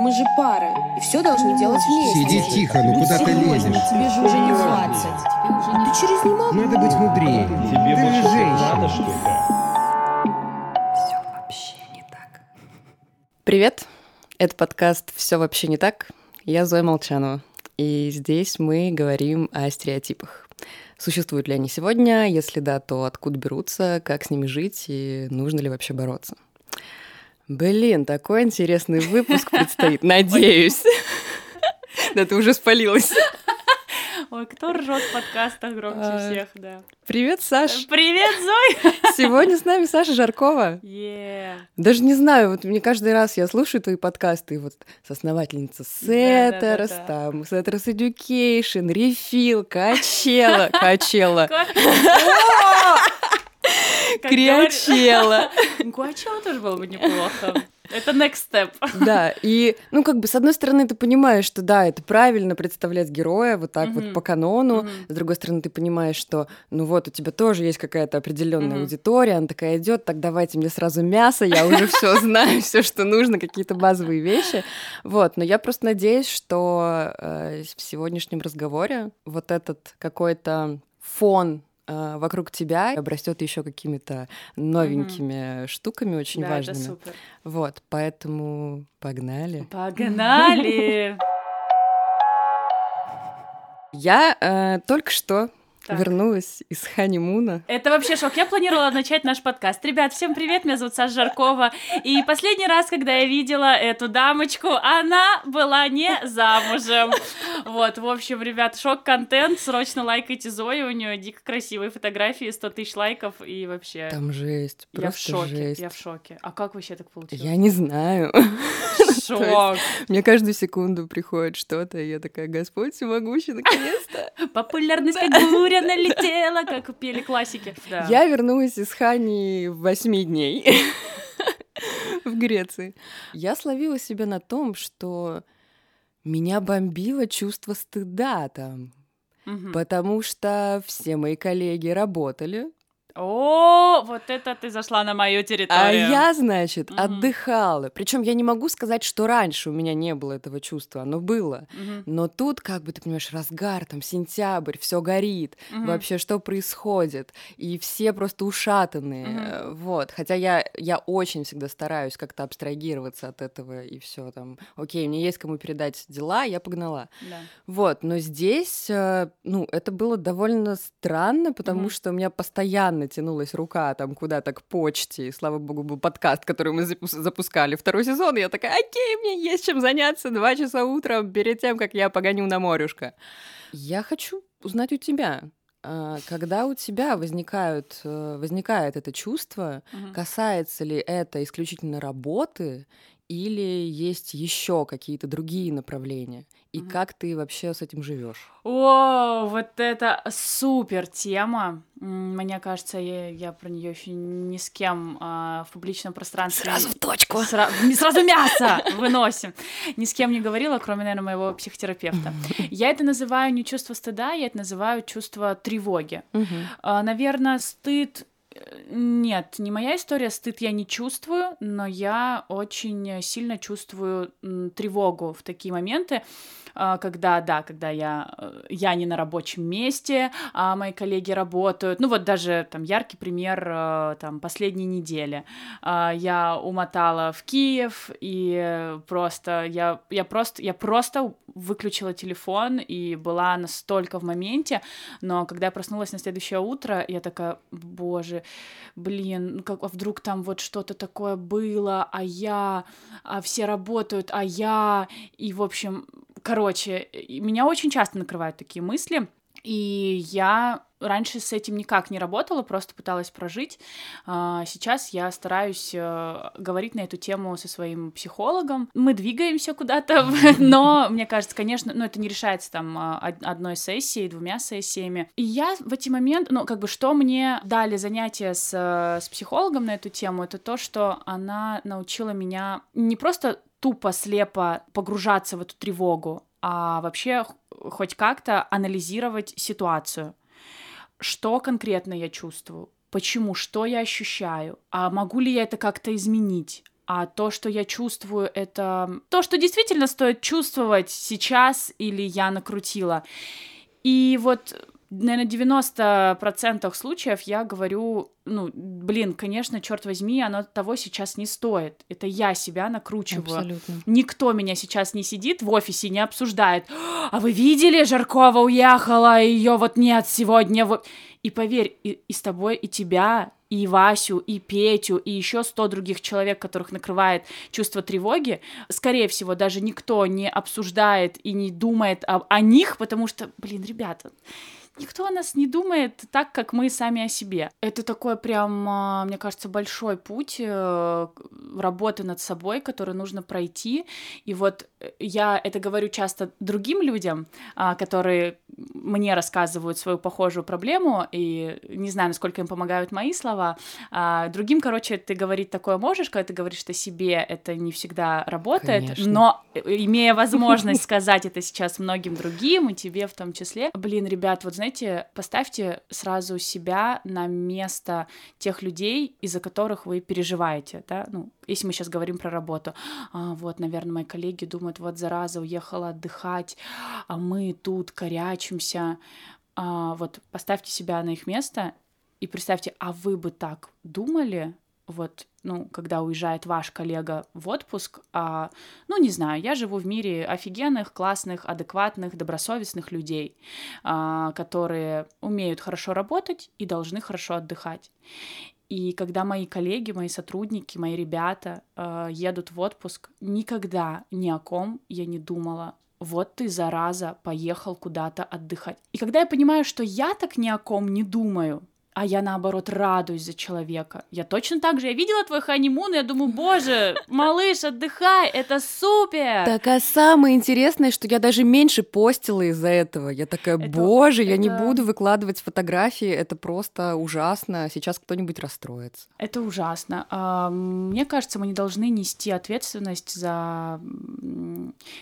Мы 0.00 0.12
же 0.12 0.24
пара, 0.36 0.72
и 0.96 1.00
все 1.00 1.24
должны 1.24 1.58
делать 1.58 1.80
вместе. 1.84 2.20
Сиди 2.20 2.50
тихо, 2.52 2.80
ну 2.84 2.94
куда 2.94 3.18
ты 3.18 3.32
лезешь? 3.32 3.88
Тебе 3.90 4.08
же 4.08 4.20
уже 4.20 4.38
не 4.38 4.52
20. 4.52 5.02
Ты 5.02 6.00
через 6.00 6.24
не 6.24 6.30
могу. 6.30 6.54
Надо 6.54 6.78
быть 6.78 6.94
мудрее. 6.94 7.48
Тебе 7.68 7.96
Ты 7.96 8.02
больше 8.02 8.22
же 8.22 8.28
женщина. 8.28 8.76
надо, 8.76 8.88
что 8.88 9.02
ли? 9.02 9.08
Привет! 13.42 13.86
Это 14.38 14.54
подкаст 14.54 15.12
«Все 15.16 15.36
вообще 15.36 15.66
не 15.66 15.76
так». 15.78 16.06
Я 16.44 16.64
Зоя 16.64 16.84
Молчанова. 16.84 17.40
И 17.76 18.10
здесь 18.12 18.60
мы 18.60 18.92
говорим 18.92 19.50
о 19.52 19.68
стереотипах. 19.68 20.48
Существуют 20.96 21.48
ли 21.48 21.54
они 21.54 21.68
сегодня? 21.68 22.28
Если 22.28 22.60
да, 22.60 22.78
то 22.78 23.02
откуда 23.02 23.36
берутся, 23.36 24.00
как 24.04 24.22
с 24.24 24.30
ними 24.30 24.46
жить 24.46 24.84
и 24.86 25.26
нужно 25.30 25.58
ли 25.58 25.68
вообще 25.68 25.92
бороться? 25.92 26.36
Блин, 27.48 28.04
такой 28.04 28.42
интересный 28.42 29.00
выпуск 29.00 29.50
предстоит, 29.50 30.02
надеюсь. 30.02 30.82
Да 32.14 32.24
ты 32.26 32.34
уже 32.36 32.52
спалилась. 32.54 33.12
Ой, 34.30 34.44
кто 34.46 34.72
ржет 34.74 35.02
в 35.02 35.12
подкастах 35.12 35.72
громче 35.74 36.00
А. 36.02 36.30
всех, 36.30 36.48
да. 36.54 36.82
Привет, 37.06 37.40
Саш. 37.40 37.86
Привет, 37.86 38.34
Зой! 38.42 38.92
Сегодня 39.16 39.56
с 39.56 39.64
нами 39.64 39.86
Саша 39.86 40.12
Жаркова. 40.12 40.80
Е. 40.82 41.56
Даже 41.78 42.02
не 42.02 42.14
знаю, 42.14 42.50
вот 42.50 42.64
мне 42.64 42.82
каждый 42.82 43.14
раз 43.14 43.38
я 43.38 43.46
слушаю 43.46 43.80
твои 43.80 43.96
подкасты, 43.96 44.60
вот 44.60 44.74
соосновательница 45.06 45.82
Setters, 45.84 46.90
Да-да-да-да. 46.90 47.06
там 47.06 47.46
Setters 47.46 47.86
Education, 47.86 48.92
Refill, 48.92 49.64
Качела, 49.64 50.68
Качела, 50.72 51.48
Крячела. 54.22 55.50
Гуачева 55.84 56.40
тоже 56.42 56.60
было 56.60 56.76
бы 56.76 56.86
неплохо. 56.86 57.54
Это 57.90 58.10
next 58.10 58.44
step. 58.52 58.70
Да, 59.00 59.32
и, 59.42 59.74
ну, 59.92 60.04
как 60.04 60.18
бы, 60.18 60.28
с 60.28 60.34
одной 60.34 60.52
стороны, 60.52 60.86
ты 60.86 60.94
понимаешь, 60.94 61.46
что 61.46 61.62
да, 61.62 61.86
это 61.86 62.02
правильно 62.02 62.54
представлять 62.54 63.08
героя 63.08 63.56
вот 63.56 63.72
так 63.72 63.94
вот 63.94 64.04
Мгм. 64.04 64.12
по 64.12 64.20
канону, 64.20 64.82
Мгм. 64.82 64.90
с 65.08 65.14
другой 65.14 65.36
стороны, 65.36 65.62
ты 65.62 65.70
понимаешь, 65.70 66.16
что, 66.16 66.48
ну 66.68 66.84
вот, 66.84 67.08
у 67.08 67.10
тебя 67.10 67.32
тоже 67.32 67.64
есть 67.64 67.78
какая-то 67.78 68.18
определенная 68.18 68.72
Мгм. 68.76 68.80
аудитория, 68.82 69.36
она 69.38 69.46
такая 69.46 69.78
идет, 69.78 70.04
так 70.04 70.20
давайте 70.20 70.58
мне 70.58 70.68
сразу 70.68 71.02
мясо, 71.02 71.46
я 71.46 71.66
уже 71.66 71.86
все 71.86 72.16
знаю, 72.20 72.60
все, 72.60 72.82
что 72.82 73.04
нужно, 73.04 73.38
какие-то 73.38 73.74
базовые 73.74 74.20
вещи. 74.20 74.64
Вот, 75.02 75.38
но 75.38 75.44
я 75.44 75.58
просто 75.58 75.86
надеюсь, 75.86 76.28
что 76.28 77.14
э, 77.18 77.62
в 77.74 77.80
сегодняшнем 77.80 78.40
разговоре 78.42 79.12
вот 79.24 79.50
этот 79.50 79.94
какой-то 79.98 80.78
фон 81.00 81.62
вокруг 81.88 82.50
тебя 82.50 82.92
обрастет 82.96 83.40
еще 83.42 83.62
какими-то 83.62 84.28
новенькими 84.56 85.66
штуками 85.66 86.16
очень 86.16 86.42
Да, 86.42 86.46
это 86.48 86.54
важными. 86.68 86.86
супер. 86.86 87.12
Вот, 87.44 87.82
поэтому 87.88 88.84
погнали. 89.00 89.62
Погнали! 89.70 91.16
Я 93.92 94.36
э, 94.40 94.80
только 94.86 95.10
что 95.10 95.48
Так. 95.88 95.98
вернулась 95.98 96.62
из 96.68 96.82
ханимуна. 96.82 97.62
Это 97.66 97.88
вообще 97.88 98.14
шок. 98.16 98.36
Я 98.36 98.44
планировала 98.44 98.90
начать 98.90 99.24
наш 99.24 99.42
подкаст. 99.42 99.82
Ребят, 99.86 100.12
всем 100.12 100.34
привет, 100.34 100.66
меня 100.66 100.76
зовут 100.76 100.94
Саша 100.94 101.14
Жаркова. 101.14 101.72
И 102.04 102.22
последний 102.26 102.66
раз, 102.66 102.90
когда 102.90 103.16
я 103.16 103.24
видела 103.24 103.74
эту 103.74 104.06
дамочку, 104.08 104.68
она 104.68 105.42
была 105.46 105.88
не 105.88 106.10
замужем. 106.24 107.10
Вот, 107.64 107.96
в 107.96 108.06
общем, 108.06 108.42
ребят, 108.42 108.76
шок-контент. 108.78 109.58
Срочно 109.60 110.04
лайкайте 110.04 110.50
Зою, 110.50 110.88
у 110.88 110.90
нее 110.90 111.16
дико 111.16 111.40
красивые 111.42 111.90
фотографии, 111.90 112.50
100 112.50 112.70
тысяч 112.70 112.94
лайков 112.94 113.36
и 113.42 113.66
вообще... 113.66 114.08
Там 114.10 114.30
жесть, 114.30 114.88
Я 114.92 114.98
в 114.98 115.02
просто 115.14 115.30
шоке, 115.30 115.56
жесть. 115.56 115.80
я 115.80 115.88
в 115.88 115.96
шоке. 115.96 116.36
А 116.42 116.52
как 116.52 116.74
вообще 116.74 116.96
так 116.96 117.10
получилось? 117.10 117.42
Я 117.42 117.56
не 117.56 117.70
знаю. 117.70 118.30
Шок. 119.26 119.76
Мне 120.08 120.22
каждую 120.22 120.54
секунду 120.54 121.06
приходит 121.06 121.56
что-то, 121.56 121.98
и 121.98 122.08
я 122.08 122.18
такая, 122.20 122.46
Господь 122.46 122.94
всемогущий, 122.94 123.52
наконец-то. 123.52 124.32
Популярность 124.52 125.18
как 125.18 125.50
буря 125.50 125.77
налетела, 125.80 126.64
как 126.64 126.96
пели 126.96 127.20
классики. 127.20 127.74
Да. 127.90 128.06
Я 128.08 128.26
вернулась 128.26 128.78
из 128.78 128.92
Хани 128.92 129.68
в 129.68 129.80
восьми 129.80 130.24
дней 130.24 130.64
в 132.24 132.36
Греции. 132.38 132.94
Я 133.32 133.56
словила 133.56 133.98
себя 133.98 134.26
на 134.26 134.40
том, 134.40 134.74
что 134.74 135.42
меня 136.24 136.60
бомбило 136.60 137.26
чувство 137.26 137.74
стыда 137.74 138.48
там, 138.48 138.92
потому 139.72 140.22
что 140.22 140.82
все 140.86 141.16
мои 141.16 141.36
коллеги 141.36 141.88
работали, 141.88 142.70
О, 143.20 144.02
вот 144.06 144.22
это 144.28 144.54
ты 144.54 144.70
зашла 144.70 145.02
на 145.02 145.12
мою 145.12 145.40
А 145.40 145.44
территорию. 145.44 146.08
я, 146.08 146.34
значит, 146.34 146.90
Мгм. 146.90 147.00
отдыхала. 147.00 147.88
Причем 147.90 148.22
я 148.22 148.34
не 148.34 148.44
могу 148.44 148.68
сказать, 148.68 149.02
что 149.02 149.26
раньше 149.26 149.70
у 149.70 149.72
меня 149.72 149.92
не 149.94 150.14
было 150.14 150.34
этого 150.34 150.60
чувства, 150.60 151.02
оно 151.02 151.20
было. 151.20 151.66
Мгм. 151.72 152.04
Но 152.06 152.28
тут, 152.28 152.60
как 152.60 152.82
бы 152.84 152.92
ты 152.92 153.02
понимаешь, 153.02 153.32
разгар, 153.32 153.84
там 153.86 154.02
сентябрь, 154.02 154.78
все 154.78 155.00
горит, 155.02 155.56
Мгм. 155.70 155.86
вообще 155.86 156.18
что 156.18 156.38
происходит, 156.38 157.34
и 157.56 157.76
все 157.78 158.12
просто 158.12 158.44
ушатанные, 158.44 159.26
э, 159.40 159.70
вот. 159.72 160.12
Хотя 160.12 160.34
я 160.34 160.64
я 160.78 160.98
очень 160.98 161.42
всегда 161.44 161.68
стараюсь 161.68 162.16
как-то 162.16 162.44
абстрагироваться 162.44 163.28
от 163.28 163.42
этого 163.42 163.82
и 163.84 163.98
все 163.98 164.30
там. 164.30 164.58
Окей, 164.76 165.08
мне 165.08 165.22
есть 165.24 165.38
кому 165.38 165.58
передать 165.58 166.04
дела, 166.08 166.44
я 166.44 166.60
погнала. 166.60 167.08
Да. 167.20 167.40
Вот, 167.66 168.02
но 168.04 168.18
здесь, 168.18 168.88
э, 168.90 169.30
ну, 169.42 169.66
это 169.72 169.90
было 169.90 170.16
довольно 170.16 170.76
странно, 170.76 171.52
потому 171.52 171.80
Мгм. 171.80 171.90
что 171.90 172.10
у 172.10 172.12
меня 172.12 172.30
постоянно 172.30 173.07
тянулась 173.08 173.54
рука 173.54 173.94
там 173.94 174.14
куда-то 174.14 174.52
к 174.52 174.62
почте. 174.62 175.28
И, 175.28 175.32
слава 175.32 175.58
богу, 175.58 175.82
был 175.82 175.98
подкаст, 175.98 176.44
который 176.44 176.72
мы 176.72 176.82
запус- 176.82 177.10
запускали 177.12 177.74
второй 177.76 178.04
сезон. 178.04 178.36
И 178.36 178.40
я 178.40 178.48
такая, 178.48 178.72
окей, 178.72 179.16
мне 179.20 179.42
есть 179.42 179.64
чем 179.66 179.80
заняться 179.80 180.30
два 180.30 180.54
часа 180.56 180.84
утром 180.84 181.32
перед 181.32 181.60
тем, 181.60 181.76
как 181.78 181.94
я 181.94 182.10
погоню 182.10 182.46
на 182.46 182.58
морюшко. 182.60 183.14
Я 183.72 184.02
хочу 184.02 184.42
узнать 184.62 184.92
у 184.92 184.96
тебя, 184.96 185.42
а, 185.82 186.18
когда 186.28 186.66
у 186.66 186.74
тебя 186.74 187.16
возникают, 187.16 188.00
э, 188.04 188.36
возникает 188.38 188.96
это 188.96 189.12
чувство, 189.12 189.82
Мгм. 189.92 190.12
касается 190.12 190.84
ли 190.84 190.96
это 190.96 191.42
исключительно 191.42 192.00
работы 192.00 192.86
или 193.28 193.60
есть 193.88 194.34
еще 194.34 194.84
какие-то 194.86 195.26
другие 195.26 195.72
направления? 195.72 196.44
И 196.72 196.80
Мгм. 196.80 196.90
как 196.90 197.12
ты 197.14 197.36
вообще 197.36 197.72
с 197.74 197.80
этим 197.82 198.02
живешь? 198.02 198.50
О, 198.64 199.46
вот 199.46 199.68
это 199.78 200.22
супер 200.30 201.06
тема. 201.06 201.82
Мне 202.00 202.60
кажется, 202.60 202.98
я, 202.98 203.28
я 203.30 203.52
про 203.52 203.68
нее 203.68 203.90
еще 203.90 204.10
ни 204.12 204.56
с 204.56 204.68
кем 204.70 205.16
а, 205.20 205.64
в 205.64 205.72
публичном 205.72 206.12
пространстве. 206.12 206.70
в 206.72 206.94
точку. 206.98 207.38
Сра- 207.38 207.70
Сразу 207.94 208.22
мясо 208.22 208.82
выносим. 208.96 209.54
Ни 209.96 210.04
с 210.04 210.12
кем 210.14 210.30
не 210.30 210.40
говорила, 210.40 210.78
кроме, 210.78 211.04
наверное, 211.04 211.22
моего 211.36 211.54
психотерапевта. 211.54 212.32
Я 212.70 212.90
это 212.90 213.02
называю 213.04 213.52
не 213.54 213.64
чувство 213.64 213.94
стыда, 213.94 214.32
я 214.32 214.46
это 214.46 214.58
называю 214.58 215.02
чувство 215.02 215.54
тревоги. 215.54 216.22
Наверное, 216.82 217.58
стыд 217.58 218.26
нет, 218.90 219.56
не 219.58 219.70
моя 219.70 219.96
история, 219.96 220.30
стыд 220.30 220.60
я 220.60 220.72
не 220.72 220.86
чувствую, 220.86 221.56
но 221.60 221.86
я 221.86 222.44
очень 222.48 223.22
сильно 223.22 223.58
чувствую 223.58 224.32
тревогу 224.74 225.32
в 225.32 225.42
такие 225.42 225.72
моменты, 225.72 226.22
когда, 226.98 227.40
да, 227.40 227.62
когда 227.62 227.90
я, 227.90 228.32
э, 228.38 228.62
я 228.70 228.94
не 228.94 229.06
на 229.06 229.16
рабочем 229.16 229.64
месте, 229.64 230.30
а 230.52 230.76
мои 230.76 230.92
коллеги 230.92 231.32
работают. 231.32 232.00
Ну 232.00 232.08
вот 232.08 232.24
даже 232.24 232.66
там 232.70 232.82
яркий 232.84 233.16
пример 233.16 233.68
э, 233.68 234.16
там 234.20 234.40
последней 234.40 234.86
недели. 234.86 235.44
А, 235.82 236.12
Я 236.12 236.56
умотала 236.56 237.32
в 237.32 237.42
Киев, 237.42 238.10
и 238.20 238.96
просто 239.06 239.64
я, 239.64 240.00
я 240.10 240.24
просто 240.24 240.62
я 240.62 240.74
просто 240.74 241.34
выключила 241.54 242.12
телефон 242.14 242.78
и 242.78 243.16
была 243.16 243.56
настолько 243.56 244.20
в 244.20 244.22
моменте, 244.22 244.80
но 245.20 245.46
когда 245.46 245.66
я 245.66 245.70
проснулась 245.72 246.12
на 246.12 246.18
следующее 246.18 246.60
утро, 246.60 247.04
я 247.08 247.20
такая, 247.20 247.58
боже, 247.70 248.42
блин, 248.96 249.56
ну 249.56 249.62
как, 249.62 249.82
а 249.82 249.88
вдруг 249.88 250.20
там 250.20 250.42
вот 250.42 250.60
что-то 250.60 250.94
такое 250.94 251.36
было, 251.36 252.08
а 252.12 252.22
я, 252.22 252.84
а 253.24 253.40
все 253.40 253.64
работают, 253.64 254.30
а 254.32 254.44
я, 254.44 255.08
и, 255.36 255.52
в 255.52 255.62
общем, 255.62 256.06
короче, 256.42 257.08
меня 257.28 257.66
очень 257.66 257.90
часто 257.90 258.18
накрывают 258.18 258.56
такие 258.56 258.82
мысли, 258.82 259.28
и 259.64 260.24
я 260.30 260.84
раньше 261.00 261.38
с 261.40 261.52
этим 261.52 261.76
никак 261.76 262.10
не 262.10 262.18
работала, 262.18 262.62
просто 262.62 262.94
пыталась 262.94 263.30
прожить. 263.30 263.78
А, 264.26 264.64
Сейчас 264.64 265.10
я 265.10 265.30
стараюсь 265.30 265.92
э, 265.94 266.50
говорить 266.58 266.94
на 266.94 267.00
эту 267.00 267.16
тему 267.16 267.56
со 267.56 267.68
своим 267.68 268.10
психологом. 268.10 268.88
Мы 268.94 269.14
двигаемся 269.14 269.74
куда-то, 269.74 270.26
но 270.58 271.06
мне 271.10 271.26
кажется, 271.26 271.54
конечно, 271.54 271.92
ну 271.94 272.04
это 272.04 272.18
не 272.20 272.28
решается 272.28 272.70
там 272.72 272.96
а, 272.98 273.20
од- 273.28 273.44
одной 273.44 273.76
сессией, 273.76 274.28
двумя 274.28 274.58
сессиями. 274.58 275.30
И 275.36 275.42
я 275.42 275.76
в 275.78 275.92
эти 275.92 276.08
моменты, 276.08 276.52
ну 276.52 276.64
как 276.64 276.78
бы, 276.80 276.88
что 276.88 277.14
мне 277.14 277.60
дали 277.64 277.96
занятия 277.96 278.54
с, 278.54 278.72
э, 278.74 279.20
с 279.20 279.28
психологом 279.28 279.84
на 279.84 279.94
эту 279.94 280.08
тему, 280.08 280.42
это 280.44 280.58
то, 280.58 280.76
что 280.76 281.22
она 281.26 281.80
научила 281.84 282.30
меня 282.30 282.82
не 282.94 283.14
просто 283.14 283.60
тупо, 283.80 284.12
слепо 284.12 284.82
погружаться 284.92 285.56
в 285.56 285.62
эту 285.62 285.74
тревогу, 285.76 286.44
а 286.60 287.00
вообще 287.00 287.44
хоть 287.70 288.14
как-то 288.14 288.66
анализировать 288.70 289.54
ситуацию. 289.56 290.34
Что 291.20 291.60
конкретно 291.60 292.14
я 292.14 292.28
чувствую? 292.28 292.90
Почему? 293.10 293.54
Что 293.54 293.86
я 293.86 294.00
ощущаю? 294.00 294.78
А 294.90 295.10
могу 295.10 295.40
ли 295.40 295.52
я 295.52 295.62
это 295.62 295.76
как-то 295.76 296.14
изменить? 296.14 296.84
а 297.10 297.24
то, 297.24 297.50
что 297.50 297.70
я 297.70 297.86
чувствую, 297.86 298.50
это 298.52 299.20
то, 299.30 299.40
что 299.40 299.56
действительно 299.56 300.06
стоит 300.06 300.42
чувствовать 300.42 301.08
сейчас 301.08 301.90
или 301.96 302.20
я 302.20 302.50
накрутила. 302.50 303.24
И 304.02 304.38
вот 304.38 304.90
наверное, 305.10 305.46
90% 305.46 306.94
случаев 306.94 307.40
я 307.42 307.64
говорю, 307.64 308.32
ну, 308.44 308.70
блин, 308.72 309.32
конечно, 309.32 309.80
черт 309.80 310.04
возьми, 310.04 310.42
оно 310.42 310.62
того 310.62 310.96
сейчас 310.96 311.36
не 311.36 311.46
стоит. 311.46 312.04
Это 312.08 312.26
я 312.26 312.54
себя 312.54 312.88
накручиваю. 312.88 313.58
Абсолютно. 313.58 313.94
Никто 314.06 314.52
меня 314.52 314.74
сейчас 314.74 315.14
не 315.14 315.22
сидит 315.22 315.62
в 315.62 315.70
офисе, 315.70 316.08
не 316.08 316.20
обсуждает. 316.20 316.86
А 317.30 317.40
вы 317.40 317.52
видели, 317.52 318.04
Жаркова 318.04 318.60
уехала, 318.60 319.40
ее 319.40 319.76
вот 319.76 319.96
нет 319.96 320.26
сегодня. 320.26 320.84
Вот. 320.84 321.06
И 321.42 321.50
поверь, 321.50 321.98
и, 322.02 322.20
и 322.26 322.32
с 322.32 322.42
тобой, 322.42 322.76
и 322.76 322.88
тебя, 322.88 323.52
и 323.70 323.86
Васю, 323.86 324.38
и 324.38 324.58
Петю, 324.58 325.18
и 325.18 325.30
еще 325.30 325.62
сто 325.62 325.88
других 325.88 326.20
человек, 326.20 326.58
которых 326.58 326.90
накрывает 326.90 327.44
чувство 327.70 328.02
тревоги, 328.02 328.60
скорее 328.88 329.28
всего, 329.28 329.54
даже 329.54 329.80
никто 329.80 330.26
не 330.26 330.48
обсуждает 330.48 331.38
и 331.44 331.52
не 331.52 331.70
думает 331.70 332.24
об, 332.26 332.44
о 332.48 332.60
них, 332.60 332.96
потому 332.96 333.26
что, 333.26 333.50
блин, 333.58 333.84
ребята, 333.84 334.30
никто 335.00 335.26
о 335.26 335.30
нас 335.30 335.54
не 335.54 335.66
думает 335.66 336.22
так, 336.30 336.52
как 336.52 336.72
мы 336.72 336.90
сами 336.90 337.24
о 337.24 337.28
себе. 337.28 337.70
Это 337.80 338.02
такой 338.02 338.36
прям, 338.36 338.88
а, 338.88 339.24
мне 339.24 339.38
кажется, 339.38 339.68
большой 339.68 340.16
путь 340.16 340.56
э, 340.58 341.26
работы 341.76 342.24
над 342.24 342.40
собой, 342.40 342.80
который 342.80 343.14
нужно 343.14 343.42
пройти. 343.42 344.04
И 344.44 344.54
вот 344.54 344.88
э, 345.00 345.10
я 345.18 345.60
это 345.62 345.80
говорю 345.80 346.08
часто 346.08 346.50
другим 346.60 347.02
людям, 347.02 347.46
а, 347.76 347.94
которые 347.94 348.58
мне 348.94 349.34
рассказывают 349.34 349.98
свою 349.98 350.18
похожую 350.18 350.64
проблему, 350.64 351.26
и 351.32 351.78
не 351.88 352.10
знаю, 352.10 352.28
насколько 352.28 352.60
им 352.60 352.66
помогают 352.66 353.12
мои 353.12 353.32
слова. 353.32 353.76
А 354.10 354.48
другим, 354.48 354.80
короче, 354.80 355.16
ты 355.16 355.34
говорить 355.34 355.70
такое 355.70 355.98
можешь, 355.98 356.30
когда 356.30 356.44
ты 356.44 356.52
говоришь 356.52 356.84
о 356.88 356.92
себе, 356.92 357.34
это 357.34 357.74
не 357.74 357.92
всегда 357.92 358.44
работает, 358.46 359.04
Конечно. 359.04 359.30
но 359.30 359.64
э, 359.74 359.80
имея 359.86 360.34
возможность 360.34 361.02
сказать 361.02 361.46
это 361.46 361.60
сейчас 361.60 361.98
многим 361.98 362.34
другим, 362.34 362.88
и 362.88 362.94
тебе 362.94 363.26
в 363.26 363.34
том 363.34 363.52
числе, 363.52 363.90
блин, 363.94 364.26
ребят, 364.26 364.64
вот 364.64 364.74
знаете, 364.74 364.87
поставьте 365.34 366.02
сразу 366.10 366.58
себя 366.58 367.20
на 367.24 367.46
место 367.46 368.26
тех 368.58 368.82
людей, 368.82 369.36
из-за 369.40 369.60
которых 369.60 370.06
вы 370.06 370.20
переживаете, 370.20 371.04
да, 371.08 371.26
ну, 371.30 371.50
если 371.66 371.86
мы 371.86 371.92
сейчас 371.92 372.08
говорим 372.08 372.38
про 372.38 372.50
работу, 372.50 372.94
а, 373.32 373.54
вот, 373.54 373.78
наверное, 373.80 374.12
мои 374.12 374.24
коллеги 374.24 374.64
думают, 374.64 374.98
вот, 374.98 375.18
зараза, 375.18 375.60
уехала 375.60 376.08
отдыхать, 376.10 376.76
а 377.26 377.36
мы 377.36 377.72
тут 377.72 378.12
корячимся, 378.12 379.18
А, 379.80 380.14
вот, 380.14 380.40
поставьте 380.50 380.90
себя 380.90 381.22
на 381.22 381.30
их 381.30 381.46
место 381.46 381.92
и 382.40 382.48
представьте, 382.48 382.94
а 382.98 383.12
вы 383.12 383.36
бы 383.36 383.52
так 383.52 383.90
думали, 384.02 384.74
вот, 385.08 385.46
ну, 385.62 385.86
когда 385.86 386.22
уезжает 386.22 386.66
ваш 386.66 386.90
коллега 386.90 387.46
в 387.54 387.68
отпуск, 387.68 388.20
а, 388.32 388.70
ну, 389.08 389.20
не 389.20 389.30
знаю, 389.30 389.60
я 389.60 389.74
живу 389.74 389.98
в 389.98 390.06
мире 390.06 390.44
офигенных, 390.44 391.12
классных, 391.12 391.64
адекватных, 391.64 392.36
добросовестных 392.36 393.10
людей, 393.10 393.56
а, 394.04 394.52
которые 394.52 395.26
умеют 395.40 395.80
хорошо 395.80 396.14
работать 396.14 396.70
и 396.78 396.86
должны 396.86 397.20
хорошо 397.20 397.56
отдыхать. 397.56 398.10
И 398.88 399.12
когда 399.12 399.44
мои 399.44 399.66
коллеги, 399.66 400.12
мои 400.12 400.28
сотрудники, 400.28 400.96
мои 400.96 401.14
ребята 401.14 401.82
э, 401.94 402.28
едут 402.30 402.70
в 402.70 402.80
отпуск, 402.80 403.28
никогда 403.40 404.24
ни 404.30 404.48
о 404.48 404.58
ком 404.58 405.00
я 405.10 405.26
не 405.26 405.38
думала. 405.38 405.94
Вот 406.20 406.54
ты, 406.54 406.68
зараза, 406.68 407.36
поехал 407.42 407.94
куда-то 407.94 408.44
отдыхать. 408.44 408.98
И 409.12 409.18
когда 409.18 409.40
я 409.40 409.46
понимаю, 409.46 409.84
что 409.84 410.02
я 410.02 410.32
так 410.34 410.56
ни 410.56 410.68
о 410.68 410.78
ком 410.78 411.08
не 411.08 411.22
думаю, 411.22 411.82
а 412.20 412.24
я 412.24 412.42
наоборот 412.42 412.88
радуюсь 412.88 413.44
за 413.44 413.54
человека. 413.54 414.24
Я 414.32 414.42
точно 414.42 414.80
так 414.80 414.98
же, 415.00 415.06
я 415.06 415.12
видела 415.12 415.44
твой 415.44 415.60
ханимун, 415.60 416.12
и 416.14 416.16
я 416.16 416.24
думаю, 416.24 416.52
боже, 416.52 417.14
малыш, 417.28 417.84
отдыхай, 417.84 418.48
это 418.48 418.80
супер! 418.80 419.64
Так, 419.64 419.86
а 419.86 420.00
самое 420.00 420.56
интересное, 420.56 421.12
что 421.12 421.28
я 421.28 421.38
даже 421.38 421.62
меньше 421.62 422.02
постила 422.02 422.62
из-за 422.62 422.88
этого. 422.88 423.28
Я 423.28 423.46
такая, 423.46 423.78
Это- 423.78 423.88
боже, 423.88 424.42
я 424.42 424.56
не 424.56 424.66
это- 424.68 424.82
буду 424.82 425.04
выкладывать 425.04 425.60
фотографии, 425.60 426.26
это 426.28 426.56
просто 426.56 427.14
ужасно. 427.14 427.88
Сейчас 427.94 428.18
кто-нибудь 428.18 428.58
расстроится. 428.58 429.28
Это 429.38 429.60
ужасно. 429.60 430.26
А, 430.30 430.70
Мне 430.70 431.24
кажется, 431.24 431.58
мы 431.60 431.68
не 431.68 431.72
должны 431.72 432.10
нести 432.10 432.50
ответственность 432.50 433.32
за 433.34 434.00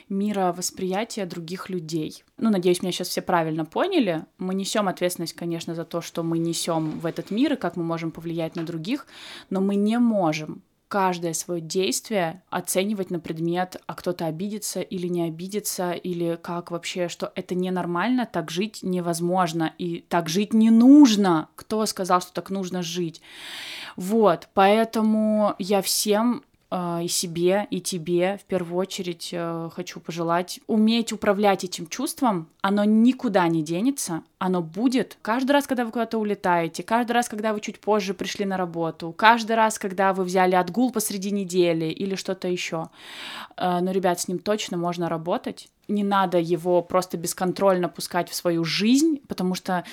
мировосприятие 0.08 1.26
других 1.26 1.68
людей. 1.68 2.24
Ну, 2.38 2.50
надеюсь, 2.50 2.82
меня 2.82 2.92
сейчас 2.92 3.08
все 3.08 3.22
правильно 3.22 3.64
поняли. 3.64 4.24
Мы 4.38 4.54
несем 4.54 4.88
ответственность, 4.88 5.34
конечно, 5.34 5.74
за 5.74 5.84
то, 5.84 6.00
что 6.00 6.22
мы 6.22 6.38
несем 6.38 6.85
в 6.90 7.06
этот 7.06 7.30
мир 7.30 7.54
и 7.54 7.56
как 7.56 7.76
мы 7.76 7.84
можем 7.84 8.10
повлиять 8.10 8.56
на 8.56 8.64
других, 8.64 9.06
но 9.50 9.60
мы 9.60 9.76
не 9.76 9.98
можем 9.98 10.62
каждое 10.88 11.32
свое 11.32 11.60
действие 11.60 12.42
оценивать 12.48 13.10
на 13.10 13.18
предмет, 13.18 13.76
а 13.86 13.94
кто-то 13.94 14.26
обидится 14.26 14.80
или 14.80 15.08
не 15.08 15.24
обидится, 15.24 15.92
или 15.92 16.38
как 16.40 16.70
вообще, 16.70 17.08
что 17.08 17.32
это 17.34 17.54
ненормально, 17.54 18.28
так 18.30 18.50
жить 18.50 18.80
невозможно, 18.82 19.72
и 19.78 20.04
так 20.08 20.28
жить 20.28 20.54
не 20.54 20.70
нужно. 20.70 21.48
Кто 21.56 21.84
сказал, 21.86 22.20
что 22.20 22.32
так 22.32 22.50
нужно 22.50 22.82
жить? 22.82 23.20
Вот, 23.96 24.48
поэтому 24.54 25.54
я 25.58 25.82
всем 25.82 26.44
и 27.02 27.08
себе, 27.08 27.66
и 27.70 27.80
тебе 27.80 28.38
в 28.38 28.44
первую 28.44 28.78
очередь 28.78 29.30
э, 29.32 29.70
хочу 29.72 30.00
пожелать 30.00 30.60
уметь 30.66 31.12
управлять 31.12 31.64
этим 31.64 31.86
чувством. 31.86 32.48
Оно 32.60 32.84
никуда 32.84 33.48
не 33.48 33.62
денется, 33.62 34.22
оно 34.38 34.60
будет 34.62 35.16
каждый 35.22 35.52
раз, 35.52 35.66
когда 35.66 35.84
вы 35.84 35.92
куда-то 35.92 36.18
улетаете, 36.18 36.82
каждый 36.82 37.12
раз, 37.12 37.28
когда 37.28 37.52
вы 37.52 37.60
чуть 37.60 37.80
позже 37.80 38.14
пришли 38.14 38.44
на 38.44 38.56
работу, 38.56 39.12
каждый 39.12 39.56
раз, 39.56 39.78
когда 39.78 40.12
вы 40.12 40.24
взяли 40.24 40.54
отгул 40.54 40.92
посреди 40.92 41.30
недели 41.30 41.86
или 41.86 42.14
что-то 42.14 42.48
еще. 42.48 42.88
Э, 43.56 43.80
Но, 43.80 43.92
ребят, 43.92 44.20
с 44.20 44.28
ним 44.28 44.38
точно 44.38 44.76
можно 44.76 45.08
работать. 45.08 45.68
Не 45.88 46.04
надо 46.04 46.38
его 46.38 46.82
просто 46.82 47.16
бесконтрольно 47.16 47.88
пускать 47.88 48.28
в 48.28 48.34
свою 48.34 48.64
жизнь, 48.64 49.20
потому 49.28 49.54
что 49.54 49.84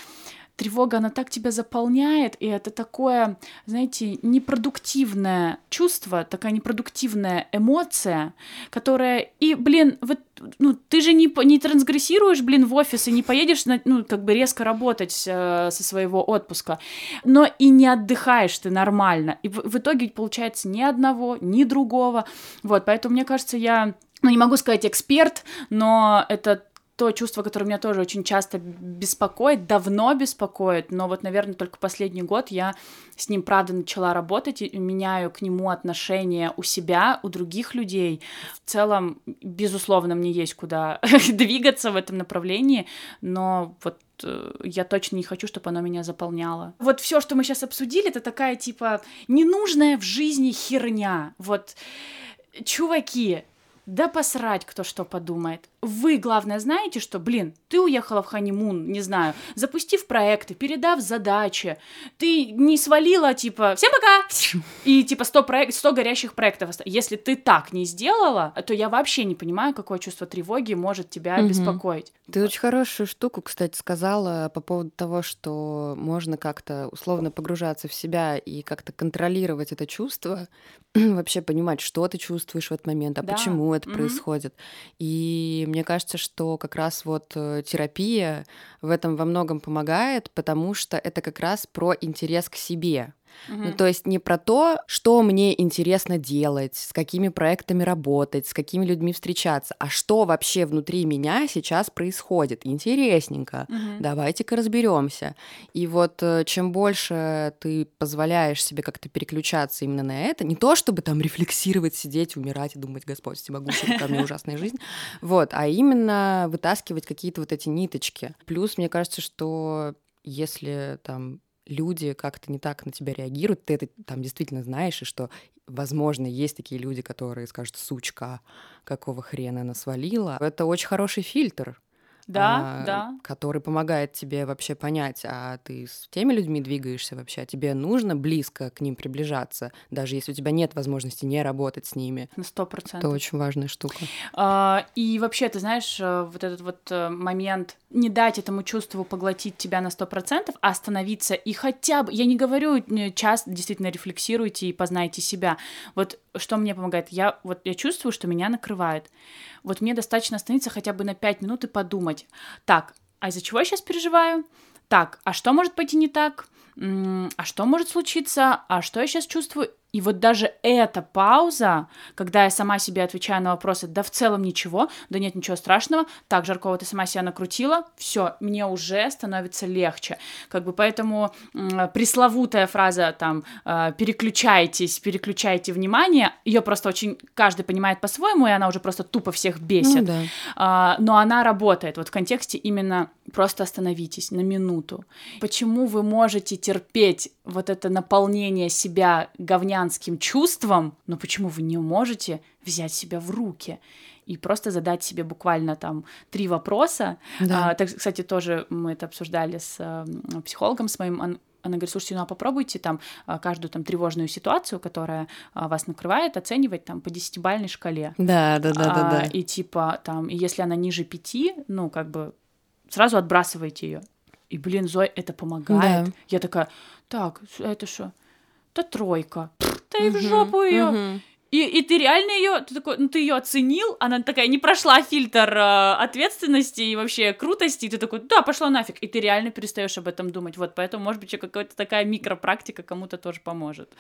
тревога, 0.56 0.98
она 0.98 1.10
так 1.10 1.30
тебя 1.30 1.52
заполняет, 1.52 2.36
и 2.40 2.46
это 2.46 2.70
такое, 2.70 3.38
знаете, 3.66 4.20
непродуктивное 4.22 5.58
чувство, 5.70 6.24
такая 6.24 6.52
непродуктивная 6.52 7.48
эмоция, 7.52 8.34
которая, 8.70 9.32
и, 9.40 9.56
блин, 9.56 9.98
вот, 10.02 10.20
ну, 10.60 10.74
ты 10.74 11.02
же 11.02 11.14
не, 11.14 11.32
не 11.46 11.60
трансгрессируешь, 11.60 12.42
блин, 12.42 12.66
в 12.66 12.74
офис 12.76 13.08
и 13.08 13.12
не 13.12 13.24
поедешь, 13.24 13.66
на- 13.66 13.82
ну, 13.86 14.04
как 14.06 14.24
бы 14.24 14.34
резко 14.34 14.64
работать 14.64 15.24
э, 15.28 15.70
со 15.72 15.84
своего 15.84 16.24
отпуска, 16.24 16.80
но 17.24 17.48
и 17.58 17.70
не 17.70 17.88
отдыхаешь 17.88 18.58
ты 18.60 18.70
нормально, 18.70 19.40
и 19.42 19.50
в, 19.50 19.62
в 19.64 19.78
итоге 19.78 20.10
получается 20.10 20.68
ни 20.68 20.82
одного, 20.82 21.38
ни 21.42 21.64
другого, 21.64 22.26
вот, 22.62 22.86
поэтому, 22.86 23.14
мне 23.14 23.26
кажется, 23.26 23.58
я, 23.58 23.96
ну, 24.22 24.30
не 24.30 24.38
могу 24.38 24.58
сказать 24.58 24.86
эксперт, 24.86 25.44
но 25.70 26.26
это 26.30 26.64
то 26.96 27.12
чувство, 27.12 27.42
которое 27.42 27.66
меня 27.66 27.80
тоже 27.80 28.02
очень 28.02 28.24
часто 28.24 28.60
беспокоит, 28.60 29.66
давно 29.66 30.14
беспокоит, 30.14 30.92
но 30.92 31.08
вот, 31.08 31.24
наверное, 31.24 31.56
только 31.56 31.80
последний 31.80 32.22
год 32.22 32.50
я 32.50 32.76
с 33.18 33.30
ним, 33.30 33.42
правда, 33.42 33.74
начала 33.74 34.14
работать 34.14 34.62
и 34.62 34.78
меняю 34.78 35.32
к 35.32 35.42
нему 35.42 35.70
отношения 35.70 36.54
у 36.56 36.62
себя, 36.62 37.20
у 37.24 37.30
других 37.30 37.74
людей. 37.74 38.22
В 38.64 38.70
целом, 38.70 39.22
безусловно, 39.26 40.14
мне 40.14 40.32
есть 40.32 40.54
куда 40.54 41.00
двигаться 41.30 41.92
в 41.92 41.96
этом 41.96 42.20
направлении, 42.20 42.86
но 43.22 43.76
вот 43.84 44.00
э, 44.24 44.54
я 44.64 44.84
точно 44.84 45.16
не 45.16 45.24
хочу, 45.24 45.48
чтобы 45.48 45.72
оно 45.72 45.82
меня 45.82 46.04
заполняло. 46.04 46.76
Вот 46.78 47.00
все, 47.00 47.22
что 47.22 47.34
мы 47.36 47.44
сейчас 47.44 47.64
обсудили, 47.64 48.10
это 48.10 48.20
такая 48.20 48.56
типа 48.56 49.02
ненужная 49.28 49.98
в 49.98 50.04
жизни 50.04 50.52
херня. 50.52 51.34
Вот, 51.40 51.76
чуваки, 52.64 53.46
да 53.88 54.08
посрать, 54.08 54.64
кто 54.66 54.84
что 54.84 55.06
подумает. 55.06 55.70
Вы, 55.84 56.18
главное, 56.18 56.60
знаете, 56.60 57.00
что, 57.02 57.20
блин, 57.20 57.54
ты 57.68 57.82
уехала 57.82 58.24
в 58.24 58.26
ханимун, 58.28 58.88
не 58.90 59.02
знаю, 59.02 59.34
запустив 59.56 60.08
проекты, 60.08 60.54
передав 60.54 61.02
задачи, 61.02 61.78
ты 62.18 62.46
не 62.52 62.78
свалила, 62.78 63.34
типа, 63.34 63.76
всем 63.76 63.92
пока, 63.92 64.24
и, 64.86 65.04
типа, 65.04 65.26
100, 65.26 65.44
проект, 65.44 65.74
100 65.74 65.92
горящих 65.92 66.34
проектов. 66.36 66.70
Если 66.86 67.18
ты 67.18 67.36
так 67.36 67.74
не 67.74 67.84
сделала, 67.86 68.54
то 68.66 68.74
я 68.74 68.88
вообще 68.88 69.26
не 69.26 69.36
понимаю, 69.36 69.74
какое 69.74 70.00
чувство 70.00 70.26
тревоги 70.26 70.74
может 70.74 71.10
тебя 71.10 71.38
Мгм. 71.38 71.50
беспокоить. 71.50 72.14
Ты 72.32 72.42
очень 72.44 72.62
хорошую 72.62 73.06
штуку, 73.06 73.42
кстати, 73.42 73.76
сказала 73.78 74.50
по 74.54 74.62
поводу 74.62 74.92
того, 74.92 75.22
что 75.22 75.96
можно 75.98 76.38
как-то 76.38 76.88
условно 76.92 77.32
погружаться 77.32 77.90
в 77.90 77.94
себя 77.94 78.38
и 78.38 78.62
как-то 78.62 78.94
контролировать 78.94 79.74
это 79.74 79.86
чувство, 79.86 80.48
вообще 80.96 81.42
понимать, 81.42 81.82
что 81.82 82.08
ты 82.08 82.18
чувствуешь 82.18 82.70
в 82.70 82.72
этот 82.74 82.88
момент, 82.88 83.20
а 83.20 83.24
Да. 83.24 83.34
почему 83.34 83.74
это 83.74 83.90
Мгм. 83.90 83.98
происходит. 83.98 84.54
И 85.00 85.66
мне 85.74 85.84
кажется, 85.84 86.20
что 86.20 86.60
как 86.60 86.76
раз 86.76 87.04
вот 87.04 87.32
э, 87.34 87.64
терапия 87.66 88.46
в 88.84 88.92
этом 88.92 89.16
во 89.16 89.26
многом 89.26 89.60
помогает, 89.60 90.30
потому 90.30 90.76
что 90.76 90.98
это 90.98 91.22
как 91.22 91.40
раз 91.40 91.66
про 91.66 91.96
интерес 92.00 92.48
к 92.48 92.56
себе. 92.56 93.16
Ну, 93.48 93.74
то 93.74 93.88
есть 93.88 94.08
не 94.08 94.20
про 94.20 94.38
то, 94.38 94.80
что 94.88 95.22
мне 95.22 95.60
интересно 95.60 96.18
делать, 96.18 96.76
с 96.76 96.94
какими 96.94 97.30
проектами 97.30 97.84
работать, 97.84 98.48
с 98.48 98.54
какими 98.54 98.86
людьми 98.86 99.14
встречаться, 99.14 99.76
а 99.80 99.90
что 99.90 100.26
вообще 100.26 100.66
внутри 100.66 101.06
меня 101.06 101.48
сейчас 101.48 101.90
происходит. 101.90 102.66
Интересненько. 102.66 103.68
Давайте-ка 104.00 104.56
разберемся. 104.56 105.36
И 105.74 105.88
вот 105.88 106.22
э, 106.22 106.44
чем 106.46 106.72
больше 106.72 107.54
ты 107.60 107.86
позволяешь 107.98 108.64
себе 108.64 108.84
как-то 108.84 109.10
переключаться 109.10 109.86
именно 109.86 110.04
на 110.04 110.26
это, 110.26 110.46
не 110.46 110.56
то 110.56 110.76
чтобы 110.76 111.02
там 111.02 111.22
рефлексировать, 111.22 111.96
сидеть, 111.96 112.36
умирать 112.36 112.76
и 112.76 112.80
думать, 112.80 113.06
Господь 113.06 113.38
всемогущий, 113.38 113.88
у 114.04 114.08
меня 114.08 114.24
ужасная 114.24 114.58
жизнь, 114.58 114.78
вот, 115.22 115.50
а 115.54 115.68
именно 115.68 116.48
вытаскивать 116.50 117.06
какие-то 117.06 117.42
вот 117.42 117.52
эти 117.52 117.70
ниточки. 117.70 118.36
Плюс, 118.46 118.78
мне 118.78 118.90
кажется, 118.90 119.22
что 119.22 119.96
если 120.24 121.00
там 121.04 121.42
люди 121.66 122.14
как-то 122.14 122.52
не 122.52 122.60
так 122.60 122.86
на 122.86 122.92
тебя 122.92 123.14
реагируют, 123.14 123.66
ты 123.66 123.76
это 123.76 123.88
там 124.06 124.22
действительно 124.22 124.64
знаешь, 124.64 125.02
и 125.02 125.06
что, 125.06 125.30
возможно, 125.68 126.26
есть 126.26 126.58
такие 126.58 126.80
люди, 126.80 127.02
которые 127.02 127.48
скажут, 127.48 127.76
сучка, 127.78 128.42
какого 128.84 129.22
хрена 129.22 129.62
она 129.62 129.74
свалила. 129.74 130.38
Это 130.40 130.66
очень 130.66 130.88
хороший 130.88 131.24
фильтр. 131.24 131.82
Да, 132.28 132.82
а, 132.82 132.86
да. 132.86 133.20
который 133.24 133.62
помогает 133.62 134.14
тебе 134.14 134.46
вообще 134.46 134.76
понять, 134.76 135.22
а 135.26 135.58
ты 135.64 135.88
с 135.88 136.08
теми 136.10 136.34
людьми 136.34 136.62
двигаешься 136.62 137.16
вообще, 137.16 137.42
а 137.42 137.46
тебе 137.46 137.74
нужно 137.74 138.16
близко 138.16 138.70
к 138.70 138.82
ним 138.82 138.96
приближаться, 138.96 139.72
даже 139.92 140.16
если 140.16 140.32
у 140.32 140.36
тебя 140.36 140.52
нет 140.52 140.76
возможности 140.76 141.26
не 141.26 141.42
работать 141.42 141.86
с 141.86 141.96
ними. 141.96 142.30
На 142.36 142.44
сто 142.44 142.64
Это 142.64 142.72
процентов. 142.72 143.12
очень 143.14 143.38
важная 143.38 143.68
штука. 143.68 143.98
А, 144.34 144.86
И 144.96 145.20
вообще, 145.20 145.50
ты 145.50 145.60
знаешь, 145.60 146.00
э, 146.00 146.24
вот 146.24 146.44
этот 146.44 146.62
вот 146.62 146.80
э, 146.92 147.10
момент 147.10 147.78
не 147.90 148.10
дать 148.10 148.40
этому 148.40 148.64
чувству 148.64 149.04
поглотить 149.04 149.58
тебя 149.58 149.82
на 149.82 149.90
сто 149.90 150.06
процентов, 150.06 150.56
а 150.62 150.70
остановиться 150.70 151.34
и 151.36 151.54
хотя 151.54 152.04
бы, 152.04 152.12
я 152.12 152.26
не 152.26 152.36
говорю 152.36 152.78
э, 152.78 153.12
час 153.12 153.44
действительно 153.46 153.88
рефлексируйте 153.88 154.68
и 154.68 154.74
познайте 154.74 155.22
себя. 155.22 155.58
Вот 155.96 156.20
что 156.36 156.58
мне 156.58 156.76
помогает? 156.76 157.10
Я 157.10 157.40
вот 157.44 157.62
я 157.64 157.74
чувствую, 157.76 158.12
что 158.12 158.28
меня 158.28 158.50
накрывает. 158.50 159.10
Вот 159.64 159.82
мне 159.82 159.94
достаточно 159.94 160.38
остановиться 160.38 160.70
хотя 160.70 160.94
бы 160.94 161.04
на 161.04 161.16
пять 161.16 161.42
минут 161.42 161.64
и 161.64 161.68
подумать. 161.68 162.28
Так, 162.66 162.96
а 163.20 163.30
из-за 163.30 163.42
чего 163.42 163.60
я 163.60 163.66
сейчас 163.66 163.82
переживаю? 163.82 164.46
Так, 164.88 165.20
а 165.24 165.34
что 165.34 165.54
может 165.54 165.76
пойти 165.76 165.98
не 165.98 166.08
так? 166.08 166.48
А 166.76 167.44
что 167.44 167.66
может 167.66 167.90
случиться? 167.90 168.64
А 168.68 168.82
что 168.82 169.00
я 169.00 169.08
сейчас 169.08 169.28
чувствую? 169.28 169.72
И 169.94 170.02
вот 170.02 170.20
даже 170.20 170.52
эта 170.64 171.04
пауза, 171.04 171.88
когда 172.16 172.44
я 172.44 172.50
сама 172.50 172.80
себе 172.80 173.04
отвечаю 173.04 173.44
на 173.44 173.52
вопросы, 173.52 173.88
да 173.88 174.02
в 174.02 174.10
целом 174.10 174.42
ничего, 174.42 174.90
да 175.10 175.20
нет 175.20 175.36
ничего 175.36 175.56
страшного, 175.56 176.06
так, 176.28 176.46
Жаркова, 176.46 176.80
ты 176.80 176.86
сама 176.86 177.06
себя 177.06 177.22
накрутила, 177.22 177.86
все, 177.96 178.36
мне 178.40 178.66
уже 178.66 179.10
становится 179.12 179.68
легче. 179.68 180.18
Как 180.50 180.64
бы 180.64 180.74
поэтому 180.74 181.34
пресловутая 181.94 182.66
фраза 182.66 183.16
там 183.18 183.44
э, 183.66 183.94
«переключайтесь, 183.96 185.00
переключайте 185.00 185.72
внимание», 185.72 186.34
ее 186.44 186.62
просто 186.62 186.90
очень 186.90 187.20
каждый 187.36 187.64
понимает 187.64 188.02
по-своему, 188.02 188.48
и 188.48 188.52
она 188.52 188.68
уже 188.68 188.80
просто 188.80 189.04
тупо 189.04 189.32
всех 189.32 189.60
бесит. 189.60 190.02
Ну 190.02 190.06
да. 190.06 190.22
А, 190.56 190.96
но 190.98 191.18
она 191.18 191.44
работает 191.44 191.98
вот 191.98 192.08
в 192.08 192.12
контексте 192.12 192.58
именно 192.58 193.12
просто 193.32 193.64
остановитесь 193.64 194.32
на 194.32 194.42
минуту. 194.42 195.06
Почему 195.40 195.86
вы 195.86 196.02
можете 196.02 196.58
терпеть 196.58 197.30
вот 197.46 197.70
это 197.70 197.90
наполнение 197.90 198.70
себя 198.70 199.30
говнянским 199.38 200.18
чувством, 200.18 200.96
но 201.08 201.18
почему 201.18 201.50
вы 201.50 201.62
не 201.62 201.78
можете 201.78 202.42
взять 202.66 202.94
себя 202.94 203.20
в 203.20 203.30
руки? 203.32 203.80
И 204.26 204.38
просто 204.38 204.72
задать 204.72 205.04
себе 205.04 205.24
буквально 205.26 205.76
там 205.76 206.06
три 206.32 206.48
вопроса. 206.48 207.18
Да. 207.42 207.72
А, 207.72 207.76
так, 207.76 207.94
кстати, 207.94 208.22
тоже 208.24 208.66
мы 208.70 208.94
это 208.94 209.06
обсуждали 209.06 209.58
с 209.58 209.76
э, 209.80 210.06
психологом, 210.46 210.88
с 210.88 210.98
моим 211.00 211.20
он- 211.20 211.40
она 211.62 211.76
говорит, 211.78 211.90
слушайте, 211.92 212.16
ну 212.16 212.22
а 212.22 212.26
попробуйте 212.26 212.78
там 212.80 213.00
а, 213.26 213.40
каждую 213.40 213.70
там 213.72 213.84
тревожную 213.86 214.28
ситуацию, 214.30 214.80
которая 214.82 215.28
а, 215.54 215.68
вас 215.70 215.88
накрывает, 215.88 216.36
оценивать 216.38 216.84
там 216.86 217.00
по 217.02 217.10
десятибальной 217.10 217.68
шкале. 217.70 218.14
Да, 218.18 218.60
да, 218.60 218.72
да, 218.74 218.84
да, 218.84 219.08
А, 219.08 219.12
да. 219.12 219.22
И 219.28 219.44
типа 219.44 220.00
там, 220.04 220.28
и 220.28 220.36
если 220.38 220.62
она 220.62 220.76
ниже 220.76 221.04
пяти, 221.06 221.54
ну, 221.70 221.90
как 221.90 222.10
бы 222.10 222.34
сразу 222.90 223.18
отбрасывайте 223.18 223.88
ее. 223.88 224.02
И, 224.50 224.58
блин, 224.58 224.88
Зой, 224.88 225.08
это 225.08 225.34
помогает. 225.34 226.06
Да. 226.06 226.12
Я 226.28 226.40
такая, 226.40 226.68
так, 227.14 227.42
это 227.60 227.86
что? 227.86 228.12
Да 228.74 228.82
тройка. 228.82 229.52
Да 229.92 230.04
и 230.04 230.10
в 230.10 230.20
жопу 230.20 230.64
ее. 230.64 231.22
И, 231.52 231.64
и 231.64 231.84
ты 231.84 232.00
реально 232.00 232.32
ее, 232.32 232.66
ты 232.68 232.74
такой, 232.74 232.98
ну 232.98 233.08
ты 233.08 233.20
ее 233.20 233.36
оценил, 233.36 233.96
она 234.00 234.24
такая 234.24 234.48
не 234.48 234.58
прошла 234.58 235.04
фильтр 235.04 235.56
э, 235.56 235.94
ответственности 236.04 236.82
и 236.82 236.96
вообще 236.96 237.32
крутости, 237.32 237.86
и 237.86 237.90
ты 237.90 238.00
такой, 238.00 238.22
да, 238.22 238.42
пошла 238.42 238.72
нафиг, 238.72 238.96
и 239.02 239.08
ты 239.08 239.20
реально 239.20 239.52
перестаешь 239.52 239.96
об 240.00 240.08
этом 240.08 240.32
думать. 240.32 240.58
Вот, 240.58 240.74
поэтому, 240.74 241.04
может 241.04 241.22
быть, 241.22 241.30
какая-то 241.40 241.76
такая 241.76 242.06
микропрактика 242.06 242.82
кому-то 242.82 243.18
тоже 243.18 243.40
поможет. 243.44 243.92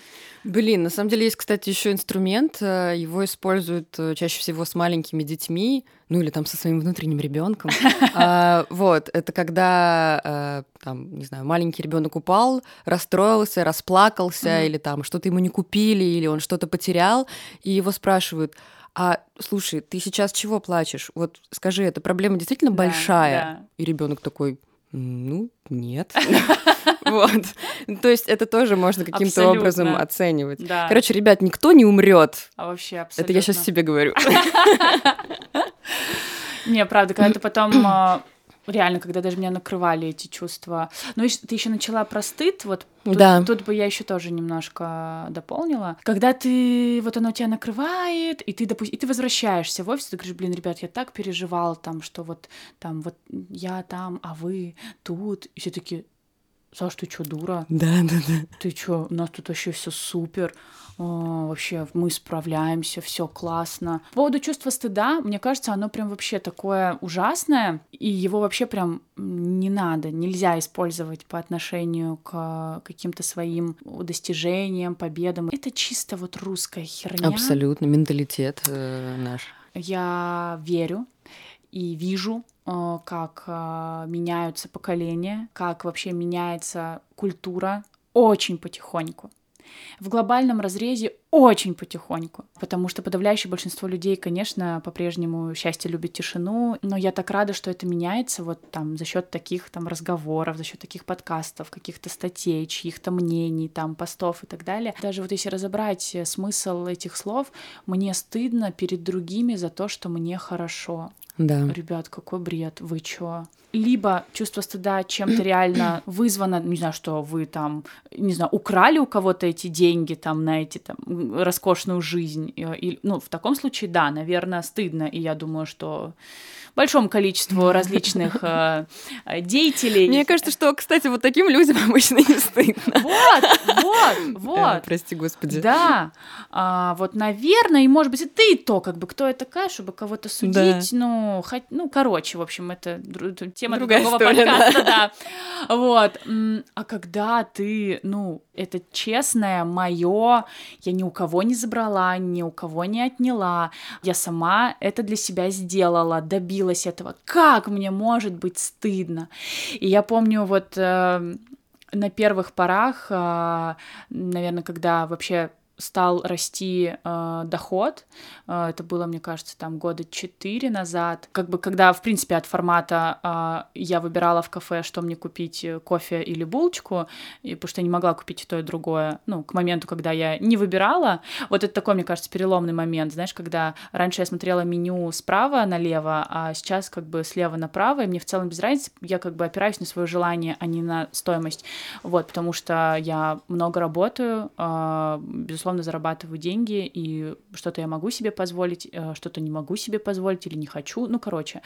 Блин, 0.44 0.82
на 0.82 0.90
самом 0.90 1.12
деле 1.12 1.26
есть, 1.26 1.36
кстати, 1.36 1.70
еще 1.70 1.92
инструмент. 1.92 2.58
э, 2.60 2.96
Его 2.98 3.24
используют 3.24 4.00
э, 4.00 4.16
чаще 4.16 4.40
всего 4.40 4.66
с 4.66 4.74
маленькими 4.74 5.22
детьми, 5.22 5.86
ну 6.14 6.22
или 6.22 6.30
там 6.30 6.46
со 6.46 6.58
своим 6.58 6.80
внутренним 6.80 7.20
ребенком. 7.20 7.72
А, 8.16 8.66
Вот, 8.70 9.10
это 9.12 9.32
когда 9.32 10.22
э, 10.24 10.64
там, 10.84 11.18
не 11.18 11.26
знаю, 11.26 11.44
маленький 11.46 11.82
ребенок 11.82 12.16
упал, 12.16 12.62
расстроился, 12.86 13.64
расплакался, 13.64 14.64
или 14.64 14.78
там 14.78 15.04
что-то 15.04 15.28
ему 15.30 15.40
не 15.40 15.50
купили, 15.50 16.04
или 16.04 16.28
он 16.28 16.40
что-то 16.40 16.68
потерял, 16.68 17.28
и 17.64 17.72
его 17.72 17.92
спрашивают. 17.92 18.54
А 18.96 19.22
слушай, 19.40 19.80
ты 19.82 20.00
сейчас 20.00 20.32
чего 20.32 20.60
плачешь? 20.60 21.10
Вот 21.16 21.42
скажи, 21.50 21.84
эта 21.84 22.00
проблема 22.00 22.38
действительно 22.38 22.70
Да, 22.72 22.78
большая? 22.78 23.42
да. 23.44 23.68
И 23.80 23.86
ребенок 23.86 24.22
такой, 24.22 24.60
ну, 24.92 25.50
нет. 25.70 26.14
Вот. 27.14 27.46
То 28.02 28.10
есть 28.10 28.28
это 28.28 28.46
тоже 28.48 28.76
можно 28.76 29.06
каким-то 29.06 29.48
образом 29.50 29.96
оценивать. 29.96 30.66
Да. 30.66 30.88
Короче, 30.88 31.14
ребят, 31.14 31.42
никто 31.42 31.72
не 31.72 31.86
умрет. 31.86 32.50
а 32.56 32.68
вообще 32.68 33.00
абсолютно. 33.00 33.32
Это 33.32 33.34
я 33.34 33.42
сейчас 33.42 33.64
себе 33.64 33.84
говорю. 33.84 34.14
Не, 36.66 36.86
правда, 36.86 37.14
когда 37.14 37.34
ты 37.34 37.40
потом 37.42 37.74
а, 37.86 38.24
реально, 38.68 39.00
когда 39.00 39.22
даже 39.22 39.38
меня 39.38 39.52
накрывали 39.52 40.08
эти 40.08 40.28
чувства. 40.28 40.90
Ну, 41.16 41.28
ты 41.28 41.56
еще 41.56 41.70
начала 41.70 42.06
про 42.06 42.22
стыд, 42.22 42.64
вот 42.66 42.88
тут, 43.04 43.18
Да. 43.18 43.44
тут 43.44 43.64
бы 43.64 43.74
я 43.76 43.86
еще 43.86 44.04
тоже 44.06 44.32
немножко 44.32 45.28
дополнила. 45.30 45.98
Когда 46.04 46.32
ты, 46.34 47.02
вот 47.04 47.18
оно 47.18 47.32
тебя 47.32 47.50
накрывает, 47.50 48.42
и 48.42 48.54
ты, 48.54 48.66
допустим, 48.66 48.96
и 48.96 48.98
ты 48.98 49.08
возвращаешься 49.08 49.84
в 49.84 49.90
офис, 49.90 50.06
ты 50.08 50.16
говоришь, 50.18 50.36
блин, 50.36 50.54
ребят, 50.54 50.80
я 50.80 50.88
так 50.88 51.12
переживал 51.12 51.76
там, 51.76 52.02
что 52.02 52.24
вот 52.24 52.48
там, 52.80 53.02
вот 53.02 53.16
я 53.50 53.84
там, 53.84 54.20
а 54.24 54.34
вы 54.36 54.76
тут, 55.04 55.48
и 55.48 55.60
все 55.60 55.70
таки 55.70 56.06
Саш, 56.74 56.96
ты 56.96 57.10
что, 57.10 57.24
дура? 57.24 57.66
Да, 57.70 58.02
да, 58.04 58.16
да. 58.28 58.34
Ты 58.60 58.72
чё, 58.72 59.08
у 59.10 59.14
нас 59.14 59.30
тут 59.30 59.50
вообще 59.50 59.72
все 59.72 59.92
супер, 59.92 60.54
О, 60.98 61.48
вообще 61.48 61.88
мы 61.94 62.12
справляемся, 62.12 63.02
все 63.02 63.28
классно. 63.28 64.02
По 64.12 64.16
поводу 64.16 64.40
чувства 64.40 64.70
стыда, 64.70 65.22
мне 65.22 65.40
кажется, 65.40 65.74
оно 65.74 65.90
прям 65.90 66.10
вообще 66.10 66.40
такое 66.40 66.98
ужасное, 67.02 67.82
и 67.92 68.10
его 68.10 68.40
вообще 68.40 68.66
прям 68.66 69.02
не 69.18 69.70
надо, 69.70 70.12
нельзя 70.12 70.58
использовать 70.60 71.26
по 71.26 71.40
отношению 71.40 72.18
к 72.18 72.82
каким-то 72.84 73.24
своим 73.24 73.76
достижениям, 73.84 74.96
победам. 74.96 75.50
Это 75.50 75.72
чисто 75.72 76.16
вот 76.16 76.38
русская 76.38 76.86
херня. 76.86 77.28
Абсолютно, 77.28 77.86
менталитет 77.86 78.62
э, 78.68 79.16
наш. 79.18 79.42
Я 79.74 80.60
верю 80.64 81.08
и 81.74 81.96
вижу, 81.96 82.44
э, 82.68 83.00
как 83.04 83.46
э, 83.48 84.06
меняются 84.08 84.70
поколения, 84.70 85.50
как 85.54 85.86
вообще 85.86 86.12
меняется 86.12 87.02
культура 87.16 87.84
очень 88.14 88.60
потихоньку. 88.60 89.32
В 90.00 90.08
глобальном 90.08 90.62
разрезе 90.62 91.16
очень 91.34 91.74
потихоньку, 91.74 92.46
потому 92.60 92.88
что 92.88 93.02
подавляющее 93.02 93.50
большинство 93.50 93.88
людей, 93.88 94.16
конечно, 94.16 94.80
по-прежнему 94.86 95.56
счастье 95.56 95.90
любит 95.90 96.14
тишину, 96.14 96.78
но 96.84 96.96
я 96.96 97.12
так 97.12 97.32
рада, 97.32 97.54
что 97.54 97.72
это 97.72 97.88
меняется 97.88 98.44
вот 98.44 98.70
там 98.70 98.98
за 98.98 99.06
счет 99.06 99.32
таких 99.32 99.72
там 99.72 99.88
разговоров, 99.88 100.58
за 100.58 100.64
счет 100.64 100.80
таких 100.80 101.06
подкастов, 101.06 101.72
каких-то 101.72 102.10
статей, 102.10 102.68
чьих-то 102.68 103.10
мнений, 103.10 103.68
там 103.68 103.96
постов 103.96 104.44
и 104.44 104.46
так 104.46 104.64
далее. 104.64 104.94
Даже 105.02 105.24
вот 105.24 105.32
если 105.32 105.50
разобрать 105.50 106.14
э, 106.14 106.24
смысл 106.24 106.86
этих 106.86 107.18
слов, 107.18 107.52
мне 107.88 108.14
стыдно 108.14 108.72
перед 108.72 109.04
другими 109.04 109.56
за 109.56 109.70
то, 109.70 109.88
что 109.88 110.10
мне 110.10 110.38
хорошо. 110.38 111.12
Да. 111.38 111.68
Ребят, 111.74 112.10
какой 112.10 112.40
бред, 112.40 112.80
вы 112.80 113.00
чё? 113.00 113.48
Либо 113.72 114.24
чувство 114.34 114.62
стыда 114.62 115.04
чем-то 115.04 115.42
реально 115.44 116.04
вызвано, 116.06 116.60
не 116.60 116.78
знаю, 116.78 116.94
что 116.94 117.24
вы 117.24 117.48
там, 117.48 117.84
не 118.16 118.34
знаю, 118.34 118.50
украли 118.52 119.00
у 119.00 119.08
кого-то 119.08 119.48
эти 119.48 119.68
деньги 119.68 120.14
там 120.14 120.46
на 120.46 120.62
эти 120.62 120.78
там 120.78 120.98
роскошную 121.32 122.02
жизнь. 122.02 122.52
И, 122.56 122.62
и, 122.62 123.00
ну, 123.04 123.20
в 123.20 123.30
таком 123.30 123.56
случае, 123.56 123.90
да, 123.90 124.10
наверное, 124.12 124.62
стыдно. 124.62 125.04
И 125.04 125.20
я 125.20 125.36
думаю, 125.36 125.66
что 125.66 126.14
большому 126.76 127.10
количеству 127.10 127.72
различных 127.72 128.38
э, 128.42 128.86
э, 129.26 129.42
деятелей. 129.42 130.08
Мне 130.08 130.26
кажется, 130.26 130.52
что, 130.52 130.74
кстати, 130.74 131.08
вот 131.08 131.22
таким 131.22 131.50
людям 131.50 131.78
обычно 131.90 132.18
не 132.18 132.40
стыдно. 132.40 133.00
Вот, 133.00 133.44
вот, 133.84 133.94
Э, 134.14 134.32
вот. 134.36 134.84
Прости, 134.84 135.16
господи. 135.16 135.62
Да, 135.62 136.12
а, 136.50 136.96
вот, 136.96 137.16
наверное, 137.16 137.84
и 137.84 137.88
может 137.88 138.12
быть 138.12 138.22
и 138.22 138.26
ты 138.26 138.58
то, 138.58 138.82
как 138.82 138.98
бы, 138.98 139.08
кто 139.08 139.28
я 139.28 139.34
такая, 139.34 139.70
чтобы 139.70 139.92
кого-то 139.92 140.30
судить, 140.30 140.92
ну, 140.92 141.38
Ну, 141.38 141.42
хоть, 141.42 141.64
ну, 141.70 141.90
короче, 141.90 142.38
в 142.38 142.42
общем, 142.42 142.72
это 142.72 143.02
тема 143.56 143.78
Другая 143.78 144.02
другого 144.02 144.22
история, 144.22 144.46
подкаста, 144.46 144.84
да. 144.84 145.12
Вот. 145.76 146.20
А 146.76 146.84
когда 146.84 147.44
ты, 147.44 148.00
ну, 148.04 148.44
это 148.56 148.82
честное, 148.92 149.64
мое, 149.64 150.46
я 150.82 150.92
ни 150.92 151.04
у 151.04 151.12
кого 151.12 151.44
не 151.44 151.56
забрала, 151.56 152.18
ни 152.18 152.42
у 152.42 152.52
кого 152.52 152.86
не 152.86 153.02
отняла, 153.02 153.72
я 154.04 154.14
сама 154.14 154.76
это 154.80 155.04
для 155.04 155.16
себя 155.16 155.50
сделала, 155.50 156.22
добилась 156.22 156.86
этого. 156.88 157.16
Как 157.26 157.68
мне 157.68 157.92
может 157.92 158.34
быть 158.34 158.58
стыдно? 158.58 159.30
И 159.74 159.88
я 159.88 160.04
помню 160.04 160.46
вот 160.46 160.78
э, 160.78 161.36
на 161.92 162.10
первых 162.10 162.54
порах, 162.54 163.10
наверное, 163.10 164.64
когда 164.64 165.08
вообще 165.08 165.52
стал 165.78 166.22
расти 166.24 166.96
э, 167.04 167.42
доход. 167.46 168.06
Э, 168.48 168.68
это 168.70 168.84
было, 168.84 169.06
мне 169.06 169.20
кажется, 169.20 169.58
там 169.58 169.78
года 169.78 170.04
четыре 170.04 170.70
назад. 170.70 171.30
Как 171.32 171.50
бы 171.50 171.58
когда, 171.58 171.92
в 171.94 172.02
принципе, 172.02 172.36
от 172.36 172.46
формата 172.46 173.20
э, 173.76 173.80
я 173.80 174.00
выбирала 174.00 174.42
в 174.42 174.50
кафе, 174.50 174.84
что 174.84 175.02
мне 175.02 175.16
купить, 175.16 175.64
э, 175.64 175.80
кофе 175.80 176.22
или 176.22 176.44
булочку, 176.44 177.08
и, 177.42 177.56
потому 177.56 177.70
что 177.70 177.82
я 177.82 177.84
не 177.84 177.90
могла 177.90 178.14
купить 178.14 178.44
и 178.44 178.46
то, 178.46 178.60
и 178.60 178.62
другое. 178.62 179.20
Ну, 179.26 179.44
к 179.44 179.54
моменту, 179.54 179.88
когда 179.88 180.12
я 180.12 180.38
не 180.38 180.58
выбирала, 180.58 181.22
вот 181.50 181.64
это 181.64 181.74
такой, 181.74 181.96
мне 181.96 182.04
кажется, 182.04 182.30
переломный 182.30 182.74
момент, 182.74 183.14
знаешь, 183.14 183.34
когда 183.34 183.74
раньше 183.92 184.22
я 184.22 184.26
смотрела 184.26 184.62
меню 184.62 185.12
справа 185.12 185.66
налево, 185.66 186.26
а 186.30 186.54
сейчас 186.54 186.90
как 186.90 187.06
бы 187.06 187.24
слева 187.24 187.56
направо, 187.56 188.04
и 188.04 188.08
мне 188.08 188.20
в 188.20 188.26
целом 188.26 188.50
без 188.50 188.60
разницы, 188.60 188.92
я 189.02 189.20
как 189.20 189.36
бы 189.36 189.46
опираюсь 189.46 189.80
на 189.80 189.86
свое 189.86 190.08
желание, 190.08 190.56
а 190.60 190.66
не 190.66 190.82
на 190.82 191.08
стоимость. 191.12 191.66
Вот, 192.04 192.28
потому 192.28 192.54
что 192.54 192.96
я 193.00 193.40
много 193.48 193.80
работаю, 193.80 194.52
э, 194.58 195.20
безусловно, 195.24 195.63
безусловно, 195.64 195.84
зарабатываю 195.84 196.38
деньги, 196.38 196.92
и 196.94 197.36
что-то 197.54 197.80
я 197.80 197.88
могу 197.88 198.10
себе 198.10 198.32
позволить, 198.32 198.88
э, 198.92 199.14
что-то 199.16 199.40
не 199.40 199.50
могу 199.50 199.78
себе 199.78 199.98
позволить 199.98 200.46
или 200.46 200.56
не 200.56 200.66
хочу, 200.66 201.08
ну, 201.08 201.20
короче. 201.20 201.62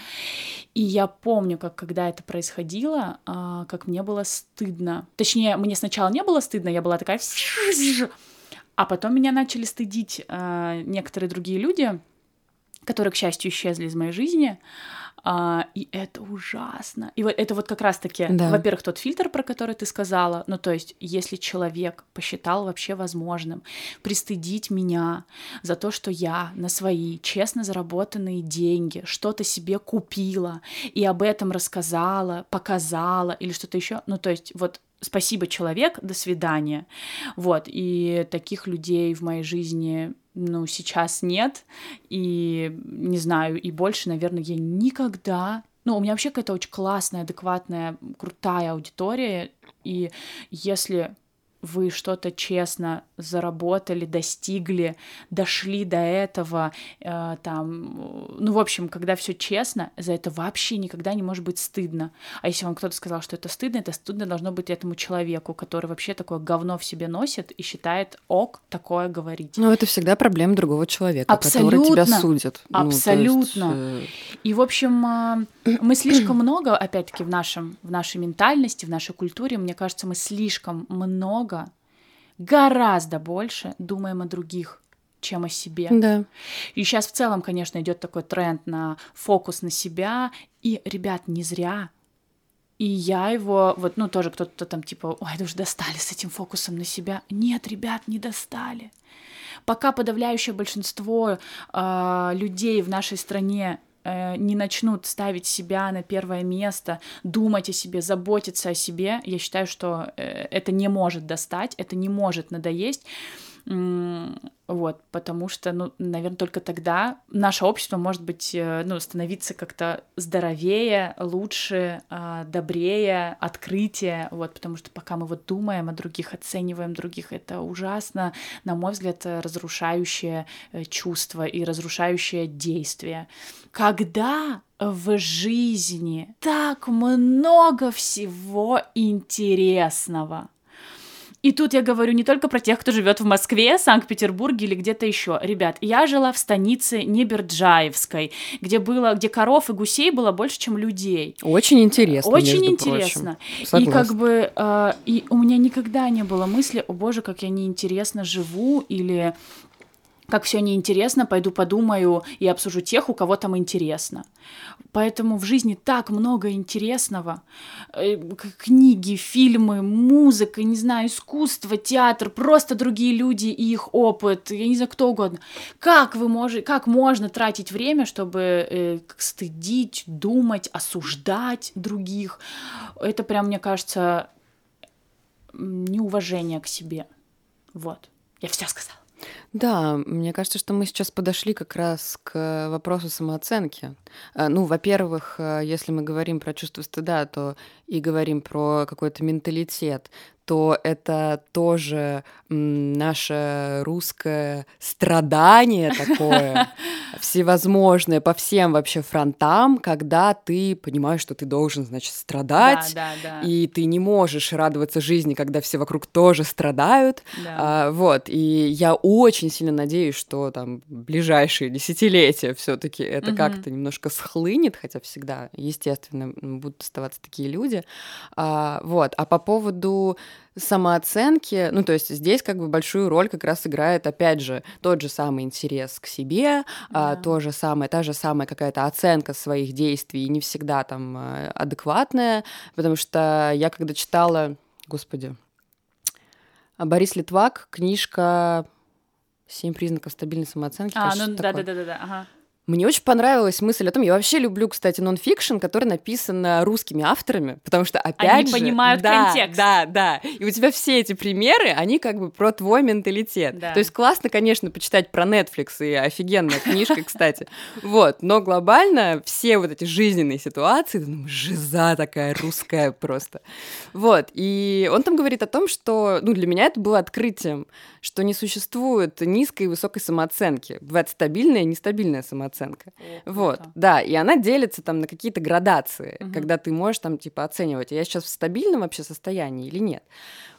И 0.75 0.81
я 0.81 1.07
помню, 1.07 1.57
как 1.57 1.75
когда 1.75 2.09
это 2.09 2.21
происходило, 2.21 3.17
а, 3.25 3.65
как 3.65 3.87
мне 3.87 4.03
было 4.03 4.23
стыдно. 4.23 5.07
Точнее, 5.15 5.57
мне 5.57 5.75
сначала 5.75 6.09
не 6.09 6.23
было 6.23 6.41
стыдно, 6.41 6.69
я 6.69 6.81
была 6.81 6.97
такая... 6.97 7.19
А 8.75 8.85
потом 8.85 9.15
меня 9.15 9.31
начали 9.31 9.63
стыдить 9.63 10.21
э, 10.27 10.81
некоторые 10.85 11.29
другие 11.29 11.57
люди, 11.57 11.99
которые, 12.85 13.11
к 13.11 13.15
счастью, 13.15 13.49
исчезли 13.49 13.85
из 13.85 13.95
моей 13.95 14.11
жизни, 14.11 14.59
а, 15.23 15.67
и 15.75 15.89
это 15.91 16.21
ужасно. 16.21 17.11
И 17.15 17.23
вот 17.23 17.33
это 17.37 17.55
вот 17.55 17.67
как 17.67 17.81
раз-таки, 17.81 18.27
да. 18.29 18.49
во-первых, 18.49 18.83
тот 18.83 18.97
фильтр, 18.97 19.29
про 19.29 19.43
который 19.43 19.75
ты 19.75 19.85
сказала, 19.85 20.43
ну 20.47 20.57
то 20.57 20.71
есть, 20.71 20.95
если 20.99 21.35
человек 21.35 22.05
посчитал 22.13 22.65
вообще 22.65 22.95
возможным 22.95 23.63
пристыдить 24.03 24.69
меня 24.69 25.25
за 25.63 25.75
то, 25.75 25.91
что 25.91 26.11
я 26.11 26.51
на 26.55 26.69
свои 26.69 27.19
честно 27.19 27.63
заработанные 27.63 28.41
деньги 28.41 29.03
что-то 29.05 29.43
себе 29.43 29.79
купила 29.79 30.61
и 30.93 31.05
об 31.05 31.21
этом 31.21 31.51
рассказала, 31.51 32.45
показала 32.49 33.31
или 33.31 33.51
что-то 33.51 33.77
еще, 33.77 34.01
ну 34.07 34.17
то 34.17 34.29
есть, 34.29 34.51
вот 34.55 34.79
спасибо, 35.01 35.47
человек, 35.47 35.99
до 36.01 36.13
свидания. 36.13 36.85
Вот, 37.35 37.63
и 37.67 38.27
таких 38.29 38.67
людей 38.67 39.13
в 39.13 39.21
моей 39.21 39.43
жизни 39.43 40.13
ну, 40.37 40.67
сейчас 40.67 41.23
нет, 41.23 41.65
и 42.09 42.71
не 42.85 43.17
знаю, 43.17 43.59
и 43.59 43.71
больше, 43.71 44.09
наверное, 44.09 44.43
я 44.43 44.55
никогда... 44.55 45.63
Ну, 45.83 45.97
у 45.97 45.99
меня 45.99 46.11
вообще 46.11 46.29
какая-то 46.29 46.53
очень 46.53 46.69
классная, 46.69 47.21
адекватная, 47.21 47.97
крутая 48.17 48.73
аудитория, 48.73 49.51
и 49.83 50.11
если 50.51 51.15
вы 51.61 51.89
что-то 51.89 52.31
честно 52.31 53.03
заработали, 53.17 54.05
достигли, 54.05 54.95
дошли 55.31 55.85
до 55.85 55.97
этого, 55.97 56.71
э, 56.99 57.37
там, 57.41 58.27
ну, 58.39 58.51
в 58.53 58.59
общем, 58.59 58.89
когда 58.89 59.15
все 59.15 59.33
честно, 59.33 59.91
за 59.97 60.13
это 60.13 60.29
вообще 60.29 60.77
никогда 60.77 61.13
не 61.13 61.23
может 61.23 61.43
быть 61.43 61.57
стыдно. 61.57 62.11
А 62.41 62.47
если 62.47 62.65
вам 62.65 62.75
кто-то 62.75 62.95
сказал, 62.95 63.21
что 63.21 63.35
это 63.35 63.49
стыдно, 63.49 63.79
это 63.79 63.91
стыдно 63.91 64.25
должно 64.25 64.51
быть 64.51 64.69
этому 64.69 64.95
человеку, 64.95 65.53
который 65.53 65.87
вообще 65.87 66.13
такое 66.13 66.39
говно 66.39 66.77
в 66.77 66.83
себе 66.83 67.07
носит 67.07 67.51
и 67.51 67.63
считает 67.63 68.19
ок 68.27 68.61
такое 68.69 69.07
говорить. 69.07 69.57
Ну, 69.57 69.71
это 69.71 69.85
всегда 69.85 70.15
проблема 70.15 70.55
другого 70.55 70.85
человека, 70.85 71.33
Абсолютно. 71.33 71.79
который 71.79 71.91
тебя 71.91 72.19
судит. 72.19 72.61
Абсолютно. 72.71 73.73
Ну, 73.73 73.97
есть... 73.97 74.09
И, 74.43 74.53
в 74.53 74.61
общем, 74.61 75.05
э, 75.05 75.77
мы 75.81 75.95
слишком 75.95 76.37
много, 76.37 76.75
опять-таки, 76.75 77.23
в, 77.23 77.29
нашем, 77.29 77.77
в 77.81 77.89
нашей 77.89 78.17
ментальности, 78.17 78.85
в 78.85 78.89
нашей 78.89 79.13
культуре, 79.13 79.57
мне 79.57 79.73
кажется, 79.73 80.05
мы 80.05 80.15
слишком 80.15 80.85
много 80.89 81.46
гораздо 82.37 83.19
больше 83.19 83.75
думаем 83.79 84.21
о 84.21 84.25
других, 84.25 84.81
чем 85.19 85.45
о 85.45 85.49
себе. 85.49 85.87
Да. 85.91 86.25
И 86.75 86.83
сейчас 86.83 87.07
в 87.07 87.11
целом, 87.11 87.41
конечно, 87.41 87.79
идет 87.79 87.99
такой 87.99 88.23
тренд 88.23 88.65
на 88.67 88.97
фокус 89.13 89.61
на 89.61 89.69
себя. 89.69 90.31
И, 90.61 90.81
ребят, 90.85 91.27
не 91.27 91.43
зря. 91.43 91.89
И 92.77 92.85
я 92.85 93.29
его, 93.29 93.73
вот, 93.77 93.97
ну, 93.97 94.07
тоже 94.07 94.29
кто-то 94.29 94.65
там 94.65 94.83
типа, 94.83 95.17
ой, 95.19 95.29
это 95.33 95.45
уже 95.45 95.55
достали 95.55 95.97
с 95.97 96.11
этим 96.11 96.29
фокусом 96.29 96.77
на 96.77 96.85
себя. 96.85 97.23
Нет, 97.29 97.67
ребят, 97.67 98.03
не 98.07 98.19
достали. 98.19 98.91
Пока 99.65 99.91
подавляющее 99.91 100.53
большинство 100.53 101.39
э, 101.73 102.31
людей 102.33 102.81
в 102.83 102.89
нашей 102.89 103.17
стране 103.17 103.79
не 104.37 104.55
начнут 104.55 105.05
ставить 105.05 105.45
себя 105.45 105.91
на 105.91 106.03
первое 106.03 106.43
место, 106.43 106.99
думать 107.23 107.69
о 107.69 107.73
себе, 107.73 108.01
заботиться 108.01 108.69
о 108.69 108.73
себе, 108.73 109.21
я 109.25 109.37
считаю, 109.37 109.67
что 109.67 110.13
э, 110.17 110.47
это 110.49 110.71
не 110.71 110.87
может 110.87 111.25
достать, 111.25 111.73
это 111.77 111.95
не 111.95 112.09
может 112.09 112.51
надоесть. 112.51 113.05
Вот, 113.69 115.01
потому 115.11 115.49
что, 115.49 115.73
ну, 115.73 115.91
наверное, 115.97 116.37
только 116.37 116.61
тогда 116.61 117.19
наше 117.29 117.65
общество 117.65 117.97
может 117.97 118.21
быть, 118.21 118.51
э, 118.53 118.83
ну, 118.85 118.99
становиться 118.99 119.53
как-то 119.53 120.03
здоровее, 120.15 121.15
лучше, 121.17 122.01
а, 122.09 122.45
добрее, 122.45 123.37
открытие, 123.41 124.29
вот, 124.31 124.53
потому 124.53 124.77
что 124.77 124.89
пока 124.89 125.17
мы 125.17 125.25
вот 125.25 125.45
думаем 125.45 125.89
о 125.89 125.93
других, 125.93 126.33
оцениваем 126.33 126.93
других, 126.93 127.33
это 127.33 127.59
ужасно, 127.59 128.33
на 128.63 128.75
мой 128.75 128.93
взгляд, 128.93 129.25
разрушающее 129.25 130.45
э, 130.71 130.83
чувство 130.85 131.43
и 131.45 131.63
разрушающее 131.65 132.47
действие. 132.47 133.27
Когда 133.71 134.61
в 134.79 135.17
жизни 135.17 136.35
так 136.39 136.87
много 136.87 137.91
всего 137.91 138.81
интересного, 138.95 140.49
и 141.47 141.53
тут 141.53 141.73
я 141.73 141.81
говорю 141.81 142.11
не 142.11 142.25
только 142.25 142.49
про 142.49 142.59
тех, 142.59 142.77
кто 142.77 142.91
живет 142.91 143.21
в 143.21 143.23
Москве, 143.23 143.77
Санкт-Петербурге 143.77 144.65
или 144.65 144.75
где-то 144.75 145.05
еще. 145.05 145.39
Ребят, 145.41 145.77
я 145.79 146.05
жила 146.05 146.33
в 146.33 146.37
станице 146.37 147.03
Неберджаевской, 147.03 148.33
где 148.59 148.79
было, 148.79 149.13
где 149.13 149.29
коров 149.29 149.69
и 149.69 149.73
гусей 149.73 150.11
было 150.11 150.33
больше, 150.33 150.59
чем 150.59 150.77
людей. 150.77 151.37
Очень 151.41 151.83
интересно. 151.83 152.29
Очень 152.29 152.65
интересно. 152.65 153.37
И 153.79 153.85
как 153.85 154.13
бы 154.13 154.51
э, 154.53 154.93
и 155.05 155.23
у 155.29 155.37
меня 155.37 155.55
никогда 155.55 156.09
не 156.09 156.23
было 156.23 156.47
мысли, 156.47 156.83
о 156.85 156.91
боже, 156.91 157.21
как 157.21 157.43
я 157.43 157.49
неинтересно 157.49 158.25
живу 158.25 158.83
или 158.89 159.33
как 160.29 160.43
все 160.43 160.59
неинтересно, 160.59 161.25
пойду 161.25 161.51
подумаю 161.51 162.23
и 162.39 162.47
обсужу 162.47 162.81
тех, 162.81 163.09
у 163.09 163.13
кого 163.13 163.37
там 163.37 163.57
интересно. 163.57 164.25
Поэтому 164.91 165.37
в 165.37 165.45
жизни 165.45 165.77
так 165.81 166.09
много 166.09 166.51
интересного. 166.51 167.41
Э, 167.93 168.17
книги, 168.57 169.15
фильмы, 169.15 169.81
музыка, 169.81 170.63
не 170.63 170.75
знаю, 170.75 171.07
искусство, 171.07 171.77
театр, 171.77 172.29
просто 172.29 172.75
другие 172.75 173.15
люди 173.15 173.47
и 173.47 173.71
их 173.71 173.93
опыт, 173.93 174.51
я 174.51 174.67
не 174.67 174.75
знаю, 174.75 174.89
кто 174.89 175.09
угодно. 175.09 175.39
Как 175.79 176.15
вы 176.15 176.27
можете, 176.27 176.61
как 176.61 176.87
можно 176.87 177.29
тратить 177.29 177.71
время, 177.71 178.05
чтобы 178.05 178.39
э, 178.69 178.99
стыдить, 179.17 180.03
думать, 180.07 180.69
осуждать 180.73 181.71
других? 181.75 182.39
Это 182.99 183.23
прям, 183.23 183.47
мне 183.47 183.59
кажется, 183.59 184.29
неуважение 185.53 186.59
к 186.59 186.67
себе. 186.67 187.07
Вот. 187.73 188.09
Я 188.41 188.49
все 188.49 188.67
сказала. 188.67 188.99
Да, 189.53 189.97
мне 190.05 190.33
кажется, 190.33 190.59
что 190.59 190.73
мы 190.73 190.85
сейчас 190.85 191.11
подошли 191.11 191.53
как 191.53 191.75
раз 191.75 192.19
к 192.23 192.69
вопросу 192.69 193.09
самооценки. 193.09 193.95
Э, 194.35 194.47
ну, 194.47 194.65
во-первых, 194.65 195.35
э, 195.39 195.61
если 195.63 195.91
мы 195.91 196.03
говорим 196.03 196.39
про 196.39 196.53
чувство 196.53 196.81
стыда, 196.81 197.25
то 197.25 197.55
и 197.87 197.99
говорим 197.99 198.41
про 198.41 198.85
какой-то 198.87 199.23
менталитет, 199.23 200.11
то 200.47 200.79
это 200.81 201.43
тоже 201.51 202.23
наше 202.47 203.81
русское 203.83 204.65
страдание 204.79 205.91
такое, 205.91 206.69
всевозможное 207.19 208.21
по 208.21 208.33
всем 208.33 208.71
вообще 208.71 209.01
фронтам, 209.01 209.77
когда 209.77 210.33
ты 210.33 210.77
понимаешь, 210.77 211.19
что 211.19 211.35
ты 211.35 211.45
должен, 211.45 211.85
значит, 211.85 212.13
страдать, 212.13 212.93
да, 212.95 213.11
да, 213.21 213.41
да. 213.41 213.47
и 213.47 213.67
ты 213.67 213.83
не 213.83 213.99
можешь 213.99 214.53
радоваться 214.53 215.01
жизни, 215.01 215.33
когда 215.33 215.59
все 215.59 215.77
вокруг 215.77 216.05
тоже 216.05 216.45
страдают. 216.45 217.23
Да. 217.43 217.55
А, 217.59 217.91
вот, 217.91 218.29
и 218.29 218.67
я 218.69 218.93
очень 218.95 219.51
сильно 219.51 219.73
надеюсь, 219.73 220.15
что 220.15 220.51
там 220.51 220.81
ближайшие 220.87 221.69
десятилетия 221.69 222.53
все-таки 222.53 223.03
это 223.03 223.31
угу. 223.31 223.37
как-то 223.37 223.69
немножко 223.69 224.09
схлынет, 224.09 224.77
хотя 224.77 225.01
всегда, 225.01 225.49
естественно, 225.51 226.31
будут 226.41 226.83
оставаться 226.83 227.21
такие 227.21 227.49
люди. 227.49 227.83
А, 228.37 228.79
вот, 228.85 229.13
а 229.17 229.25
по 229.25 229.39
поводу 229.39 230.17
самооценки, 230.55 231.69
ну, 231.71 231.83
то 231.83 231.93
есть 231.93 232.09
здесь 232.09 232.41
как 232.41 232.57
бы 232.57 232.67
большую 232.67 233.09
роль 233.09 233.29
как 233.29 233.43
раз 233.43 233.67
играет, 233.67 234.07
опять 234.07 234.41
же, 234.41 234.63
тот 234.81 235.01
же 235.01 235.09
самый 235.09 235.43
интерес 235.43 235.99
к 235.99 236.07
себе, 236.07 236.63
да. 236.89 237.11
а, 237.11 237.15
то 237.15 237.39
же 237.39 237.51
самое, 237.51 237.89
та 237.89 238.03
же 238.03 238.13
самая 238.13 238.47
какая-то 238.47 238.85
оценка 238.85 239.33
своих 239.33 239.73
действий, 239.73 240.27
не 240.29 240.39
всегда 240.39 240.83
там 240.83 241.15
а, 241.17 241.51
адекватная, 241.53 242.43
потому 242.75 242.95
что 242.95 243.51
я 243.55 243.69
когда 243.69 243.93
читала, 243.93 244.55
господи, 244.87 245.35
Борис 246.77 247.15
Литвак, 247.15 247.67
книжка 247.71 248.65
«Семь 249.47 249.73
признаков 249.73 250.11
стабильной 250.11 250.45
самооценки». 250.45 250.93
А, 250.95 251.15
ну 251.15 251.35
да-да-да-да, 251.35 251.99
ага. 252.01 252.27
Мне 252.67 252.85
очень 252.85 253.03
понравилась 253.03 253.61
мысль 253.61 253.87
о 253.87 253.91
том, 253.91 254.03
я 254.03 254.11
вообще 254.11 254.39
люблю, 254.39 254.67
кстати, 254.67 254.99
нон-фикшн, 254.99 255.57
который 255.57 255.85
написан 255.85 256.45
э, 256.45 256.65
русскими 256.65 257.01
авторами, 257.01 257.59
потому 257.63 257.85
что, 257.85 257.97
опять 257.97 258.29
они 258.29 258.47
же... 258.47 258.51
понимают 258.51 259.01
да, 259.01 259.23
контекст. 259.23 259.55
Да, 259.55 259.85
да, 259.85 260.17
и 260.17 260.43
у 260.43 260.49
тебя 260.51 260.69
все 260.71 260.99
эти 260.99 261.13
примеры, 261.13 261.69
они 261.69 261.97
как 261.97 262.19
бы 262.19 262.29
про 262.29 262.51
твой 262.51 262.83
менталитет. 262.83 263.57
Да. 263.57 263.71
То 263.71 263.79
есть 263.79 263.91
классно, 263.91 264.29
конечно, 264.29 264.69
почитать 264.69 265.11
про 265.11 265.23
Netflix, 265.23 265.75
и 265.79 265.93
офигенная 265.93 266.59
книжка, 266.59 267.01
кстати. 267.05 267.47
Вот, 267.83 268.21
но 268.21 268.41
глобально 268.41 269.21
все 269.23 269.59
вот 269.59 269.71
эти 269.71 269.85
жизненные 269.85 270.37
ситуации, 270.37 270.99
ну, 270.99 271.25
жиза 271.25 271.95
такая 271.95 272.35
русская 272.35 272.91
просто. 272.91 273.39
Вот, 273.93 274.27
и 274.33 274.89
он 274.91 275.03
там 275.03 275.15
говорит 275.15 275.41
о 275.41 275.47
том, 275.47 275.69
что, 275.69 276.19
ну, 276.21 276.33
для 276.33 276.47
меня 276.47 276.65
это 276.65 276.81
было 276.81 276.99
открытием, 276.99 277.65
что 278.01 278.23
не 278.23 278.33
существует 278.33 279.21
низкой 279.21 279.63
и 279.63 279.67
высокой 279.67 280.01
самооценки. 280.01 280.79
Бывает 280.81 281.07
стабильная 281.07 281.61
и 281.61 281.65
нестабильная 281.65 282.23
самооценка. 282.23 282.56
О, 282.65 283.21
вот, 283.31 283.57
круто. 283.57 283.71
да, 283.75 284.01
и 284.01 284.13
она 284.15 284.35
делится 284.37 284.81
там 284.81 284.99
на 284.99 285.07
какие-то 285.07 285.41
градации, 285.41 286.17
Мгм. 286.19 286.33
когда 286.33 286.57
ты 286.57 286.71
можешь 286.71 286.99
там 286.99 287.17
типа 287.17 287.43
оценивать, 287.43 287.91
я 287.91 288.03
сейчас 288.03 288.23
в 288.23 288.27
стабильном 288.29 288.81
вообще 288.81 289.03
состоянии 289.03 289.67
или 289.67 289.79
нет. 289.79 290.03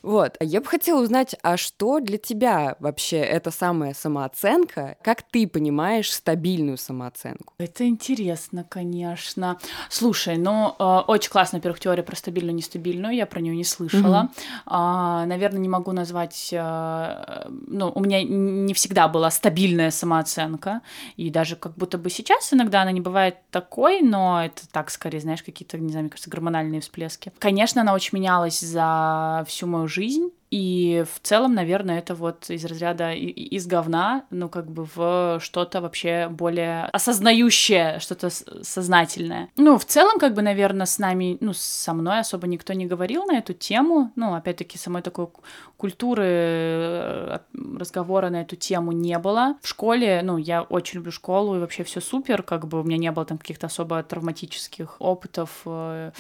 Вот, 0.03 0.37
а 0.41 0.45
я 0.45 0.61
бы 0.61 0.67
хотела 0.67 1.03
узнать, 1.03 1.37
а 1.43 1.57
что 1.57 2.01
для 2.01 2.19
тебя 2.19 2.77
вообще 2.79 3.19
эта 3.19 3.51
самая 3.51 3.95
самооценка? 3.95 4.97
Как 5.03 5.23
ты 5.23 5.47
понимаешь 5.47 6.13
стабильную 6.13 6.79
самооценку? 6.79 7.55
Это 7.59 7.87
интересно, 7.87 8.65
конечно. 8.69 9.59
Слушай, 9.91 10.37
ну, 10.37 10.75
э, 10.79 10.85
очень 11.07 11.31
классная, 11.31 11.59
во-первых, 11.59 11.81
теория 11.81 12.03
про 12.03 12.17
стабильную, 12.17 12.55
нестабильную, 12.55 13.15
я 13.15 13.27
про 13.27 13.41
нее 13.41 13.57
не 13.57 13.65
слышала. 13.65 14.31
А, 14.67 15.27
наверное, 15.27 15.61
не 15.61 15.69
могу 15.69 15.93
назвать... 15.93 16.51
э, 16.53 17.49
ну, 17.67 17.93
у 17.95 18.01
меня 18.01 18.23
не 18.23 18.75
всегда 18.75 19.09
была 19.09 19.31
стабильная 19.31 19.91
самооценка, 19.91 20.83
и 21.17 21.31
даже 21.31 21.57
как 21.57 21.75
будто 21.75 21.99
бы 21.99 22.11
сейчас 22.11 22.53
иногда 22.53 22.83
она 22.83 22.93
не 22.93 23.01
бывает 23.01 23.37
такой, 23.51 24.01
но 24.01 24.45
это 24.45 24.69
так, 24.71 24.91
скорее, 24.91 25.21
знаешь, 25.21 25.43
какие-то, 25.43 25.79
не 25.79 25.91
знаю, 25.91 26.05
мне 26.05 26.11
кажется, 26.11 26.31
гормональные 26.31 26.81
всплески. 26.81 27.33
Конечно, 27.39 27.83
она 27.83 27.95
очень 27.95 28.17
менялась 28.19 28.61
за 28.61 29.45
всю 29.49 29.67
мою 29.67 29.88
жизнь, 29.89 30.31
и 30.51 31.05
в 31.13 31.21
целом, 31.21 31.55
наверное, 31.55 31.99
это 31.99 32.15
вот 32.15 32.49
из 32.49 32.65
разряда 32.65 33.13
из 33.13 33.67
говна, 33.67 34.25
ну, 34.31 34.49
как 34.49 34.71
бы 34.71 34.89
в 34.95 35.41
что-то 35.41 35.81
вообще 35.81 36.29
более 36.31 36.85
осознающее, 36.87 37.99
что-то 38.01 38.31
сознательное. 38.31 39.51
Ну, 39.57 39.77
в 39.77 39.85
целом, 39.85 40.19
как 40.19 40.35
бы, 40.35 40.43
наверное, 40.43 40.87
с 40.87 40.99
нами, 40.99 41.37
ну, 41.41 41.53
со 41.53 41.93
мной 41.93 42.21
особо 42.21 42.47
никто 42.47 42.73
не 42.73 42.87
говорил 42.87 43.25
на 43.25 43.39
эту 43.39 43.53
тему. 43.53 44.11
Ну, 44.17 44.35
опять-таки, 44.35 44.79
самой 44.79 45.03
такой 45.03 45.29
культуры 45.77 46.25
э, 46.27 47.39
разговора 47.79 48.31
на 48.31 48.41
эту 48.41 48.57
тему 48.57 48.93
не 48.93 49.19
было. 49.19 49.57
В 49.63 49.69
школе, 49.69 50.23
ну, 50.25 50.39
я 50.39 50.63
очень 50.63 50.99
люблю 50.99 51.13
школу, 51.13 51.57
и 51.57 51.61
вообще 51.61 51.85
все 51.85 52.01
супер, 52.01 52.43
как 52.43 52.67
бы 52.67 52.81
у 52.81 52.85
меня 52.85 52.97
не 52.97 53.13
было 53.13 53.27
там 53.27 53.39
каких-то 53.39 53.67
особо 53.67 54.03
травматических 54.03 54.97
опытов 54.99 55.63
э, 55.67 56.13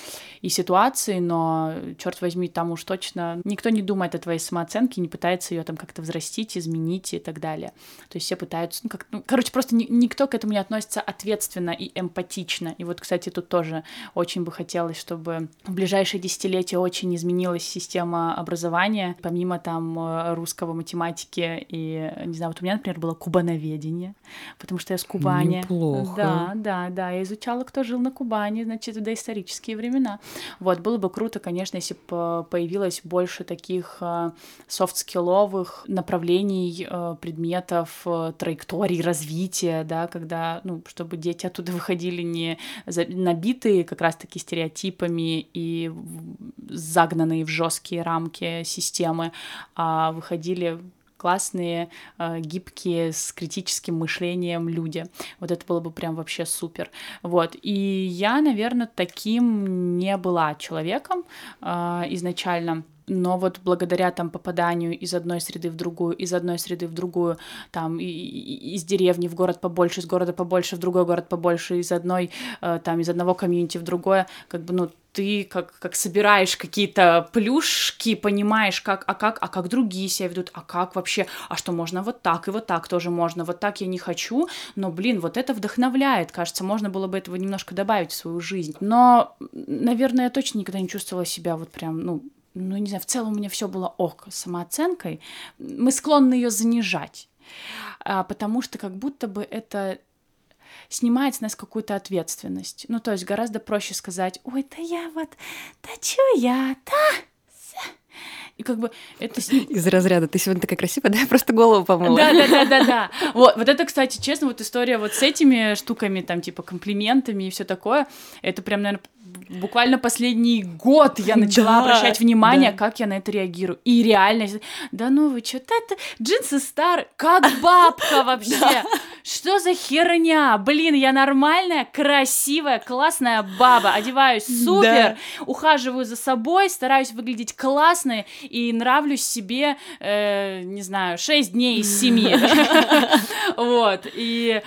и 0.42 0.48
ситуаций, 0.50 1.20
но, 1.20 1.74
черт 1.96 2.20
возьми, 2.20 2.48
там 2.48 2.72
уж 2.72 2.84
точно 2.84 3.40
никто 3.44 3.70
не 3.70 3.82
думает 3.82 4.14
о 4.18 4.20
твоей 4.20 4.38
самооценке, 4.38 5.00
не 5.00 5.08
пытается 5.08 5.54
ее 5.54 5.62
там 5.64 5.76
как-то 5.76 6.02
взрастить, 6.02 6.56
изменить 6.56 7.14
и 7.14 7.18
так 7.18 7.40
далее. 7.40 7.72
То 8.08 8.16
есть 8.16 8.26
все 8.26 8.36
пытаются, 8.36 8.80
ну, 8.84 8.90
как, 8.90 9.06
ну, 9.10 9.22
короче, 9.24 9.52
просто 9.52 9.74
ни- 9.74 9.86
никто 9.88 10.26
к 10.26 10.34
этому 10.34 10.52
не 10.52 10.58
относится 10.58 11.00
ответственно 11.00 11.70
и 11.70 11.90
эмпатично. 11.98 12.74
И 12.78 12.84
вот, 12.84 13.00
кстати, 13.00 13.30
тут 13.30 13.48
тоже 13.48 13.84
очень 14.14 14.44
бы 14.44 14.52
хотелось, 14.52 14.98
чтобы 14.98 15.48
в 15.64 15.72
ближайшие 15.72 16.20
десятилетия 16.20 16.78
очень 16.78 17.14
изменилась 17.14 17.62
система 17.62 18.34
образования, 18.34 19.16
помимо 19.22 19.58
там 19.58 19.98
э, 19.98 20.34
русского, 20.34 20.72
математики 20.72 21.66
и, 21.68 22.12
не 22.26 22.34
знаю, 22.34 22.52
вот 22.52 22.60
у 22.60 22.64
меня, 22.64 22.74
например, 22.74 22.98
было 22.98 23.14
кубановедение, 23.14 24.14
потому 24.58 24.78
что 24.78 24.94
я 24.94 24.98
с 24.98 25.04
Кубани. 25.04 25.58
Неплохо. 25.58 26.12
Да, 26.16 26.52
да, 26.54 26.90
да, 26.90 27.10
я 27.10 27.22
изучала, 27.22 27.64
кто 27.64 27.82
жил 27.82 27.98
на 27.98 28.10
Кубани, 28.10 28.64
значит, 28.64 28.96
в 28.96 29.00
доисторические 29.00 29.76
времена. 29.76 30.20
Вот, 30.60 30.80
было 30.80 30.98
бы 30.98 31.10
круто, 31.10 31.38
конечно, 31.38 31.76
если 31.76 31.96
бы 32.08 32.44
появилось 32.50 33.00
больше 33.04 33.44
таких 33.44 33.98
э, 34.08 34.30
софт-скилловых 34.66 35.84
направлений, 35.88 36.86
э, 36.88 37.16
предметов, 37.20 38.02
э, 38.06 38.32
траекторий 38.36 39.00
развития, 39.00 39.84
да, 39.84 40.06
когда, 40.06 40.60
ну, 40.64 40.82
чтобы 40.86 41.16
дети 41.16 41.46
оттуда 41.46 41.72
выходили 41.78 42.22
не 42.22 42.58
набитые 42.86 43.84
как 43.84 44.00
раз-таки 44.00 44.38
стереотипами 44.38 45.46
и 45.52 45.92
загнанные 46.68 47.44
в 47.44 47.48
жесткие 47.48 48.02
рамки 48.02 48.62
системы, 48.64 49.32
а 49.74 50.12
выходили 50.12 50.80
классные, 51.16 51.90
э, 52.18 52.40
гибкие, 52.40 53.12
с 53.12 53.32
критическим 53.32 53.96
мышлением 53.96 54.68
люди. 54.68 55.06
Вот 55.40 55.50
это 55.50 55.66
было 55.66 55.80
бы 55.80 55.90
прям 55.90 56.14
вообще 56.14 56.46
супер. 56.46 56.90
Вот. 57.22 57.56
И 57.60 58.06
я, 58.06 58.40
наверное, 58.40 58.88
таким 58.94 59.98
не 59.98 60.16
была 60.16 60.54
человеком 60.54 61.24
изначально. 61.60 62.84
Но 63.08 63.38
вот 63.38 63.60
благодаря 63.64 64.10
там 64.10 64.30
попаданию 64.30 64.98
из 64.98 65.14
одной 65.14 65.40
среды 65.40 65.70
в 65.70 65.76
другую, 65.76 66.16
из 66.16 66.32
одной 66.32 66.58
среды 66.58 66.86
в 66.86 66.92
другую, 66.92 67.38
там 67.70 67.98
и- 67.98 68.04
и- 68.04 68.74
из 68.74 68.84
деревни 68.84 69.28
в 69.28 69.34
город 69.34 69.60
побольше, 69.60 70.00
из 70.00 70.06
города 70.06 70.32
побольше, 70.32 70.76
в 70.76 70.78
другой 70.78 71.04
город 71.04 71.28
побольше, 71.28 71.78
из 71.78 71.92
одной, 71.92 72.30
э, 72.60 72.80
там, 72.82 73.00
из 73.00 73.08
одного 73.08 73.34
комьюнити 73.34 73.78
в 73.78 73.82
другое, 73.82 74.26
как 74.48 74.62
бы, 74.62 74.74
ну, 74.74 74.90
ты 75.12 75.44
как, 75.44 75.76
как 75.80 75.96
собираешь 75.96 76.56
какие-то 76.56 77.28
плюшки, 77.32 78.14
понимаешь, 78.14 78.80
как, 78.80 79.04
а 79.06 79.14
как, 79.14 79.38
а 79.40 79.48
как 79.48 79.68
другие 79.68 80.08
себя 80.08 80.28
ведут, 80.28 80.50
а 80.52 80.60
как 80.60 80.94
вообще, 80.94 81.26
а 81.48 81.56
что 81.56 81.72
можно 81.72 82.02
вот 82.02 82.22
так 82.22 82.46
и 82.46 82.50
вот 82.50 82.66
так 82.66 82.86
тоже 82.86 83.10
можно, 83.10 83.44
вот 83.44 83.58
так 83.58 83.80
я 83.80 83.86
не 83.86 83.98
хочу, 83.98 84.48
но, 84.76 84.92
блин, 84.92 85.20
вот 85.20 85.36
это 85.36 85.54
вдохновляет, 85.54 86.30
кажется, 86.30 86.62
можно 86.62 86.88
было 86.88 87.06
бы 87.08 87.18
этого 87.18 87.36
немножко 87.36 87.74
добавить 87.74 88.12
в 88.12 88.14
свою 88.14 88.40
жизнь. 88.40 88.76
Но, 88.80 89.36
наверное, 89.52 90.24
я 90.24 90.30
точно 90.30 90.58
никогда 90.58 90.80
не 90.80 90.88
чувствовала 90.88 91.24
себя 91.24 91.56
вот 91.56 91.70
прям, 91.70 92.00
ну, 92.00 92.22
ну, 92.54 92.76
не 92.76 92.86
знаю, 92.86 93.02
в 93.02 93.06
целом 93.06 93.32
у 93.32 93.36
меня 93.36 93.48
все 93.48 93.68
было 93.68 93.94
ок 93.98 94.26
с 94.30 94.36
самооценкой. 94.36 95.20
Мы 95.58 95.92
склонны 95.92 96.34
ее 96.34 96.50
занижать, 96.50 97.28
а, 98.00 98.24
потому 98.24 98.62
что 98.62 98.78
как 98.78 98.96
будто 98.96 99.28
бы 99.28 99.42
это 99.42 99.98
снимает 100.88 101.34
с 101.34 101.40
нас 101.40 101.54
какую-то 101.54 101.94
ответственность. 101.94 102.86
Ну, 102.88 103.00
то 103.00 103.12
есть 103.12 103.24
гораздо 103.24 103.60
проще 103.60 103.94
сказать, 103.94 104.40
ой, 104.44 104.64
да 104.76 104.82
я 104.82 105.10
вот, 105.14 105.28
да 105.82 105.90
чё 106.00 106.22
я, 106.36 106.76
да, 106.86 107.10
ся». 107.50 107.80
и 108.56 108.62
как 108.62 108.78
бы 108.78 108.90
это 109.18 109.40
Из 109.40 109.86
разряда 109.86 110.28
«ты 110.28 110.38
сегодня 110.38 110.60
такая 110.60 110.76
красивая, 110.76 111.10
да 111.10 111.18
я 111.18 111.26
просто 111.26 111.52
голову 111.52 111.84
помыла». 111.84 112.16
да, 112.16 112.32
да, 112.32 112.48
да, 112.48 112.64
да, 112.64 112.84
да. 112.84 113.10
Вот, 113.34 113.56
вот 113.56 113.68
это, 113.68 113.84
кстати, 113.84 114.20
честно, 114.20 114.48
вот 114.48 114.60
история 114.60 114.98
вот 114.98 115.14
с 115.14 115.22
этими 115.22 115.74
штуками, 115.74 116.22
там, 116.22 116.40
типа, 116.40 116.62
комплиментами 116.62 117.44
и 117.44 117.50
все 117.50 117.64
такое, 117.64 118.06
это 118.42 118.62
прям, 118.62 118.82
наверное, 118.82 119.04
буквально 119.48 119.98
последний 119.98 120.62
год 120.62 121.18
я 121.18 121.36
начала 121.36 121.78
Да, 121.78 121.80
обращать 121.80 122.20
внимание, 122.20 122.70
да. 122.72 122.76
как 122.76 123.00
я 123.00 123.06
на 123.06 123.16
это 123.18 123.30
реагирую. 123.30 123.78
И 123.84 124.02
реально, 124.02 124.46
да 124.92 125.10
ну 125.10 125.30
вы 125.30 125.42
что, 125.44 125.58
это 125.58 125.96
джинсы 126.22 126.58
старые, 126.60 127.08
как 127.16 127.44
бабка 127.62 128.22
вообще. 128.24 128.84
Что 129.22 129.58
за 129.58 129.74
херня? 129.74 130.56
Блин, 130.58 130.94
я 130.94 131.12
нормальная, 131.12 131.84
красивая, 131.84 132.78
классная 132.78 133.44
баба. 133.58 133.92
Одеваюсь 133.92 134.44
супер, 134.64 135.16
ухаживаю 135.46 136.04
за 136.04 136.16
собой, 136.16 136.70
стараюсь 136.70 137.12
выглядеть 137.12 137.54
классно 137.54 138.24
и 138.42 138.72
нравлюсь 138.72 139.24
себе, 139.24 139.76
э, 140.00 140.62
не 140.62 140.82
знаю, 140.82 141.18
6 141.18 141.52
дней 141.52 141.80
из 141.80 142.00
7. 142.00 142.18
Вот. 143.56 144.06
И 144.14 144.62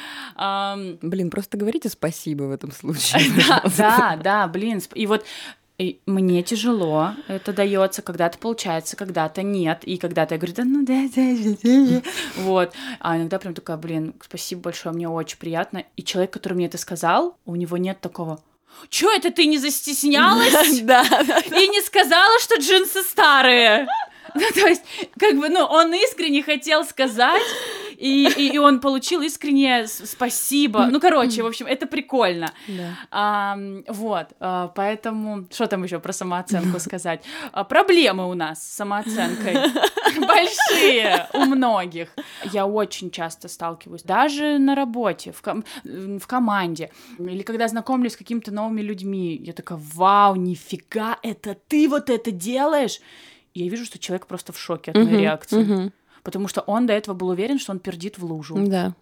Блин, 1.02 1.30
просто 1.30 1.58
говорите 1.58 1.90
спасибо 1.90 2.44
в 2.44 2.52
этом 2.52 2.72
случае. 2.72 3.24
да, 3.48 3.64
да, 3.78 4.20
да, 4.22 4.48
блин. 4.52 4.82
И 4.94 5.08
вот 5.08 5.26
и 5.78 6.00
мне 6.06 6.44
тяжело 6.44 7.16
это 7.28 7.54
дается, 7.54 8.04
когда-то 8.04 8.38
получается, 8.38 8.96
когда-то 8.96 9.42
нет, 9.42 9.80
и 9.84 9.98
когда-то 9.98 10.36
я 10.36 10.40
говорю, 10.40 10.54
да 10.54 10.64
ну 10.64 10.86
да, 10.86 11.10
да, 11.16 11.36
да, 11.36 11.56
да, 11.64 12.02
да». 12.02 12.02
вот, 12.38 12.74
а 13.00 13.18
иногда 13.18 13.40
прям 13.40 13.56
такая, 13.56 13.78
блин, 13.78 14.14
спасибо 14.24 14.62
большое, 14.62 14.94
мне 14.94 15.10
очень 15.10 15.40
приятно, 15.40 15.84
и 15.96 16.04
человек, 16.04 16.32
который 16.34 16.54
мне 16.54 16.68
это 16.68 16.78
сказал, 16.78 17.36
у 17.46 17.56
него 17.56 17.78
нет 17.78 18.00
такого, 18.00 18.40
Чё 18.90 19.12
это 19.12 19.32
ты 19.32 19.46
не 19.46 19.58
застеснялась 19.58 20.80
да. 20.82 21.02
и 21.02 21.68
не 21.68 21.82
сказала, 21.82 22.40
что 22.40 22.56
джинсы 22.60 23.02
старые? 23.04 23.88
Ну, 24.34 24.46
то 24.54 24.66
есть, 24.66 24.84
как 25.20 25.36
бы, 25.38 25.50
ну, 25.50 25.66
он 25.66 25.94
искренне 25.94 26.42
хотел 26.42 26.86
сказать, 26.86 27.42
И, 28.02 28.28
и, 28.36 28.54
и 28.56 28.58
он 28.58 28.80
получил 28.80 29.22
искреннее 29.22 29.88
спасибо. 29.88 30.88
Ну, 30.92 31.00
короче, 31.00 31.44
в 31.44 31.46
общем, 31.46 31.68
это 31.68 31.86
прикольно. 31.86 32.52
Да. 32.68 32.98
А, 33.12 33.58
вот, 33.88 34.28
а, 34.40 34.70
поэтому 34.70 35.46
что 35.52 35.68
там 35.68 35.84
еще 35.84 36.00
про 36.00 36.12
самооценку 36.12 36.80
сказать? 36.80 37.24
А, 37.52 37.64
проблемы 37.64 38.28
у 38.28 38.34
нас 38.34 38.64
с 38.64 38.76
самооценкой 38.76 39.54
большие 40.28 41.28
у 41.34 41.46
многих. 41.46 42.10
Я 42.44 42.66
очень 42.66 43.12
часто 43.12 43.48
сталкиваюсь, 43.48 44.04
даже 44.04 44.58
на 44.58 44.76
работе, 44.76 45.32
в, 45.32 45.42
ком- 45.42 45.64
в 45.84 46.26
команде, 46.26 46.92
или 47.20 47.44
когда 47.44 47.68
знакомлюсь 47.68 48.14
с 48.14 48.18
какими-то 48.18 48.52
новыми 48.52 48.82
людьми, 48.82 49.36
я 49.36 49.54
такая, 49.54 49.80
вау, 49.94 50.36
нифига, 50.36 51.18
это 51.22 51.56
ты 51.68 51.88
вот 51.88 52.10
это 52.10 52.32
делаешь? 52.32 53.00
И 53.54 53.64
я 53.64 53.70
вижу, 53.70 53.86
что 53.86 54.00
человек 54.00 54.28
просто 54.28 54.54
в 54.54 54.60
шоке 54.60 54.92
от 54.92 54.98
моей 54.98 55.10
Мгм, 55.10 55.22
реакции. 55.22 55.64
мгм. 55.64 55.94
Потому 56.24 56.48
что 56.48 56.62
он 56.62 56.86
до 56.86 56.94
этого 56.94 57.16
был 57.16 57.30
уверен, 57.30 57.60
что 57.60 57.72
он 57.72 57.80
пердит 57.80 58.18
в 58.18 58.26
лужу. 58.26 58.56
Да. 58.58 58.94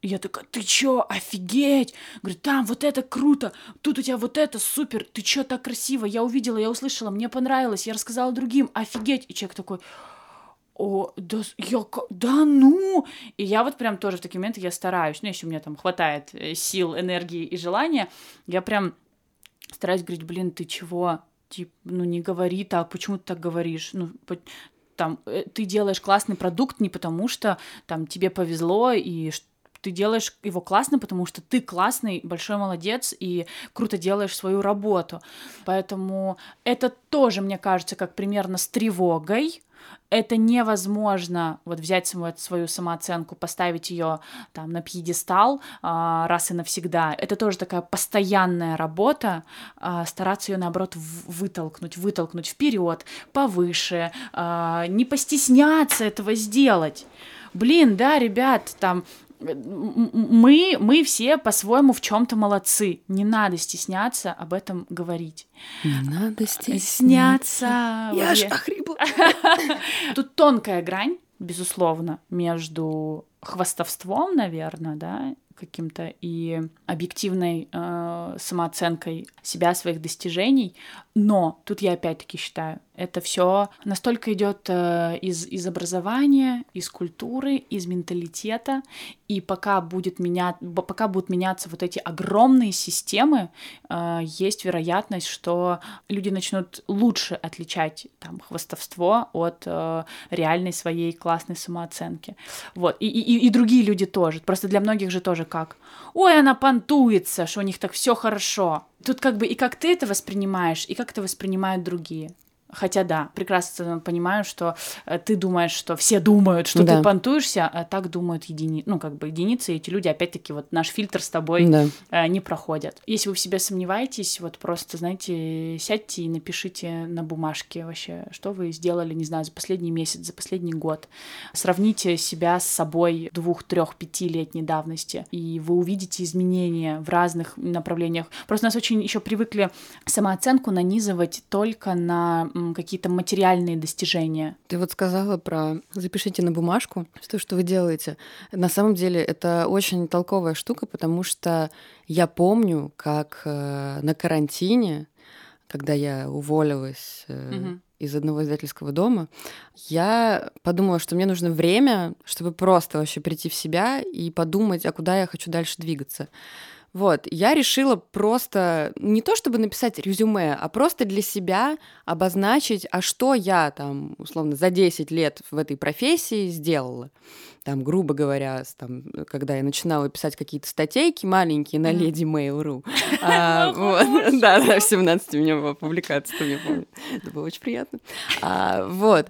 И 0.00 0.08
я 0.08 0.18
такая, 0.18 0.44
ты 0.50 0.62
чё, 0.62 1.04
офигеть? 1.08 1.92
Говорит, 2.22 2.42
там 2.42 2.64
вот 2.66 2.84
это 2.84 3.02
круто, 3.02 3.52
тут 3.82 3.98
у 3.98 4.02
тебя 4.02 4.16
вот 4.16 4.38
это 4.38 4.60
супер, 4.60 5.04
ты 5.12 5.22
чё 5.22 5.42
так 5.42 5.62
красиво, 5.62 6.04
я 6.04 6.22
увидела, 6.22 6.56
я 6.56 6.70
услышала, 6.70 7.10
мне 7.10 7.28
понравилось, 7.28 7.86
я 7.86 7.94
рассказала 7.94 8.30
другим, 8.32 8.70
офигеть. 8.74 9.24
И 9.26 9.34
человек 9.34 9.56
такой, 9.56 9.78
о, 10.74 11.12
да, 11.16 11.42
я, 11.56 11.84
да 12.10 12.44
ну! 12.44 13.06
И 13.36 13.44
я 13.44 13.64
вот 13.64 13.76
прям 13.76 13.98
тоже 13.98 14.18
в 14.18 14.20
такие 14.20 14.38
моменты, 14.38 14.60
я 14.60 14.70
стараюсь, 14.70 15.20
ну, 15.22 15.28
если 15.28 15.46
у 15.46 15.48
меня 15.48 15.58
там 15.58 15.74
хватает 15.74 16.30
э, 16.32 16.54
сил, 16.54 16.96
энергии 16.96 17.44
и 17.44 17.56
желания, 17.56 18.08
я 18.46 18.62
прям 18.62 18.94
стараюсь 19.72 20.04
говорить, 20.04 20.24
блин, 20.24 20.52
ты 20.52 20.64
чего? 20.64 21.22
Типа, 21.48 21.72
ну, 21.82 22.04
не 22.04 22.20
говори 22.20 22.62
так, 22.62 22.88
почему 22.90 23.18
ты 23.18 23.24
так 23.24 23.40
говоришь? 23.40 23.90
Ну, 23.94 24.12
там, 24.98 25.20
э, 25.24 25.44
ты 25.54 25.64
делаешь 25.64 26.00
классный 26.00 26.36
продукт 26.36 26.80
не 26.80 26.90
потому, 26.90 27.28
что 27.28 27.56
там 27.86 28.06
тебе 28.06 28.28
повезло 28.28 28.92
и 28.92 29.30
ты 29.80 29.92
делаешь 29.92 30.36
его 30.42 30.60
классно, 30.60 30.98
потому 30.98 31.24
что 31.24 31.40
ты 31.40 31.60
классный, 31.60 32.20
большой 32.24 32.56
молодец 32.56 33.14
и 33.18 33.46
круто 33.72 33.96
делаешь 33.96 34.36
свою 34.36 34.60
работу. 34.60 35.20
Поэтому 35.64 36.36
это 36.64 36.92
тоже, 37.10 37.40
мне 37.42 37.58
кажется, 37.58 37.94
как 37.94 38.16
примерно 38.16 38.58
с 38.58 38.66
тревогой. 38.66 39.62
Это 40.10 40.36
невозможно 40.36 41.60
вот 41.66 41.80
взять 41.80 42.06
свою, 42.06 42.66
самооценку, 42.66 43.34
поставить 43.34 43.90
ее 43.90 44.20
там 44.52 44.70
на 44.72 44.80
пьедестал 44.80 45.60
а, 45.82 46.26
раз 46.28 46.50
и 46.50 46.54
навсегда. 46.54 47.14
Это 47.16 47.36
тоже 47.36 47.58
такая 47.58 47.82
постоянная 47.82 48.76
работа, 48.76 49.44
а, 49.76 50.06
стараться 50.06 50.52
ее 50.52 50.58
наоборот 50.58 50.94
вытолкнуть, 50.96 51.98
вытолкнуть 51.98 52.46
вперед, 52.46 53.04
повыше, 53.32 54.10
а, 54.32 54.86
не 54.86 55.04
постесняться 55.04 56.04
этого 56.04 56.34
сделать. 56.34 57.06
Блин, 57.52 57.96
да, 57.96 58.18
ребят, 58.18 58.76
там 58.80 59.04
мы, 59.40 60.76
мы 60.80 61.02
все 61.04 61.38
по-своему 61.38 61.92
в 61.92 62.00
чем-то 62.00 62.36
молодцы. 62.36 63.02
Не 63.08 63.24
надо 63.24 63.56
стесняться 63.56 64.32
об 64.32 64.52
этом 64.52 64.86
говорить. 64.90 65.46
Не 65.84 66.00
надо 66.08 66.46
стесняться. 66.46 66.96
Сняться. 66.96 67.66
Я 68.14 68.28
Вот 68.28 68.36
ж 68.36 68.40
я- 68.40 68.48
охрипла. 68.48 68.96
Тут 70.14 70.34
тонкая 70.34 70.82
грань, 70.82 71.18
безусловно, 71.38 72.20
между 72.30 73.26
хвастовством, 73.40 74.34
наверное, 74.34 74.96
да, 74.96 75.34
каким-то 75.58 76.12
и 76.20 76.62
объективной 76.86 77.68
э, 77.72 78.36
самооценкой 78.38 79.26
себя, 79.42 79.74
своих 79.74 80.00
достижений. 80.00 80.74
Но 81.14 81.60
тут 81.64 81.82
я 81.82 81.92
опять-таки 81.92 82.38
считаю, 82.38 82.80
это 82.98 83.20
все 83.20 83.68
настолько 83.84 84.32
идет 84.32 84.68
э, 84.68 85.18
из, 85.22 85.46
из 85.46 85.66
образования, 85.68 86.64
из 86.74 86.90
культуры, 86.90 87.56
из 87.56 87.86
менталитета, 87.86 88.82
и 89.28 89.40
пока 89.40 89.80
будет 89.80 90.18
меня, 90.18 90.56
пока 90.74 91.06
будут 91.06 91.28
меняться 91.28 91.68
вот 91.68 91.84
эти 91.84 92.00
огромные 92.00 92.72
системы, 92.72 93.50
э, 93.88 94.20
есть 94.24 94.64
вероятность, 94.64 95.28
что 95.28 95.78
люди 96.08 96.28
начнут 96.30 96.82
лучше 96.88 97.34
отличать 97.34 98.08
там 98.18 98.40
хвастовство 98.40 99.28
от 99.32 99.62
э, 99.66 100.04
реальной 100.30 100.72
своей 100.72 101.12
классной 101.12 101.54
самооценки. 101.54 102.36
Вот. 102.74 102.96
И, 102.98 103.06
и, 103.06 103.46
и 103.46 103.50
другие 103.50 103.84
люди 103.84 104.06
тоже. 104.06 104.40
Просто 104.40 104.66
для 104.66 104.80
многих 104.80 105.12
же 105.12 105.20
тоже 105.20 105.44
как. 105.48 105.76
Ой, 106.14 106.38
она 106.38 106.54
понтуется, 106.54 107.46
что 107.46 107.60
у 107.60 107.62
них 107.64 107.78
так 107.78 107.92
все 107.92 108.14
хорошо. 108.14 108.86
Тут 109.04 109.20
как 109.20 109.36
бы 109.36 109.46
и 109.46 109.54
как 109.54 109.76
ты 109.76 109.92
это 109.92 110.06
воспринимаешь, 110.06 110.84
и 110.88 110.94
как 110.94 111.10
это 111.10 111.22
воспринимают 111.22 111.82
другие. 111.82 112.32
Хотя 112.70 113.04
да, 113.04 113.30
прекрасно 113.34 113.98
понимаю, 113.98 114.44
что 114.44 114.74
э, 115.06 115.18
ты 115.18 115.36
думаешь, 115.36 115.72
что 115.72 115.96
все 115.96 116.20
думают, 116.20 116.66
что 116.66 116.82
Да. 116.82 116.98
ты 116.98 117.02
понтуешься, 117.02 117.66
а 117.66 117.84
так 117.84 118.10
думают 118.10 118.44
едини... 118.44 118.82
ну, 118.86 118.98
как 118.98 119.16
бы 119.16 119.28
единицы, 119.28 119.72
и 119.72 119.76
эти 119.76 119.90
люди, 119.90 120.08
опять-таки, 120.08 120.52
вот 120.52 120.70
наш 120.70 120.88
фильтр 120.88 121.22
с 121.22 121.30
тобой 121.30 121.64
Да. 121.66 121.86
э, 122.10 122.26
не 122.28 122.40
проходят. 122.40 123.00
Если 123.06 123.28
вы 123.28 123.34
в 123.34 123.38
себе 123.38 123.58
сомневаетесь, 123.58 124.40
вот 124.40 124.58
просто, 124.58 124.96
знаете, 124.96 125.78
сядьте 125.78 126.22
и 126.22 126.28
напишите 126.28 127.06
на 127.06 127.22
бумажке 127.22 127.84
вообще, 127.84 128.26
что 128.30 128.52
вы 128.52 128.72
сделали, 128.72 129.14
не 129.14 129.24
знаю, 129.24 129.44
за 129.44 129.52
последний 129.52 129.90
месяц, 129.90 130.20
за 130.26 130.32
последний 130.32 130.72
год. 130.74 131.08
Сравните 131.52 132.16
себя 132.16 132.60
с 132.60 132.66
собой 132.66 133.30
двух, 133.32 133.62
трех, 133.62 133.96
пятилетней 133.96 134.62
давности, 134.62 135.26
и 135.30 135.60
вы 135.60 135.74
увидите 135.74 136.22
изменения 136.22 137.00
в 137.00 137.08
разных 137.08 137.56
направлениях. 137.56 138.26
Просто 138.46 138.66
нас 138.66 138.76
очень 138.76 139.02
еще 139.02 139.20
привыкли 139.20 139.70
самооценку 140.06 140.70
нанизывать 140.70 141.42
только 141.48 141.94
на 141.94 142.50
какие-то 142.74 143.08
материальные 143.08 143.76
достижения. 143.76 144.56
Ты 144.66 144.78
вот 144.78 144.92
сказала 144.92 145.36
про 145.38 145.76
запишите 145.92 146.42
на 146.42 146.52
бумажку, 146.52 147.06
что, 147.20 147.38
что 147.38 147.56
вы 147.56 147.62
делаете. 147.62 148.16
На 148.52 148.68
самом 148.68 148.94
деле 148.94 149.22
это 149.22 149.66
очень 149.68 150.08
толковая 150.08 150.54
штука, 150.54 150.86
потому 150.86 151.22
что 151.22 151.70
я 152.06 152.26
помню, 152.26 152.92
как 152.96 153.42
э, 153.44 154.00
на 154.02 154.14
карантине, 154.14 155.06
когда 155.66 155.92
я 155.92 156.30
уволилась 156.30 157.24
Мгм. 157.28 157.82
из 157.98 158.14
одного 158.14 158.42
издательского 158.42 158.92
дома, 158.92 159.28
я 159.88 160.50
подумала, 160.62 160.98
что 160.98 161.14
мне 161.14 161.26
нужно 161.26 161.50
время, 161.50 162.14
чтобы 162.24 162.52
просто 162.52 162.98
вообще 162.98 163.20
прийти 163.20 163.48
в 163.48 163.54
себя 163.54 164.00
и 164.00 164.30
подумать, 164.30 164.86
а 164.86 164.92
куда 164.92 165.18
я 165.20 165.26
хочу 165.26 165.50
дальше 165.50 165.74
двигаться. 165.78 166.28
Вот, 166.92 167.26
я 167.30 167.54
решила 167.54 167.96
просто 167.96 168.92
не 168.96 169.20
то 169.20 169.36
чтобы 169.36 169.58
написать 169.58 169.98
резюме, 169.98 170.54
а 170.54 170.68
просто 170.68 171.04
для 171.04 171.22
себя 171.22 171.76
обозначить, 172.06 172.86
а 172.90 173.02
что 173.02 173.34
я 173.34 173.70
там, 173.70 174.14
условно, 174.18 174.56
за 174.56 174.70
10 174.70 175.10
лет 175.10 175.42
в 175.50 175.58
этой 175.58 175.76
профессии 175.76 176.48
сделала. 176.48 177.10
Там, 177.64 177.84
грубо 177.84 178.14
говоря, 178.14 178.62
там, 178.78 179.02
когда 179.26 179.56
я 179.56 179.62
начинала 179.62 180.08
писать 180.08 180.36
какие-то 180.36 180.66
статейки 180.68 181.26
маленькие 181.26 181.80
на. 181.80 181.92
Леди 181.92 182.24
Mail.ru. 182.24 182.84
А, 183.22 183.72
вот. 183.72 184.40
Да, 184.40 184.64
да, 184.64 184.80
в 184.80 184.82
17 184.82 185.34
у 185.34 185.38
меня 185.38 185.56
была 185.56 185.74
публикация, 185.74 186.46
я 186.46 186.58
помню. 186.58 186.86
Это 187.14 187.30
было 187.30 187.44
очень 187.44 187.60
приятно. 187.60 187.98
А, 188.40 188.86
Вот. 188.86 189.28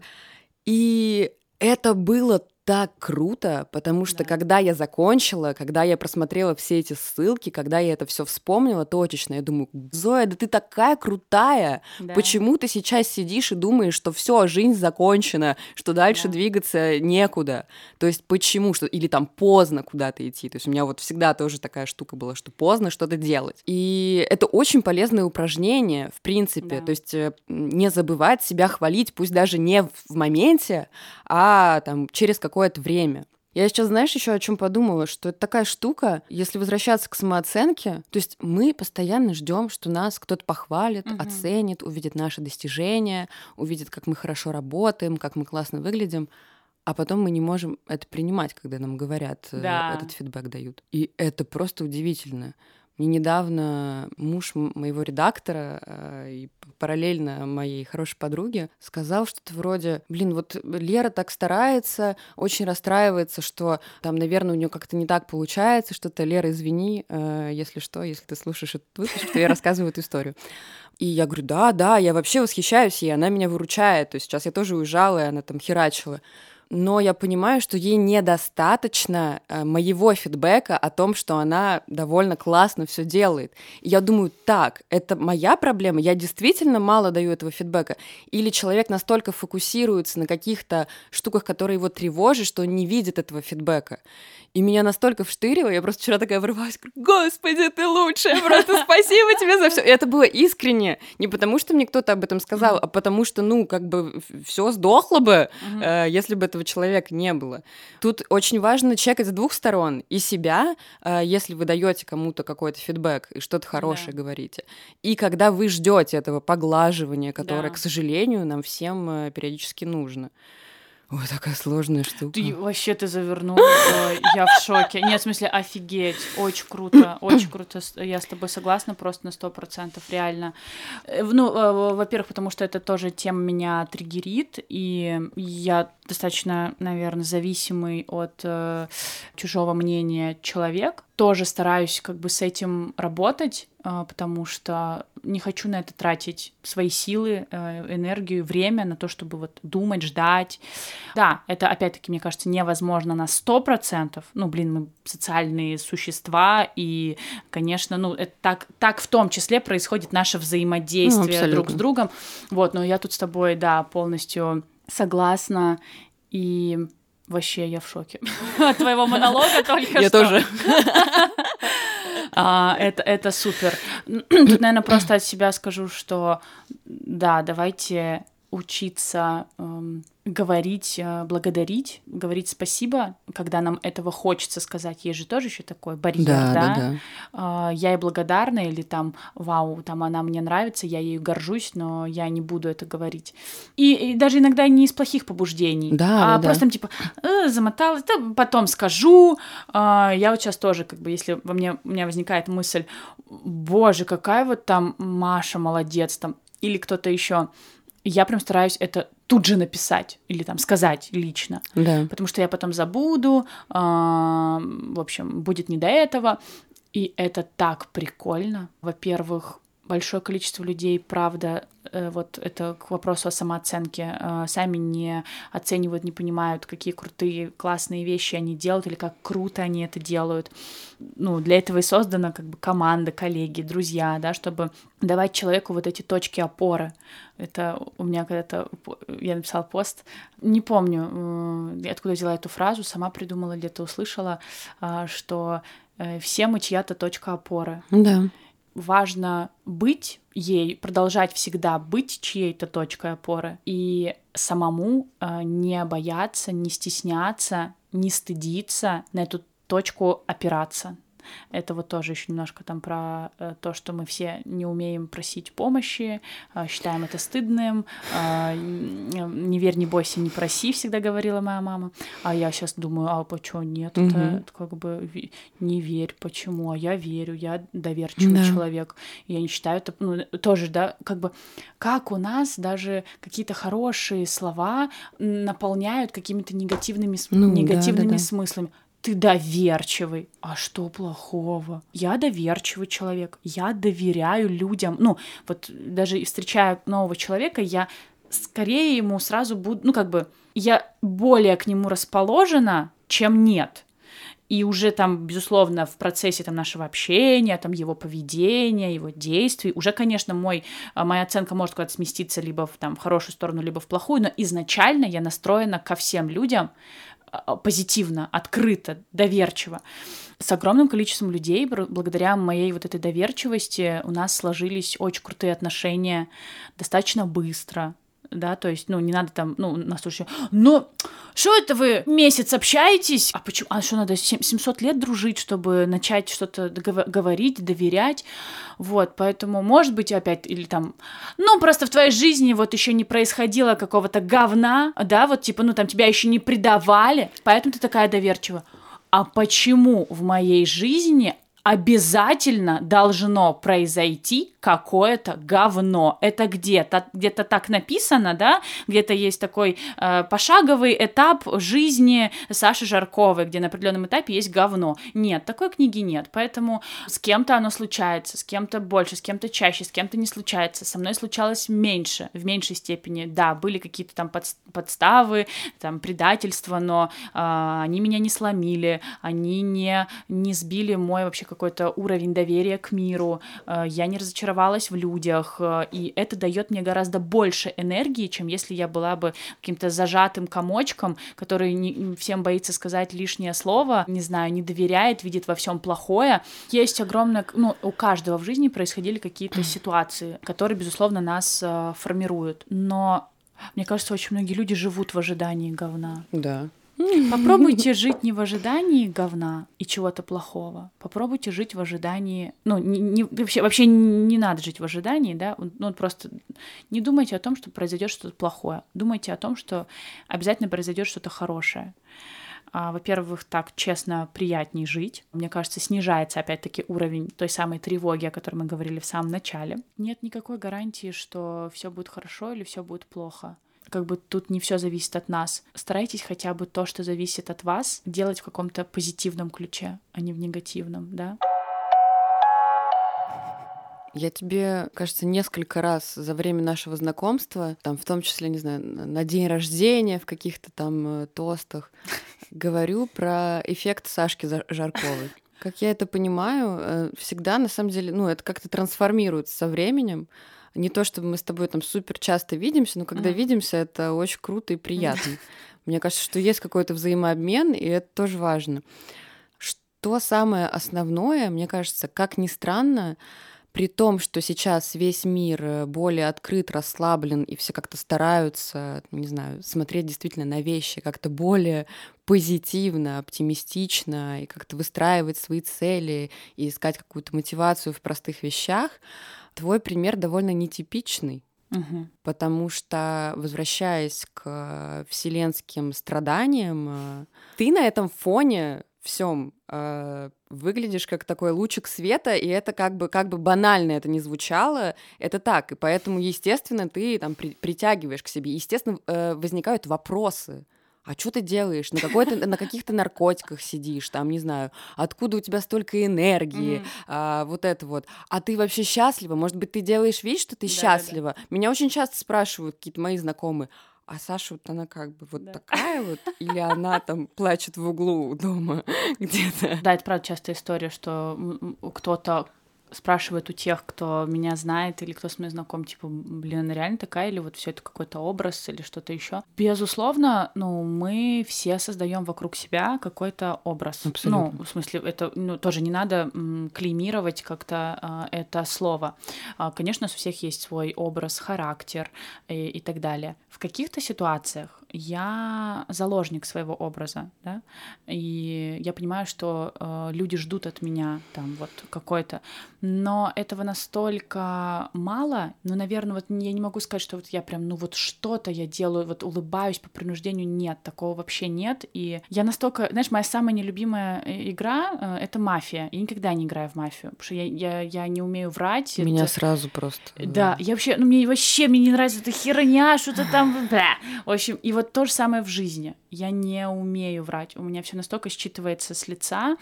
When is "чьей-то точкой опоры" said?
252.20-253.58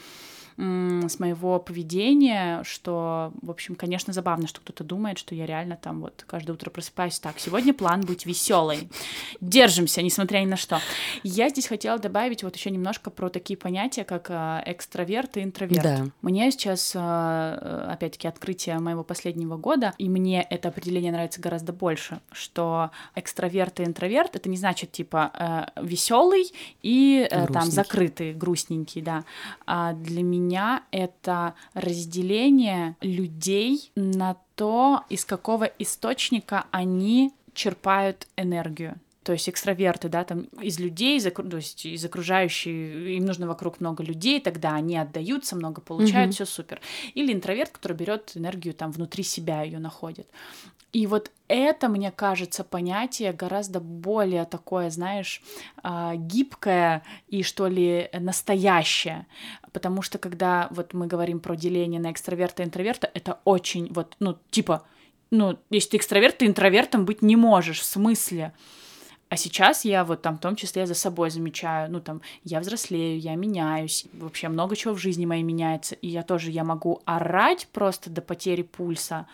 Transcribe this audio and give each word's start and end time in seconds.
с 0.59 1.19
моего 1.19 1.59
поведения, 1.59 2.63
что, 2.65 3.33
в 3.43 3.51
общем, 3.51 3.75
конечно, 3.75 4.15
забавно, 4.15 4.47
что 4.47 4.61
кто-то 4.63 4.85
думает, 4.85 5.19
что 5.19 5.35
я 5.35 5.45
реально 5.45 5.77
там 5.77 6.01
вот 6.01 6.25
каждое 6.27 6.53
утро 6.53 6.71
просыпаюсь 6.71 7.19
так. 7.19 7.39
Сегодня 7.39 7.75
план 7.75 8.01
быть 8.01 8.25
веселой. 8.25 8.89
Держимся, 9.43 10.01
несмотря 10.01 10.39
ни 10.39 10.47
на 10.47 10.57
что. 10.57 10.81
Я 11.23 11.51
здесь 11.51 11.67
хотела 11.67 11.99
добавить 11.99 12.43
вот 12.43 12.57
еще 12.57 12.71
немножко 12.71 13.11
про 13.11 13.29
такие 13.29 13.59
понятия, 13.59 14.05
как 14.05 14.31
э, 14.31 14.63
экстраверт 14.65 15.37
и 15.37 15.43
интроверт. 15.43 15.83
Да. 15.83 16.07
Мне 16.23 16.51
сейчас, 16.51 16.93
э, 16.95 16.99
э, 16.99 17.89
опять-таки, 17.93 18.27
открытие 18.27 18.79
моего 18.79 19.05
последнего 19.05 19.59
года, 19.59 19.93
и 19.99 20.09
мне 20.09 20.41
это 20.43 20.69
определение 20.69 21.13
нравится 21.13 21.41
гораздо 21.41 21.75
больше, 21.75 22.21
что 22.33 22.91
экстраверт 23.15 23.81
и 23.81 23.85
интроверт 23.85 24.37
это 24.37 24.49
не 24.49 24.57
значит 24.57 24.93
типа 24.93 25.71
веселый 25.77 26.53
и 26.83 27.29
там 27.53 27.71
закрытый, 27.71 28.33
грустненький, 28.33 29.03
да. 29.03 29.25
А 29.67 29.93
для 29.93 30.23
меня 30.23 30.46
меня 30.47 30.85
это 30.91 31.55
разделение 31.75 32.97
людей 33.01 33.91
на 33.97 34.37
то, 34.55 35.03
из 35.09 35.25
какого 35.25 35.65
источника 35.65 36.67
они 36.71 37.33
черпают 37.53 38.27
энергию 38.37 38.99
то 39.27 39.33
есть 39.33 39.49
экстраверты, 39.49 40.09
да, 40.09 40.23
там 40.23 40.43
из 40.63 40.79
людей, 40.79 41.17
из, 41.17 41.25
то 41.25 41.57
есть 41.57 41.85
из 41.85 42.05
окружающей, 42.05 43.17
им 43.17 43.25
нужно 43.25 43.49
вокруг 43.49 43.81
много 43.81 44.05
людей, 44.05 44.41
тогда 44.41 44.77
они 44.77 44.97
отдаются, 44.97 45.57
много 45.57 45.81
получают, 45.81 46.31
mm-hmm. 46.31 46.35
все 46.35 46.45
супер. 46.47 46.81
Или 47.15 47.33
интроверт, 47.33 47.73
который 47.73 47.97
берет 47.97 48.37
энергию 48.37 48.73
там 48.73 48.93
внутри 48.93 49.25
себя, 49.25 49.63
ее 49.63 49.81
находит. 49.81 50.29
И 50.93 51.07
вот 51.07 51.31
это, 51.49 51.89
мне 51.89 52.11
кажется, 52.11 52.65
понятие 52.65 53.33
гораздо 53.33 53.81
более 53.81 54.45
такое, 54.45 54.91
знаешь, 54.91 55.43
а, 55.83 56.15
гибкое 56.17 57.03
и, 57.29 57.43
что 57.43 57.67
ли, 57.67 58.09
настоящее. 58.13 59.27
Потому 59.73 60.03
что 60.03 60.19
когда 60.19 60.69
вот 60.71 60.95
мы 60.95 61.07
говорим 61.07 61.41
про 61.41 61.55
деление 61.55 62.01
на 62.01 62.11
экстраверта 62.11 62.63
и 62.63 62.67
интроверта, 62.67 63.11
это 63.13 63.41
очень 63.45 63.93
вот, 63.93 64.17
ну, 64.21 64.39
типа, 64.51 64.85
ну, 65.31 65.59
если 65.71 65.91
ты 65.91 65.97
экстраверт, 65.99 66.39
ты 66.39 66.47
интровертом 66.47 67.05
быть 67.05 67.21
не 67.21 67.37
можешь, 67.37 67.81
в 67.81 67.85
смысле. 67.85 68.53
А 69.29 69.37
сейчас 69.37 69.85
я 69.85 70.05
вот 70.05 70.23
там 70.23 70.37
в 70.37 70.41
том 70.41 70.55
числе 70.55 70.87
за 70.87 70.95
собой 70.95 71.31
замечаю, 71.31 71.91
ну 71.91 72.01
там 72.01 72.23
я 72.45 72.61
взрослею, 72.61 73.19
я 73.19 73.35
меняюсь, 73.35 74.07
вообще 74.13 74.49
много 74.49 74.77
чего 74.77 74.95
в 74.95 74.99
жизни 74.99 75.27
моей 75.27 75.43
меняется, 75.43 75.97
и 75.97 76.07
я 76.07 76.23
тоже, 76.23 76.53
я 76.53 76.63
могу 76.63 77.03
орать 77.07 77.67
просто 77.73 78.09
до 78.09 78.23
потери 78.23 78.63
пульса, 78.63 79.27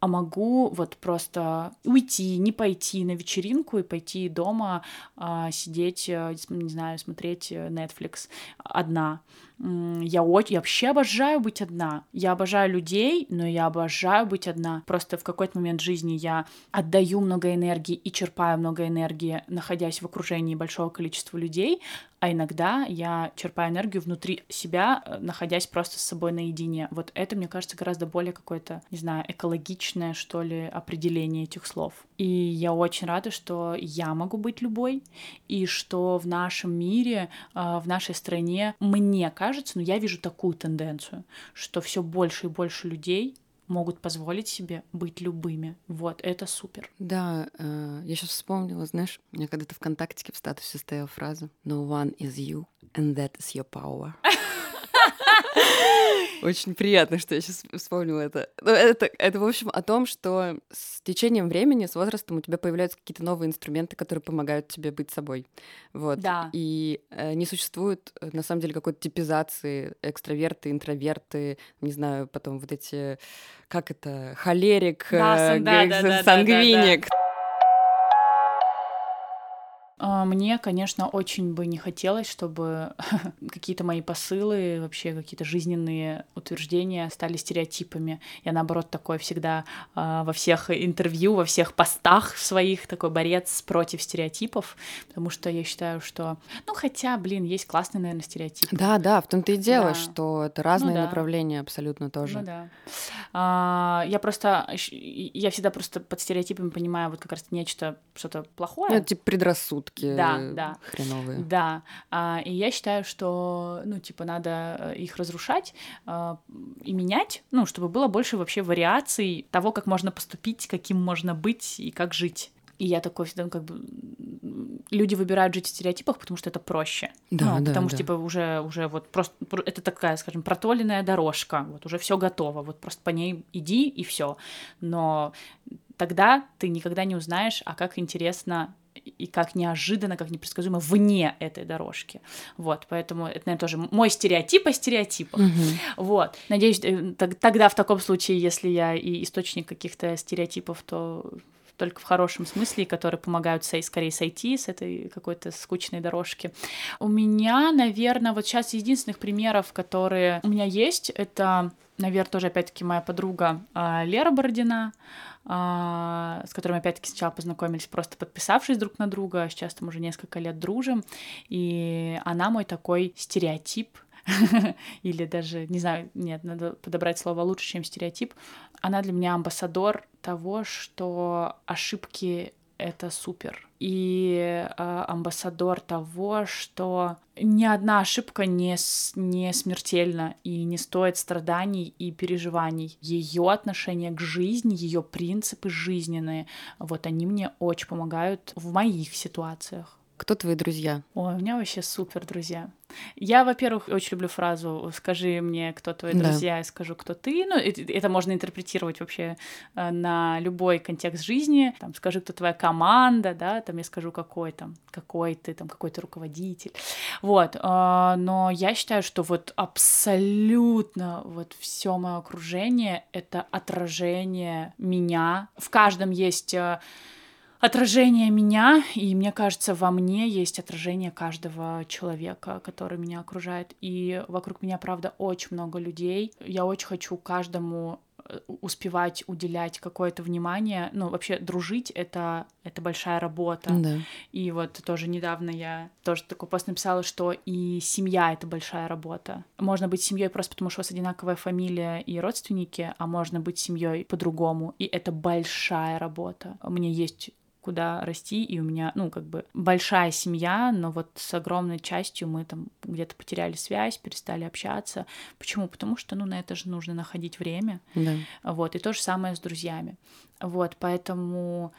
а 0.00 0.06
могу 0.08 0.68
вот 0.68 0.96
просто 0.96 1.72
уйти, 1.84 2.38
не 2.38 2.52
пойти 2.52 3.04
на 3.04 3.12
вечеринку 3.12 3.78
и 3.78 3.82
пойти 3.82 4.28
дома 4.28 4.82
а, 5.16 5.50
сидеть, 5.50 6.08
э, 6.08 6.34
не 6.48 6.68
знаю, 6.68 6.98
смотреть 6.98 7.50
э, 7.50 7.68
Netflix 7.68 8.28
одна. 8.58 9.20
Я, 9.58 10.22
очень, 10.22 10.54
я 10.54 10.60
вообще 10.60 10.88
обожаю 10.88 11.40
быть 11.40 11.62
одна. 11.62 12.04
Я 12.12 12.32
обожаю 12.32 12.70
людей, 12.70 13.26
но 13.30 13.46
я 13.46 13.66
обожаю 13.66 14.26
быть 14.26 14.46
одна. 14.46 14.82
Просто 14.86 15.16
в 15.16 15.24
какой-то 15.24 15.58
момент 15.58 15.80
жизни 15.80 16.12
я 16.12 16.46
отдаю 16.72 17.20
много 17.20 17.54
энергии 17.54 17.94
и 17.94 18.12
черпаю 18.12 18.58
много 18.58 18.86
энергии, 18.86 19.42
находясь 19.48 20.02
в 20.02 20.06
окружении 20.06 20.54
большого 20.54 20.90
количества 20.90 21.38
людей, 21.38 21.80
а 22.18 22.32
иногда 22.32 22.84
я 22.88 23.30
черпаю 23.36 23.70
энергию 23.70 24.02
внутри 24.02 24.42
себя, 24.48 25.02
э, 25.04 25.18
находясь 25.18 25.66
просто 25.66 25.98
с 25.98 26.02
собой 26.02 26.32
наедине. 26.32 26.88
Вот 26.90 27.12
это, 27.14 27.36
мне 27.36 27.46
кажется, 27.46 27.76
гораздо 27.76 28.06
более 28.06 28.32
какое-то, 28.32 28.82
не 28.90 28.98
знаю, 28.98 29.24
экологичное, 29.28 30.14
что 30.14 30.42
ли, 30.42 30.66
определение 30.66 31.44
этих 31.44 31.66
слов. 31.66 31.92
И 32.16 32.26
я 32.26 32.72
очень 32.72 33.06
рада, 33.06 33.30
что 33.30 33.76
я 33.78 34.14
могу 34.14 34.38
быть 34.38 34.62
любой, 34.62 35.02
и 35.46 35.66
что 35.66 36.18
в 36.18 36.26
нашем 36.26 36.72
мире, 36.72 37.28
э, 37.54 37.78
в 37.78 37.86
нашей 37.86 38.14
стране, 38.14 38.74
мне 38.80 39.30
кажется, 39.30 39.45
но 39.74 39.80
ну, 39.80 39.86
я 39.86 39.98
вижу 39.98 40.18
такую 40.18 40.54
тенденцию, 40.54 41.24
что 41.52 41.80
все 41.80 42.02
больше 42.02 42.46
и 42.46 42.50
больше 42.50 42.88
людей 42.88 43.36
могут 43.68 44.00
позволить 44.00 44.48
себе 44.48 44.84
быть 44.92 45.20
любыми. 45.20 45.76
Вот, 45.88 46.20
это 46.22 46.46
супер. 46.46 46.90
Да, 46.98 47.48
э, 47.58 48.02
я 48.04 48.16
сейчас 48.16 48.30
вспомнила, 48.30 48.86
знаешь, 48.86 49.20
у 49.32 49.36
меня 49.36 49.48
когда-то 49.48 49.74
ВКонтакте 49.74 50.32
в 50.32 50.36
статусе 50.36 50.78
стояла 50.78 51.08
фраза 51.08 51.50
«No 51.64 51.86
one 51.86 52.16
is 52.18 52.36
you, 52.36 52.66
and 52.94 53.14
that 53.14 53.32
is 53.38 53.54
your 53.54 53.66
power». 53.68 54.12
Очень 56.42 56.74
приятно, 56.74 57.18
что 57.18 57.34
я 57.34 57.40
сейчас 57.40 57.62
вспомнила 57.74 58.20
это. 58.20 58.48
Ну, 58.62 58.70
это. 58.70 59.10
Это, 59.18 59.40
в 59.40 59.44
общем, 59.44 59.70
о 59.72 59.82
том, 59.82 60.06
что 60.06 60.58
с 60.70 61.00
течением 61.02 61.48
времени, 61.48 61.86
с 61.86 61.94
возрастом 61.94 62.36
у 62.36 62.40
тебя 62.40 62.58
появляются 62.58 62.98
какие-то 62.98 63.24
новые 63.24 63.48
инструменты, 63.48 63.96
которые 63.96 64.22
помогают 64.22 64.68
тебе 64.68 64.90
быть 64.90 65.10
собой. 65.10 65.46
Вот. 65.92 66.20
Да. 66.20 66.50
И 66.52 67.00
э, 67.10 67.34
не 67.34 67.46
существует, 67.46 68.12
э, 68.20 68.30
на 68.32 68.42
самом 68.42 68.60
деле, 68.60 68.74
какой-то 68.74 69.00
типизации 69.00 69.94
экстраверты, 70.02 70.70
интроверты, 70.70 71.58
не 71.80 71.92
знаю, 71.92 72.26
потом 72.26 72.58
вот 72.58 72.70
эти, 72.70 73.18
как 73.68 73.90
это, 73.90 74.34
холерик, 74.36 75.06
да, 75.10 75.56
э, 75.56 75.60
да, 75.60 75.86
да, 75.86 76.22
сангвиник. 76.22 77.00
Да, 77.00 77.08
да, 77.10 77.16
да. 77.18 77.25
Мне, 79.98 80.58
конечно, 80.58 81.08
очень 81.08 81.54
бы 81.54 81.66
не 81.66 81.78
хотелось, 81.78 82.28
чтобы 82.28 82.92
какие-то 83.50 83.82
мои 83.82 84.02
посылы, 84.02 84.78
вообще 84.80 85.14
какие-то 85.14 85.44
жизненные 85.44 86.26
утверждения 86.34 87.08
стали 87.08 87.36
стереотипами. 87.38 88.20
Я, 88.44 88.52
наоборот, 88.52 88.90
такой 88.90 89.16
всегда 89.16 89.64
э, 89.94 90.22
во 90.24 90.32
всех 90.34 90.70
интервью, 90.70 91.34
во 91.34 91.46
всех 91.46 91.72
постах 91.72 92.36
своих 92.36 92.86
такой 92.86 93.08
борец 93.08 93.62
против 93.62 94.02
стереотипов, 94.02 94.76
потому 95.08 95.30
что 95.30 95.48
я 95.48 95.64
считаю, 95.64 96.02
что... 96.02 96.36
Ну, 96.66 96.74
хотя, 96.74 97.16
блин, 97.16 97.44
есть 97.44 97.66
классные, 97.66 98.02
наверное, 98.02 98.22
стереотипы. 98.22 98.76
Да, 98.76 98.98
да, 98.98 99.22
в 99.22 99.28
том-то 99.28 99.52
и 99.52 99.56
дело, 99.56 99.88
Да. 99.88 99.94
что 99.94 100.44
это 100.44 100.62
разные 100.62 100.90
Ну 100.90 100.96
да. 100.96 101.04
направления 101.04 101.60
абсолютно 101.60 102.10
тоже. 102.10 102.40
Ну 102.40 102.44
да. 102.44 102.68
А, 103.32 104.04
я 104.08 104.18
просто... 104.18 104.68
Я 104.90 105.50
всегда 105.50 105.70
просто 105.70 106.00
под 106.00 106.20
стереотипами 106.20 106.68
понимаю 106.68 107.08
вот 107.10 107.20
как 107.20 107.32
раз 107.32 107.46
нечто, 107.50 107.96
что-то 108.14 108.42
плохое. 108.56 108.90
Ну, 108.90 108.96
это 108.96 109.06
типа 109.06 109.22
предрассудки 109.24 109.85
Да, 109.94 110.38
да. 110.52 110.76
хреновые. 110.82 111.38
Да, 111.40 111.82
а, 112.10 112.40
и 112.44 112.52
я 112.52 112.70
считаю, 112.70 113.04
что, 113.04 113.82
ну, 113.84 113.98
типа, 113.98 114.24
надо 114.24 114.76
э, 114.78 114.96
их 114.96 115.16
разрушать 115.16 115.74
а, 116.06 116.38
и 116.82 116.92
менять, 116.92 117.42
ну, 117.50 117.66
чтобы 117.66 117.88
было 117.88 118.08
больше 118.08 118.36
вообще 118.36 118.62
вариаций 118.62 119.46
того, 119.50 119.72
как 119.72 119.86
можно 119.86 120.10
поступить, 120.10 120.66
каким 120.66 121.02
можно 121.02 121.34
быть 121.34 121.80
и 121.80 121.90
как 121.90 122.14
жить. 122.14 122.52
И 122.78 122.86
я 122.86 123.00
такой 123.00 123.26
всегда, 123.26 123.44
ну, 123.44 123.50
как 123.50 123.64
бы, 123.64 123.80
люди 124.90 125.14
выбирают 125.14 125.54
жить 125.54 125.66
в 125.66 125.70
стереотипах, 125.70 126.18
потому 126.18 126.36
что 126.36 126.50
это 126.50 126.60
проще. 126.60 127.10
Да, 127.30 127.58
ну, 127.58 127.64
да, 127.64 127.70
потому 127.70 127.86
да. 127.86 127.90
что, 127.90 127.96
типа, 127.96 128.12
уже, 128.12 128.60
уже 128.60 128.88
вот 128.88 129.08
просто, 129.08 129.34
пр- 129.46 129.62
это 129.64 129.80
такая, 129.80 130.16
скажем, 130.16 130.42
протоленная 130.42 131.02
дорожка, 131.02 131.66
вот 131.70 131.86
уже 131.86 131.98
все 131.98 132.18
готово, 132.18 132.62
вот 132.62 132.80
просто 132.80 133.00
по 133.02 133.10
ней 133.10 133.44
иди 133.52 133.88
и 133.88 134.04
все. 134.04 134.36
Но 134.80 135.32
тогда 135.96 136.46
ты 136.58 136.68
никогда 136.68 137.04
не 137.04 137.16
узнаешь, 137.16 137.62
а 137.64 137.74
как 137.74 137.98
интересно 137.98 138.74
и 139.18 139.26
как 139.26 139.54
неожиданно, 139.54 140.16
как 140.16 140.30
непредсказуемо 140.30 140.78
вне 140.78 141.34
этой 141.38 141.64
дорожки. 141.64 142.20
Вот, 142.56 142.86
поэтому 142.88 143.26
это, 143.26 143.42
наверное, 143.46 143.58
тоже 143.58 143.76
мой 143.76 144.10
стереотип 144.10 144.66
о 144.66 144.72
стереотипах. 144.72 145.40
Мгм. 145.40 145.78
Вот. 145.96 146.36
Надеюсь, 146.48 146.80
э, 146.82 147.14
тогда 147.38 147.68
в 147.68 147.74
таком 147.74 148.00
случае, 148.00 148.38
если 148.38 148.68
я 148.68 148.94
и 148.94 149.22
источник 149.22 149.66
каких-то 149.66 150.16
стереотипов, 150.16 150.82
то 150.82 151.24
только 151.76 152.00
в 152.00 152.04
хорошем 152.04 152.46
смысле, 152.46 152.86
которые 152.86 153.18
помогают 153.18 153.64
сей- 153.64 153.82
скорее 153.82 154.10
сойти 154.10 154.56
с 154.56 154.68
этой 154.68 155.10
какой-то 155.14 155.50
скучной 155.50 156.00
дорожки. 156.00 156.50
У 157.00 157.08
меня, 157.08 157.70
наверное, 157.72 158.32
вот 158.32 158.46
сейчас 158.46 158.74
единственных 158.74 159.18
примеров, 159.18 159.72
которые 159.72 160.40
у 160.42 160.48
меня 160.48 160.64
есть, 160.64 161.10
это, 161.10 161.70
наверное, 161.98 162.30
тоже 162.30 162.46
опять-таки 162.46 162.82
моя 162.82 163.00
подруга 163.02 163.62
а, 163.74 164.04
Лера 164.04 164.30
Бородина, 164.30 164.92
с 165.48 166.52
которой 166.52 166.72
мы 166.72 166.78
опять-таки 166.78 167.08
сначала 167.08 167.30
познакомились, 167.30 167.86
просто 167.86 168.16
подписавшись 168.16 168.78
друг 168.78 168.98
на 168.98 169.06
друга, 169.06 169.44
а 169.44 169.48
сейчас 169.48 169.74
там 169.74 169.88
уже 169.88 170.00
несколько 170.00 170.40
лет 170.40 170.58
дружим, 170.58 171.04
и 171.48 172.20
она 172.24 172.50
мой 172.50 172.64
такой 172.64 173.14
стереотип, 173.16 173.96
или 175.02 175.24
даже, 175.24 175.66
не 175.68 175.78
знаю, 175.78 176.10
нет, 176.14 176.42
надо 176.42 176.72
подобрать 176.72 177.18
слово 177.18 177.42
лучше, 177.42 177.66
чем 177.66 177.84
стереотип. 177.84 178.34
Она 178.80 179.02
для 179.02 179.12
меня 179.12 179.34
амбассадор 179.34 180.06
того, 180.20 180.64
что 180.64 181.56
ошибки— 181.66 182.52
это 182.78 183.10
супер. 183.10 183.68
И 183.78 184.38
э, 184.42 185.04
амбассадор 185.08 185.80
того, 185.80 186.46
что 186.46 187.16
ни 187.40 187.64
одна 187.64 188.00
ошибка 188.00 188.46
не, 188.46 188.76
с- 188.76 189.12
не 189.16 189.52
смертельна 189.52 190.34
и 190.44 190.64
не 190.64 190.78
стоит 190.78 191.16
страданий 191.16 191.94
и 191.98 192.10
переживаний. 192.10 192.96
Ее 193.00 193.50
отношение 193.50 194.10
к 194.12 194.20
жизни, 194.20 194.74
ее 194.74 195.02
принципы 195.02 195.68
жизненные, 195.68 196.46
вот 196.78 197.06
они 197.06 197.26
мне 197.26 197.52
очень 197.58 197.88
помогают 197.88 198.52
в 198.56 198.72
моих 198.72 199.14
ситуациях. 199.14 199.98
Кто 200.16 200.34
твои 200.34 200.54
друзья? 200.54 201.02
Ой, 201.14 201.34
у 201.34 201.38
меня 201.38 201.56
вообще 201.56 201.82
супер 201.82 202.24
друзья. 202.24 202.70
Я, 203.16 203.44
во-первых, 203.44 203.88
очень 203.88 204.12
люблю 204.12 204.28
фразу 204.28 204.90
«скажи 204.94 205.40
мне, 205.42 205.72
кто 205.72 205.92
твои 205.92 206.14
Да. 206.14 206.20
друзья, 206.20 206.58
я 206.58 206.64
скажу, 206.64 206.94
кто 206.94 207.14
ты». 207.14 207.44
Ну, 207.46 207.56
это, 207.56 208.08
можно 208.08 208.32
интерпретировать 208.32 209.00
вообще 209.00 209.36
э, 209.74 209.90
на 209.90 210.38
любой 210.40 210.78
контекст 210.78 211.24
жизни. 211.24 211.74
Там, 211.80 211.94
скажи, 211.94 212.20
кто 212.20 212.32
твоя 212.32 212.54
команда, 212.54 213.34
да, 213.34 213.60
там 213.60 213.76
я 213.76 213.84
скажу, 213.84 214.12
какой 214.12 214.52
там, 214.52 214.76
какой 214.90 215.34
ты, 215.34 215.52
там, 215.52 215.68
какой 215.68 215.90
ты 215.90 216.00
руководитель. 216.00 216.72
Вот. 217.22 217.56
э, 217.56 217.58
Но 218.16 218.50
я 218.52 218.74
считаю, 218.74 219.02
что 219.02 219.22
вот 219.22 219.52
абсолютно 219.56 221.22
вот 221.24 221.54
все 221.58 221.98
мое 221.98 222.16
окружение— 222.18 223.04
это 223.12 223.46
отражение 223.50 224.72
меня. 224.78 225.48
В 225.58 225.68
каждом 225.70 226.10
есть 226.10 226.54
э, 226.54 226.80
отражение 227.60 228.30
меня, 228.30 228.82
и 228.94 229.14
мне 229.14 229.32
кажется, 229.32 229.74
во 229.74 229.90
мне 229.90 230.28
есть 230.28 230.58
отражение 230.58 231.10
каждого 231.10 231.84
человека, 231.86 232.60
который 232.64 232.98
меня 232.98 233.20
окружает. 233.20 233.74
И 233.80 234.24
вокруг 234.28 234.62
меня, 234.62 234.78
правда, 234.78 235.14
очень 235.18 235.48
много 235.52 235.78
людей. 235.78 236.32
Я 236.40 236.64
очень 236.64 236.86
хочу 236.86 237.16
каждому 237.16 238.00
э, 238.28 238.38
успевать 238.60 239.24
уделять 239.26 239.78
какое-то 239.80 240.22
внимание. 240.22 240.90
Ну, 240.92 241.08
вообще, 241.08 241.38
дружить 241.38 241.90
это, 241.90 242.46
это 242.62 242.82
большая 242.82 243.20
работа. 243.20 243.70
Да. 243.72 243.98
И 244.32 244.50
вот 244.50 244.80
тоже 244.84 245.08
недавно 245.08 245.50
я 245.50 245.90
тоже 246.02 246.24
такой 246.24 246.48
пост 246.48 246.66
написала, 246.66 247.02
что 247.02 247.32
и 247.32 247.80
семья— 247.80 248.32
это 248.34 248.46
большая 248.46 248.88
работа. 248.88 249.44
Можно 249.58 249.88
быть 249.88 250.02
семьей 250.02 250.28
просто 250.28 250.54
потому, 250.54 250.70
что 250.70 250.80
у 250.80 250.82
вас 250.82 250.90
одинаковая 250.90 251.36
фамилия 251.36 252.00
и 252.00 252.18
родственники, 252.18 252.94
а 252.98 253.06
можно 253.06 253.40
быть 253.40 253.58
семьей 253.58 254.04
по-другому. 254.04 254.74
И 254.78 254.84
это 254.84 255.10
большая 255.10 255.98
работа. 255.98 256.58
У 256.62 256.70
меня 256.70 256.90
есть 256.90 257.30
куда 257.66 258.00
расти, 258.02 258.44
и 258.44 258.60
у 258.60 258.62
меня, 258.62 258.92
ну, 258.94 259.10
как 259.10 259.24
бы 259.24 259.44
большая 259.52 260.12
семья, 260.12 260.70
но 260.70 260.92
вот 260.92 261.10
с 261.16 261.34
огромной 261.34 261.80
частью 261.80 262.28
мы 262.28 262.44
там 262.44 262.68
где-то 262.84 263.16
потеряли 263.16 263.54
связь, 263.54 263.98
перестали 263.98 264.44
общаться. 264.44 265.04
Почему? 265.36 265.66
Потому 265.66 265.96
что, 265.96 266.14
ну, 266.14 266.26
на 266.26 266.38
это 266.38 266.54
же 266.54 266.68
нужно 266.68 266.94
находить 266.94 267.40
время. 267.40 267.80
Да. 267.96 268.12
Вот, 268.44 268.76
и 268.76 268.78
то 268.78 268.92
же 268.92 269.02
самое 269.02 269.34
с 269.34 269.40
друзьями. 269.40 269.96
Вот, 270.40 270.76
поэтому 270.78 271.72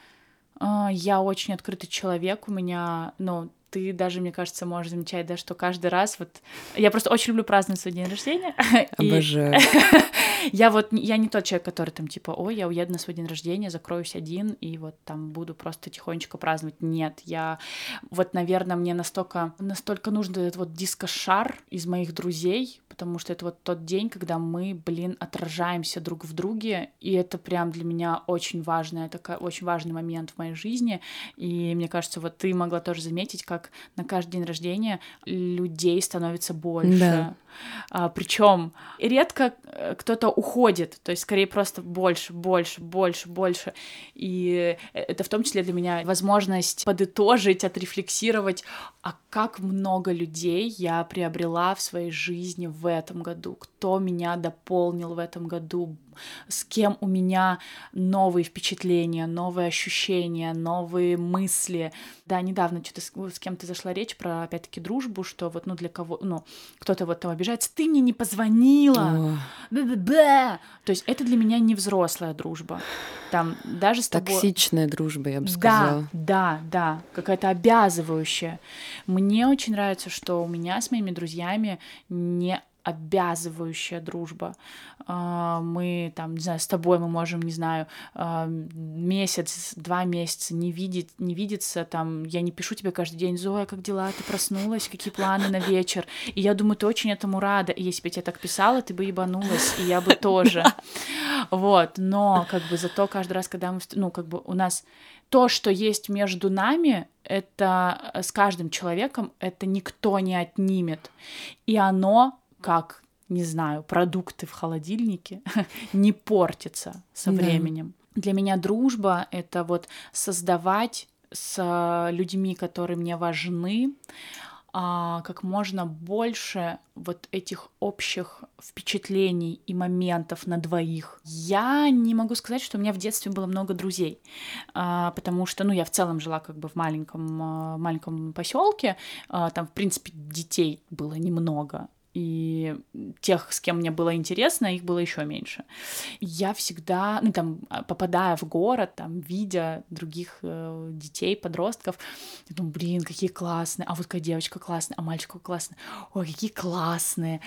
э, 0.59 0.87
я 0.91 1.21
очень 1.21 1.53
открытый 1.53 1.87
человек, 1.87 2.49
у 2.49 2.51
меня, 2.51 3.13
ну, 3.17 3.49
ты 3.77 3.93
даже, 3.93 4.21
мне 4.21 4.31
кажется, 4.31 4.65
можешь 4.65 4.91
замечать, 4.91 5.27
да, 5.27 5.37
что 5.37 5.53
каждый 5.53 5.87
раз 5.91 6.17
вот... 6.17 6.41
Я 6.75 6.89
просто 6.89 7.11
очень 7.11 7.31
люблю 7.31 7.43
праздновать 7.43 7.79
свой 7.79 7.93
день 7.93 8.07
рождения. 8.07 8.55
Обожаю. 8.97 9.59
я 10.51 10.71
вот, 10.71 10.87
я 10.91 11.17
не 11.17 11.29
тот 11.29 11.43
человек, 11.43 11.65
который 11.65 11.91
там 11.91 12.07
типа, 12.07 12.31
ой, 12.31 12.55
я 12.55 12.67
уеду 12.67 12.91
на 12.91 12.97
свой 12.97 13.13
день 13.13 13.27
рождения, 13.27 13.69
закроюсь 13.69 14.15
один 14.15 14.49
и 14.61 14.79
вот 14.79 14.95
там 15.03 15.31
буду 15.31 15.53
просто 15.53 15.91
тихонечко 15.91 16.39
праздновать. 16.39 16.81
Нет, 16.81 17.21
я 17.25 17.59
вот, 18.09 18.33
наверное, 18.33 18.75
мне 18.75 18.95
настолько, 18.95 19.53
настолько 19.59 20.09
нужен 20.09 20.33
этот 20.33 20.55
вот 20.55 20.73
дискошар 20.73 21.55
из 21.69 21.85
моих 21.85 22.15
друзей, 22.15 22.81
потому 22.89 23.19
что 23.19 23.31
это 23.31 23.45
вот 23.45 23.61
тот 23.61 23.85
день, 23.85 24.09
когда 24.09 24.39
мы, 24.39 24.73
блин, 24.73 25.17
отражаемся 25.19 26.01
друг 26.01 26.25
в 26.25 26.33
друге, 26.33 26.89
и 26.99 27.13
это 27.13 27.37
прям 27.37 27.69
для 27.69 27.83
меня 27.83 28.23
очень 28.25 28.63
важный, 28.63 29.05
это 29.05 29.37
очень 29.37 29.67
важный 29.67 29.93
момент 29.93 30.31
в 30.31 30.37
моей 30.39 30.55
жизни, 30.55 30.99
и 31.35 31.75
мне 31.75 31.87
кажется, 31.87 32.19
вот 32.19 32.37
ты 32.37 32.53
могла 32.55 32.79
тоже 32.79 33.03
заметить, 33.03 33.43
как 33.43 33.66
на 33.95 34.03
каждый 34.03 34.31
день 34.31 34.43
рождения 34.43 34.99
людей 35.25 36.01
становится 36.01 36.53
больше. 36.53 36.99
Да. 36.99 37.35
А, 37.89 38.09
причем 38.09 38.73
редко 38.99 39.53
э, 39.63 39.95
кто-то 39.97 40.29
уходит, 40.29 40.99
то 41.03 41.11
есть 41.11 41.23
скорее 41.23 41.47
просто 41.47 41.81
больше, 41.81 42.33
больше, 42.33 42.81
больше, 42.81 43.29
больше. 43.29 43.73
И 44.13 44.77
это 44.93 45.23
в 45.23 45.29
том 45.29 45.43
числе 45.43 45.63
для 45.63 45.73
меня 45.73 46.01
возможность 46.03 46.85
подытожить, 46.85 47.63
отрефлексировать, 47.63 48.63
а 49.01 49.15
как 49.29 49.59
много 49.59 50.11
людей 50.11 50.69
я 50.77 51.03
приобрела 51.03 51.73
в 51.75 51.81
своей 51.81 52.11
жизни 52.11 52.67
в 52.67 52.85
этом 52.85 53.23
году, 53.23 53.55
кто 53.55 53.99
меня 53.99 54.35
дополнил 54.35 55.13
в 55.13 55.19
этом 55.19 55.47
году, 55.47 55.95
с 56.47 56.63
кем 56.63 56.97
у 57.01 57.07
меня 57.07 57.59
новые 57.93 58.43
впечатления, 58.43 59.27
новые 59.27 59.67
ощущения, 59.67 60.53
новые 60.53 61.17
мысли. 61.17 61.91
Да, 62.25 62.41
недавно 62.41 62.83
что-то 62.83 63.01
с, 63.01 63.11
с 63.35 63.39
кем-то 63.39 63.65
зашла 63.65 63.93
речь 63.93 64.15
про, 64.17 64.43
опять-таки, 64.43 64.79
дружбу, 64.79 65.23
что 65.23 65.49
вот, 65.49 65.65
ну, 65.65 65.75
для 65.75 65.89
кого, 65.89 66.19
ну, 66.21 66.43
кто-то 66.79 67.05
вот 67.05 67.19
там 67.19 67.31
обижается, 67.31 67.69
ты 67.73 67.87
мне 67.87 68.01
не 68.01 68.13
позвонила, 68.13 69.37
то 69.69 70.59
есть 70.91 71.03
это 71.07 71.23
для 71.23 71.37
меня 71.37 71.59
не 71.59 71.75
взрослая 71.75 72.33
дружба. 72.33 72.81
Там 73.31 73.57
даже 73.63 74.01
с 74.01 74.09
тобой... 74.09 74.33
Токсичная 74.33 74.87
дружба, 74.87 75.29
я 75.29 75.41
бы 75.41 75.47
сказала. 75.47 76.07
Да, 76.13 76.61
да, 76.61 76.61
да, 76.71 77.01
какая-то 77.13 77.49
обязывающая. 77.49 78.59
Мне 79.05 79.47
очень 79.47 79.73
нравится, 79.73 80.09
что 80.09 80.43
у 80.43 80.47
меня 80.47 80.79
с 80.79 80.91
моими 80.91 81.11
друзьями 81.11 81.79
не 82.09 82.61
обязывающая 82.87 83.99
дружба. 83.99 84.55
А, 85.07 85.59
мы 85.59 86.13
там, 86.15 86.35
не 86.35 86.39
знаю, 86.39 86.59
с 86.61 86.67
тобой 86.67 86.99
мы 86.99 87.09
можем, 87.09 87.41
не 87.41 87.51
знаю, 87.51 87.87
а, 88.13 88.47
месяц, 88.47 89.73
два 89.75 90.05
месяца 90.05 90.55
не 90.55 90.71
видеть, 90.71 91.09
не 91.17 91.35
видеться, 91.35 91.83
там, 91.83 92.23
я 92.23 92.39
не 92.39 92.51
пишу 92.53 92.75
тебе 92.75 92.91
каждый 92.91 93.17
день, 93.17 93.37
Зоя, 93.37 93.65
как 93.65 93.81
дела, 93.81 94.09
ты 94.17 94.23
проснулась, 94.23 94.87
какие 94.87 95.13
планы 95.13 95.49
на 95.49 95.59
вечер, 95.59 96.05
и 96.33 96.39
я 96.39 96.53
думаю, 96.53 96.77
ты 96.77 96.87
очень 96.87 97.11
этому 97.11 97.41
рада, 97.41 97.73
и 97.73 97.83
если 97.83 98.01
бы 98.03 98.07
я 98.07 98.11
тебе 98.13 98.21
так 98.21 98.39
писала, 98.39 98.81
ты 98.81 98.93
бы 98.93 99.03
ебанулась, 99.03 99.75
и 99.79 99.83
я 99.83 99.99
бы 99.99 100.15
тоже, 100.15 100.63
вот, 101.51 101.97
но, 101.97 102.47
как 102.49 102.63
бы, 102.71 102.77
зато 102.77 103.05
каждый 103.07 103.33
раз, 103.33 103.49
когда 103.49 103.73
мы, 103.73 103.81
ну, 103.95 104.11
как 104.11 104.27
бы, 104.29 104.41
у 104.45 104.53
нас 104.53 104.85
то, 105.29 105.49
что 105.49 105.69
есть 105.69 106.07
между 106.07 106.49
нами, 106.49 107.09
это 107.25 108.13
с 108.13 108.31
каждым 108.31 108.69
человеком, 108.69 109.33
это 109.39 109.65
никто 109.65 110.19
не 110.19 110.37
отнимет. 110.37 111.11
И 111.65 111.75
оно 111.75 112.39
как, 112.67 113.01
не 113.29 113.45
знаю, 113.45 113.81
продукты 113.81 114.45
в 114.45 114.51
холодильнике, 114.51 115.41
не 115.93 116.11
портится 116.11 117.01
со 117.13 117.31
Да. 117.31 117.37
временем. 117.37 117.93
Для 118.15 118.33
меня 118.33 118.57
дружба— 118.57 119.27
это 119.31 119.63
вот 119.63 119.87
создавать 120.11 121.07
с 121.31 122.09
людьми, 122.11 122.55
которые 122.55 122.97
мне 122.97 123.15
важны, 123.15 123.93
а, 124.73 125.21
как 125.21 125.43
можно 125.43 125.85
больше 125.85 126.77
вот 126.95 127.29
этих 127.31 127.69
общих 127.79 128.43
впечатлений 128.61 129.61
и 129.65 129.73
моментов 129.73 130.45
на 130.45 130.57
двоих. 130.57 131.21
Я 131.23 131.89
не 131.89 132.13
могу 132.13 132.35
сказать, 132.35 132.61
что 132.61 132.77
у 132.77 132.81
меня 132.81 132.91
в 132.91 132.97
детстве 132.97 133.31
было 133.31 133.45
много 133.45 133.73
друзей, 133.73 134.19
а, 134.73 135.11
потому 135.11 135.45
что, 135.45 135.63
ну, 135.63 135.71
я 135.73 135.83
в 135.85 135.89
целом 135.89 136.19
жила 136.19 136.39
как 136.39 136.57
бы 136.57 136.67
в 136.67 136.75
маленьком, 136.75 137.41
а, 137.41 137.77
маленьком 137.77 138.33
поселке, 138.33 138.97
а, 139.29 139.49
там, 139.51 139.67
в 139.67 139.71
принципе, 139.71 140.11
детей 140.13 140.81
было 140.89 141.13
немного, 141.15 141.87
и 142.17 142.75
тех, 143.21 143.53
с 143.53 143.61
кем 143.61 143.77
мне 143.77 143.91
было 143.91 144.15
интересно, 144.15 144.73
их 144.73 144.83
было 144.83 144.97
еще 144.97 145.23
меньше. 145.23 145.65
Я 146.19 146.55
всегда, 146.55 147.19
ну 147.21 147.31
там, 147.31 147.59
попадая 147.87 148.35
в 148.35 148.43
город, 148.43 148.95
там, 148.95 149.19
видя 149.19 149.83
других 149.91 150.39
э, 150.41 150.89
детей, 150.93 151.35
подростков, 151.35 151.99
я 152.49 152.55
думаю, 152.55 152.73
блин, 152.73 153.01
какие 153.03 153.29
классные, 153.29 153.85
а 153.85 153.93
вот 153.93 154.07
какая 154.07 154.21
девочка 154.21 154.57
классная, 154.57 154.95
а 154.97 155.03
мальчик 155.03 155.39
классный, 155.43 155.77
ой, 156.15 156.25
какие 156.25 156.49
классные, 156.49 157.39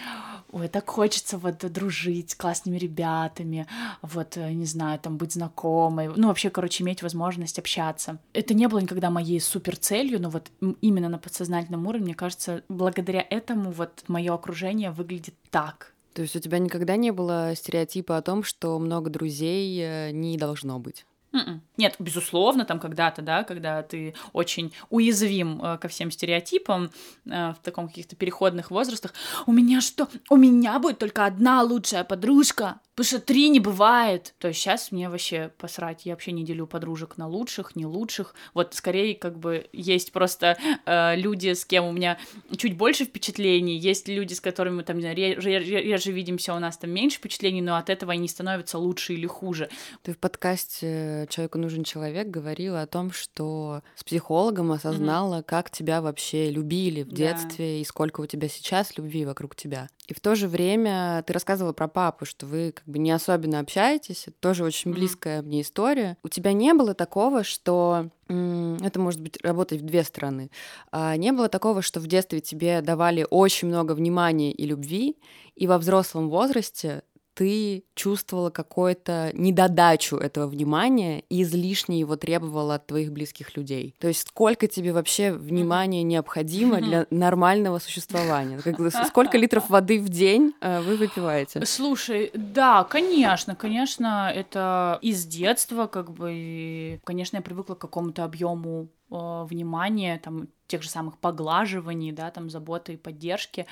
ой, 0.52 0.68
так 0.68 0.88
хочется 0.88 1.36
вот 1.36 1.58
дружить 1.58 2.30
с 2.30 2.34
классными 2.36 2.78
ребятами, 2.78 3.66
вот, 4.02 4.36
э, 4.36 4.52
не 4.52 4.66
знаю, 4.66 5.00
там, 5.00 5.16
быть 5.16 5.32
знакомой, 5.32 6.12
ну, 6.14 6.28
вообще, 6.28 6.48
короче, 6.48 6.84
иметь 6.84 7.02
возможность 7.02 7.58
общаться. 7.58 8.18
Это 8.34 8.54
не 8.54 8.68
было 8.68 8.78
никогда 8.78 9.10
моей 9.10 9.40
супер 9.40 9.76
целью, 9.76 10.20
но 10.20 10.30
вот 10.30 10.52
именно 10.80 11.08
на 11.08 11.18
подсознательном 11.18 11.88
уровне, 11.88 12.04
мне 12.04 12.14
кажется, 12.14 12.62
благодаря 12.68 13.26
этому 13.28 13.72
вот 13.72 14.04
мое 14.06 14.32
окружение 14.32 14.59
выглядит 14.92 15.34
так. 15.50 15.94
То 16.12 16.22
есть 16.22 16.36
у 16.36 16.40
тебя 16.40 16.58
никогда 16.58 16.96
не 16.96 17.12
было 17.12 17.54
стереотипа 17.54 18.16
о 18.16 18.22
том, 18.22 18.42
что 18.42 18.78
много 18.78 19.10
друзей 19.10 19.80
э, 19.80 20.10
не 20.10 20.36
должно 20.36 20.78
быть? 20.78 21.06
Мгм. 21.32 21.62
Нет, 21.76 21.94
безусловно, 21.98 22.64
там 22.64 22.80
когда-то, 22.80 23.22
да, 23.22 23.44
когда 23.44 23.82
ты 23.82 24.14
очень 24.32 24.72
уязвим 24.90 25.62
э, 25.62 25.78
ко 25.78 25.86
всем 25.88 26.10
стереотипам 26.10 26.90
э, 27.26 27.52
в 27.52 27.58
таком 27.62 27.88
каких-то 27.88 28.16
переходных 28.16 28.70
возрастах. 28.70 29.14
У 29.46 29.52
меня 29.52 29.80
что? 29.80 30.08
У 30.28 30.36
меня 30.36 30.78
будет 30.80 30.98
только 30.98 31.24
одна 31.24 31.62
лучшая 31.62 32.02
подружка, 32.02 32.80
потому 32.96 33.06
что 33.06 33.20
три 33.20 33.48
не 33.48 33.60
бывает. 33.60 34.34
То 34.38 34.48
есть 34.48 34.60
сейчас 34.60 34.90
мне 34.90 35.08
вообще 35.08 35.52
посрать, 35.56 36.04
я 36.04 36.14
вообще 36.14 36.32
не 36.32 36.44
делю 36.44 36.66
подружек 36.66 37.16
на 37.16 37.28
лучших, 37.28 37.76
не 37.76 37.86
лучших. 37.86 38.34
Вот 38.52 38.74
скорее 38.74 39.14
как 39.14 39.38
бы 39.38 39.68
есть 39.72 40.10
просто 40.10 40.58
э, 40.84 41.16
люди, 41.16 41.52
с 41.54 41.64
кем 41.64 41.84
у 41.84 41.92
меня 41.92 42.18
чуть 42.56 42.76
больше 42.76 43.04
впечатлений, 43.04 43.78
есть 43.78 44.08
люди, 44.08 44.34
с 44.34 44.40
которыми 44.40 44.76
мы 44.76 44.82
там, 44.82 44.96
не 44.96 45.02
знаю, 45.02 45.16
реже- 45.16 45.60
реже 45.60 46.10
видимся, 46.10 46.54
у 46.54 46.58
нас 46.58 46.76
там 46.76 46.90
меньше 46.90 47.18
впечатлений, 47.18 47.62
но 47.62 47.76
от 47.76 47.88
этого 47.88 48.12
они 48.12 48.26
становятся 48.26 48.78
лучше 48.78 49.14
или 49.14 49.26
хуже. 49.26 49.70
Ты 50.02 50.12
в 50.12 50.18
подкасте 50.18 51.19
«Человеку 51.26 51.58
нужен 51.58 51.84
человек» 51.84 52.28
говорила 52.28 52.82
о 52.82 52.86
том, 52.86 53.10
что 53.12 53.82
с 53.96 54.04
психологом 54.04 54.72
осознала, 54.72 55.42
как 55.42 55.70
тебя 55.70 56.00
вообще 56.00 56.50
любили 56.50 57.02
в 57.02 57.08
детстве 57.12 57.80
и 57.80 57.84
сколько 57.84 58.20
у 58.20 58.26
тебя 58.26 58.48
сейчас 58.48 58.96
любви 58.96 59.24
вокруг 59.24 59.54
тебя. 59.56 59.88
И 60.06 60.14
в 60.14 60.20
то 60.20 60.34
же 60.34 60.48
время 60.48 61.22
ты 61.26 61.32
рассказывала 61.32 61.72
про 61.72 61.86
папу, 61.86 62.24
что 62.24 62.44
вы 62.46 62.72
как 62.72 62.84
бы 62.86 62.98
не 62.98 63.12
особенно 63.12 63.60
общаетесь. 63.60 64.24
Это 64.26 64.36
тоже 64.40 64.64
очень 64.64 64.90
Мгм. 64.90 64.98
близкая 65.00 65.42
мне 65.42 65.60
история. 65.60 66.16
У 66.22 66.28
тебя 66.28 66.52
не 66.52 66.74
было 66.74 66.94
такого, 66.94 67.44
что 67.44 68.08
это 68.28 69.00
может 69.00 69.20
быть 69.20 69.38
работать 69.42 69.80
в 69.80 69.84
две 69.84 70.04
стороны. 70.04 70.50
А, 70.92 71.16
Не 71.16 71.32
было 71.32 71.48
такого, 71.48 71.82
что 71.82 71.98
в 72.00 72.06
детстве 72.06 72.40
тебе 72.40 72.80
давали 72.80 73.26
очень 73.28 73.66
много 73.68 73.92
внимания 73.92 74.52
и 74.52 74.66
любви, 74.66 75.16
и 75.56 75.66
во 75.66 75.78
взрослом 75.78 76.28
возрасте 76.30 77.02
ты 77.40 77.84
чувствовала 77.94 78.50
какую-то 78.50 79.30
недодачу 79.32 80.18
этого 80.18 80.46
внимания 80.46 81.20
и 81.30 81.42
излишне 81.42 81.98
его 81.98 82.16
требовала 82.16 82.74
от 82.74 82.86
твоих 82.86 83.12
близких 83.12 83.56
людей. 83.56 83.94
То 83.98 84.08
есть 84.08 84.28
сколько 84.28 84.66
тебе 84.66 84.92
вообще 84.92 85.32
внимания 85.32 86.02
необходимо 86.02 86.82
для 86.82 87.06
нормального 87.08 87.78
существования? 87.78 88.60
Сколько 89.06 89.38
литров 89.38 89.70
воды 89.70 90.00
в 90.00 90.10
день 90.10 90.52
э, 90.60 90.82
вы 90.82 90.96
выпиваете? 90.96 91.64
Слушай, 91.64 92.30
да, 92.34 92.84
конечно, 92.84 93.56
конечно, 93.56 94.30
это 94.34 94.98
из 95.00 95.24
детства, 95.24 95.86
как 95.86 96.10
бы, 96.10 97.00
конечно, 97.04 97.38
я 97.38 97.42
привыкла 97.42 97.74
к 97.74 97.78
какому-то 97.78 98.24
объему 98.24 98.90
э, 99.10 99.46
внимания, 99.48 100.20
там, 100.22 100.48
тех 100.70 100.82
же 100.82 100.88
самых 100.88 101.18
поглаживаний, 101.18 102.12
да, 102.12 102.30
там, 102.30 102.48
заботы 102.48 102.94
и 102.94 102.96
поддержки, 102.96 103.66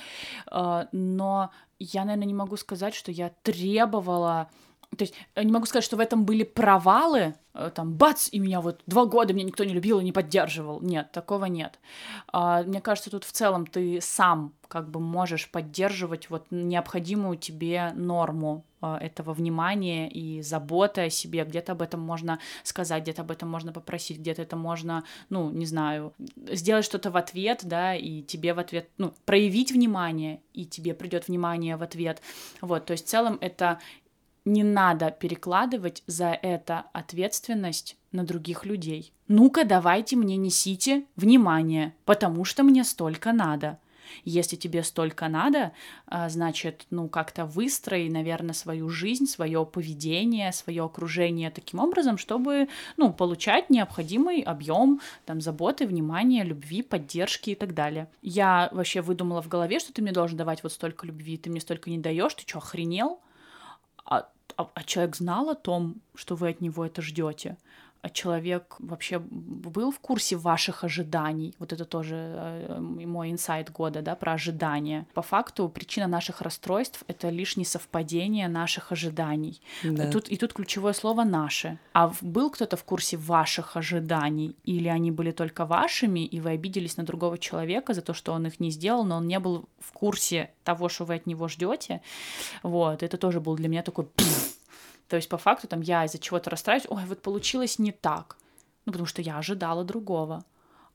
Э, 0.51 0.87
но 0.93 1.51
я, 1.79 2.05
наверное, 2.05 2.27
не 2.27 2.35
могу 2.35 2.57
сказать, 2.57 2.95
что 2.95 3.11
я 3.13 3.31
требовала 3.43 4.51
то 4.97 5.05
есть 5.05 5.15
э, 5.35 5.43
не 5.43 5.53
могу 5.53 5.67
сказать, 5.67 5.85
что 5.85 5.97
в 5.97 6.01
этом 6.01 6.25
были 6.25 6.45
провалы, 6.45 7.35
э, 7.55 7.71
там, 7.75 7.95
бац, 7.95 8.29
и 8.33 8.39
меня 8.39 8.61
вот 8.61 8.83
два 8.87 9.05
года 9.05 9.35
меня 9.35 9.47
никто 9.47 9.65
не 9.65 9.75
любил 9.75 10.01
и 10.01 10.05
не 10.05 10.13
поддерживал. 10.13 10.81
Нет, 10.81 11.13
такого 11.13 11.45
нет. 11.45 11.79
А, 12.33 12.63
мне 12.63 12.81
кажется, 12.81 13.11
тут 13.11 13.25
в 13.25 13.33
целом 13.33 13.67
ты 13.67 14.01
сам 14.01 14.55
как 14.67 14.91
бы 14.91 15.01
можешь 15.01 15.51
поддерживать 15.51 16.31
вот 16.31 16.47
необходимую 16.51 17.37
тебе 17.37 17.93
норму 17.95 18.65
а, 18.81 18.99
этого 18.99 19.35
внимания 19.35 20.09
и 20.09 20.41
заботы 20.43 21.03
о 21.03 21.11
себе. 21.11 21.45
Где-то 21.45 21.73
об 21.73 21.83
этом 21.83 22.01
можно 22.01 22.39
сказать, 22.63 23.03
где-то 23.03 23.23
об 23.23 23.31
этом 23.31 23.49
можно 23.49 23.73
попросить, 23.73 24.19
где-то 24.19 24.43
это 24.43 24.57
можно, 24.57 25.05
ну, 25.29 25.51
не 25.51 25.67
знаю, 25.67 26.15
сделать 26.51 26.85
что-то 26.85 27.11
в 27.11 27.17
ответ, 27.17 27.61
да, 27.63 27.95
и 27.95 28.23
тебе 28.23 28.55
в 28.55 28.59
ответ, 28.59 28.89
ну, 28.97 29.13
проявить 29.27 29.71
внимание, 29.71 30.41
и 30.55 30.65
тебе 30.65 30.95
придет 30.95 31.29
внимание 31.29 31.77
в 31.77 31.83
ответ. 31.83 32.23
Вот, 32.63 32.87
то 32.87 32.93
есть 32.93 33.07
в 33.07 33.09
целом 33.09 33.39
это 33.41 33.81
не 34.49 34.65
надо 34.65 35.11
перекладывать 35.11 36.03
за 36.07 36.31
это 36.31 36.87
ответственность 36.93 37.97
на 38.13 38.25
других 38.25 38.65
людей. 38.65 39.13
Ну-ка, 39.29 39.65
давайте 39.65 40.17
мне 40.17 40.37
несите 40.37 41.05
внимание, 41.17 41.95
потому 42.05 42.45
что 42.45 42.63
мне 42.63 42.83
столько 42.83 43.33
надо. 43.33 43.79
Если 44.25 44.57
тебе 44.57 44.83
столько 44.85 45.29
надо, 45.29 45.73
а, 46.07 46.31
значит, 46.31 46.87
ну, 46.89 47.09
как-то 47.09 47.45
выстрой, 47.45 48.09
наверное, 48.09 48.55
свою 48.55 48.89
жизнь, 48.89 49.27
свое 49.27 49.67
поведение, 49.67 50.51
свое 50.53 50.83
окружение 50.83 51.51
таким 51.51 51.81
образом, 51.81 52.17
чтобы, 52.17 52.69
ну, 52.97 53.13
получать 53.13 53.69
необходимый 53.69 54.41
объем 54.41 55.03
там 55.27 55.43
заботы, 55.43 55.87
внимания, 55.87 56.43
любви, 56.43 56.81
поддержки 56.81 57.51
и 57.51 57.55
так 57.55 57.75
далее. 57.75 58.09
Я 58.23 58.71
вообще 58.73 59.03
выдумала 59.03 59.43
в 59.43 59.49
голове, 59.49 59.79
что 59.79 59.93
ты 59.93 60.01
мне 60.01 60.13
должен 60.13 60.39
давать 60.39 60.63
вот 60.63 60.73
столько 60.73 61.07
любви, 61.07 61.37
ты 61.37 61.51
мне 61.51 61.61
столько 61.61 61.91
не 61.91 61.99
даешь, 61.99 62.33
ты 62.33 62.45
что, 62.47 62.59
охренел? 62.59 63.21
А 64.07 64.31
а, 64.59 64.69
а 64.75 64.83
человек 64.83 65.17
знал 65.17 65.49
о 65.51 65.55
том, 65.55 65.95
что 66.15 66.35
вы 66.35 66.49
от 66.51 66.61
него 66.61 66.85
это 66.85 67.01
ждете? 67.01 67.57
А 68.01 68.11
человек 68.11 68.77
вообще 68.79 69.19
был 69.19 69.91
в 69.91 69.99
курсе 69.99 70.37
ваших 70.37 70.85
ожиданий. 70.85 71.55
Вот 71.59 71.73
это 71.73 71.85
тоже 71.85 72.15
э, 72.17 72.79
мой 72.81 73.33
инсайт 73.33 73.73
года, 73.73 74.03
да, 74.03 74.15
про 74.15 74.35
ожидания. 74.35 75.07
По 75.15 75.23
факту 75.23 75.69
причина 75.69 76.07
наших 76.07 76.41
расстройств— 76.41 77.03
это 77.09 77.29
лишь 77.29 77.57
несовпадение 77.57 78.49
наших 78.49 78.93
ожиданий. 78.93 79.61
Да. 79.83 80.05
И, 80.05 80.13
тут, 80.13 80.29
и 80.29 80.37
тут 80.37 80.53
ключевое 80.53 80.93
слово 80.93 81.25
«наши». 81.25 81.79
А 81.93 82.13
был 82.21 82.51
кто-то 82.51 82.77
в 82.77 82.85
курсе 82.85 83.17
ваших 83.17 83.77
ожиданий? 83.77 84.55
Или 84.63 84.87
они 84.87 85.11
были 85.11 85.33
только 85.33 85.67
вашими, 85.67 86.25
и 86.25 86.41
вы 86.41 86.51
обиделись 86.51 86.97
на 86.99 87.05
другого 87.05 87.37
человека 87.37 87.95
за 87.95 88.03
то, 88.03 88.15
что 88.15 88.33
он 88.33 88.47
их 88.47 88.61
не 88.61 88.71
сделал, 88.71 89.05
но 89.05 89.17
он 89.17 89.27
не 89.27 89.41
был 89.41 89.69
в 89.81 89.93
курсе 89.93 90.51
того, 90.63 90.89
что 90.89 91.05
вы 91.05 91.17
от 91.17 91.27
него 91.27 91.49
ждете? 91.49 92.01
Вот, 92.63 93.03
это 93.03 93.17
тоже 93.17 93.41
был 93.41 93.57
для 93.57 93.69
меня 93.69 93.83
такой 93.83 94.07
то 95.09 95.17
есть 95.17 95.29
по 95.29 95.39
факту 95.39 95.67
там 95.67 95.81
я 95.81 96.05
из-за 96.05 96.19
чего-то 96.19 96.51
расстраиваюсь, 96.51 96.87
ой, 96.91 97.05
вот 97.07 97.23
получилось 97.23 97.79
не 97.79 97.93
так, 97.93 98.37
ну 98.85 98.93
потому 98.93 99.07
что 99.07 99.23
я 99.23 99.39
ожидала 99.39 99.85
другого. 99.85 100.45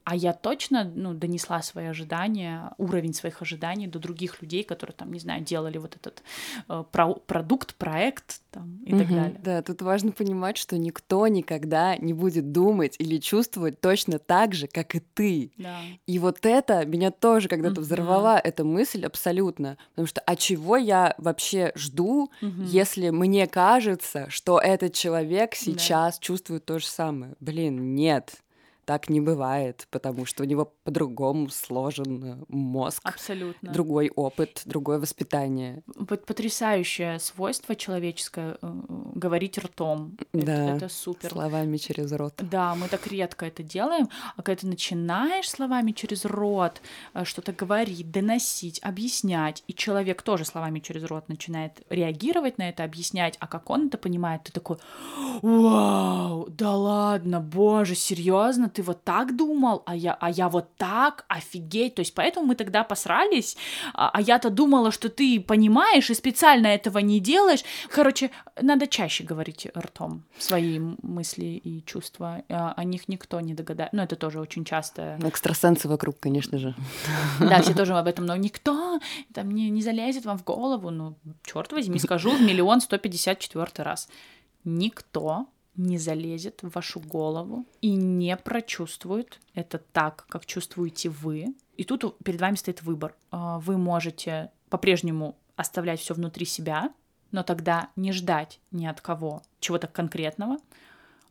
А 0.06 0.16
я 0.16 0.34
точно, 0.34 0.84
ну, 0.84 1.14
донесла 1.14 1.62
свои 1.62 1.86
ожидания, 1.86 2.74
уровень 2.78 3.14
своих 3.14 3.42
ожиданий 3.42 3.88
до 3.88 4.00
других 4.00 4.42
людей, 4.42 4.64
которые 4.64 4.96
там, 4.96 5.14
не 5.14 5.20
знаю, 5.20 5.44
делали 5.44 5.78
вот 5.78 5.96
этот 5.96 6.24
э, 6.68 6.84
про 6.92 7.14
продукт, 7.14 7.76
проект 7.76 8.42
там, 8.52 8.84
и 8.86 8.94
угу, 8.94 9.00
так 9.00 9.10
далее. 9.10 9.40
Да, 9.44 9.62
тут 9.62 9.82
важно 9.82 10.12
понимать, 10.12 10.58
что 10.58 10.78
никто 10.78 11.28
никогда 11.28 11.96
не 11.98 12.14
будет 12.14 12.52
думать 12.52 12.96
или 13.00 13.18
чувствовать 13.18 13.80
точно 13.80 14.20
так 14.20 14.54
же, 14.54 14.68
как 14.68 14.96
и 14.96 15.00
ты. 15.00 15.52
Да. 15.58 15.80
И 16.06 16.20
вот 16.20 16.46
это 16.46 16.86
меня 16.86 17.12
тоже 17.12 17.48
когда-то 17.48 17.76
угу. 17.76 17.82
взорвала 17.82 18.38
эта 18.40 18.66
мысль 18.66 19.06
абсолютно, 19.06 19.78
потому 19.92 20.08
что 20.08 20.22
а 20.22 20.36
чего 20.36 20.76
я 20.76 21.16
вообще 21.18 21.72
жду, 21.76 22.30
угу. 22.42 22.62
если 22.64 23.10
мне 23.10 23.48
кажется, 23.48 24.30
что 24.30 24.60
этот 24.60 24.94
человек 24.94 25.56
сейчас 25.56 26.18
да. 26.18 26.22
чувствует 26.22 26.66
то 26.66 26.80
же 26.80 26.88
самое? 26.88 27.36
Блин, 27.40 27.96
нет 27.96 28.36
так 28.86 29.10
не 29.10 29.22
бывает, 29.22 29.88
потому 29.90 30.26
что 30.26 30.44
у 30.44 30.46
него 30.46 30.74
по-другому 30.84 31.50
сложен 31.50 32.24
э, 32.24 32.44
мозг. 32.48 33.00
Абсолютно. 33.04 33.72
Другой 33.72 34.10
опыт, 34.16 34.62
другое 34.66 35.00
воспитание. 35.00 35.84
Потрясающее 36.08 37.20
свойство 37.20 37.76
человеческое 37.76 38.58
э, 38.62 38.82
говорить 39.16 39.58
ртом. 39.58 40.18
Да. 40.34 40.76
Это, 40.76 40.86
это 40.86 40.90
супер. 40.90 41.30
Словами 41.30 41.78
через 41.78 42.12
рот. 42.12 42.34
Да, 42.38 42.76
мы 42.76 42.88
так 42.88 43.08
редко 43.08 43.46
это 43.46 43.64
делаем. 43.64 44.10
А 44.36 44.42
когда 44.42 44.62
ты 44.62 44.68
начинаешь 44.68 45.50
словами 45.50 45.92
через 45.92 46.26
рот 46.26 46.82
э, 47.14 47.24
что-то 47.24 47.54
говорить, 47.54 48.12
доносить, 48.12 48.80
объяснять, 48.84 49.64
и 49.68 49.74
человек 49.74 50.22
тоже 50.22 50.46
словами 50.46 50.80
через 50.80 51.04
рот 51.04 51.30
начинает 51.30 51.82
реагировать 51.90 52.58
на 52.58 52.70
это, 52.70 52.84
объяснять, 52.84 53.38
а 53.40 53.48
как 53.48 53.70
он 53.70 53.88
это 53.88 53.98
понимает, 53.98 54.44
ты 54.44 54.52
такой, 54.52 54.78
вау, 55.42 56.48
да 56.50 56.76
ладно, 56.76 57.40
боже, 57.40 57.96
серьезно, 57.96 58.70
ты 58.74 58.82
вот 58.82 59.04
так 59.04 59.36
думал, 59.36 59.84
а 59.86 59.96
я, 59.96 60.14
а 60.20 60.30
я 60.30 60.50
вот 60.50 60.76
так, 60.78 61.26
офигеть. 61.28 61.96
То 61.96 62.02
есть 62.02 62.14
поэтому 62.14 62.48
мы 62.48 62.56
тогда 62.56 62.84
посрались, 62.84 63.58
а, 63.94 64.10
а 64.10 64.22
я-то 64.22 64.50
думала, 64.50 64.92
что 64.92 65.10
ты 65.10 65.40
понимаешь 65.40 66.10
и 66.10 66.14
специально 66.14 66.68
этого 66.68 67.00
не 67.00 67.20
делаешь. 67.20 67.64
Короче, 67.90 68.32
надо 68.62 68.88
чаще 68.88 69.24
говорить 69.24 69.68
ртом 69.78 70.24
свои 70.38 70.80
мысли 70.80 71.62
и 71.64 71.84
чувства. 71.86 72.44
А, 72.50 72.74
о 72.76 72.84
них 72.84 73.08
никто 73.08 73.40
не 73.40 73.54
догадается. 73.54 73.96
Ну, 73.96 74.04
это 74.04 74.16
тоже 74.16 74.40
очень 74.40 74.66
часто. 74.66 75.18
Экстрасенсы 75.24 75.88
вокруг, 75.88 76.20
конечно 76.20 76.58
же. 76.58 76.76
Да, 77.40 77.62
все 77.62 77.74
тоже 77.76 77.94
об 77.94 78.08
этом, 78.08 78.26
но 78.26 78.36
никто 78.36 79.00
там 79.34 79.52
не, 79.52 79.70
не 79.70 79.82
залезет 79.82 80.26
вам 80.26 80.38
в 80.38 80.44
голову. 80.44 80.90
Ну, 80.90 81.16
черт 81.44 81.72
возьми, 81.72 82.00
скажу 82.00 82.32
в 82.32 82.42
миллион 82.42 82.82
сто 82.82 82.98
пятьдесят 82.98 83.40
четвертый 83.40 83.82
раз. 83.82 84.10
Никто 84.64 85.48
не 85.76 85.98
залезет 85.98 86.62
в 86.62 86.70
вашу 86.70 87.00
голову 87.00 87.66
и 87.82 87.96
не 87.96 88.36
прочувствует 88.38 89.40
это 89.54 89.78
так, 89.78 90.26
как 90.30 90.46
чувствуете 90.46 91.10
вы. 91.10 91.56
И 91.78 91.84
тут 91.84 92.18
перед 92.20 92.40
вами 92.40 92.56
стоит 92.56 92.84
выбор. 92.84 93.16
А, 93.32 93.60
вы 93.60 93.78
можете 93.78 94.52
по-прежнему 94.70 95.38
оставлять 95.56 96.00
все 96.00 96.14
внутри 96.14 96.46
себя, 96.46 96.94
но 97.32 97.44
тогда 97.44 97.90
не 97.96 98.12
ждать 98.12 98.60
ни 98.72 98.86
от 98.86 99.02
кого 99.02 99.42
чего-то 99.60 99.88
конкретного, 99.88 100.58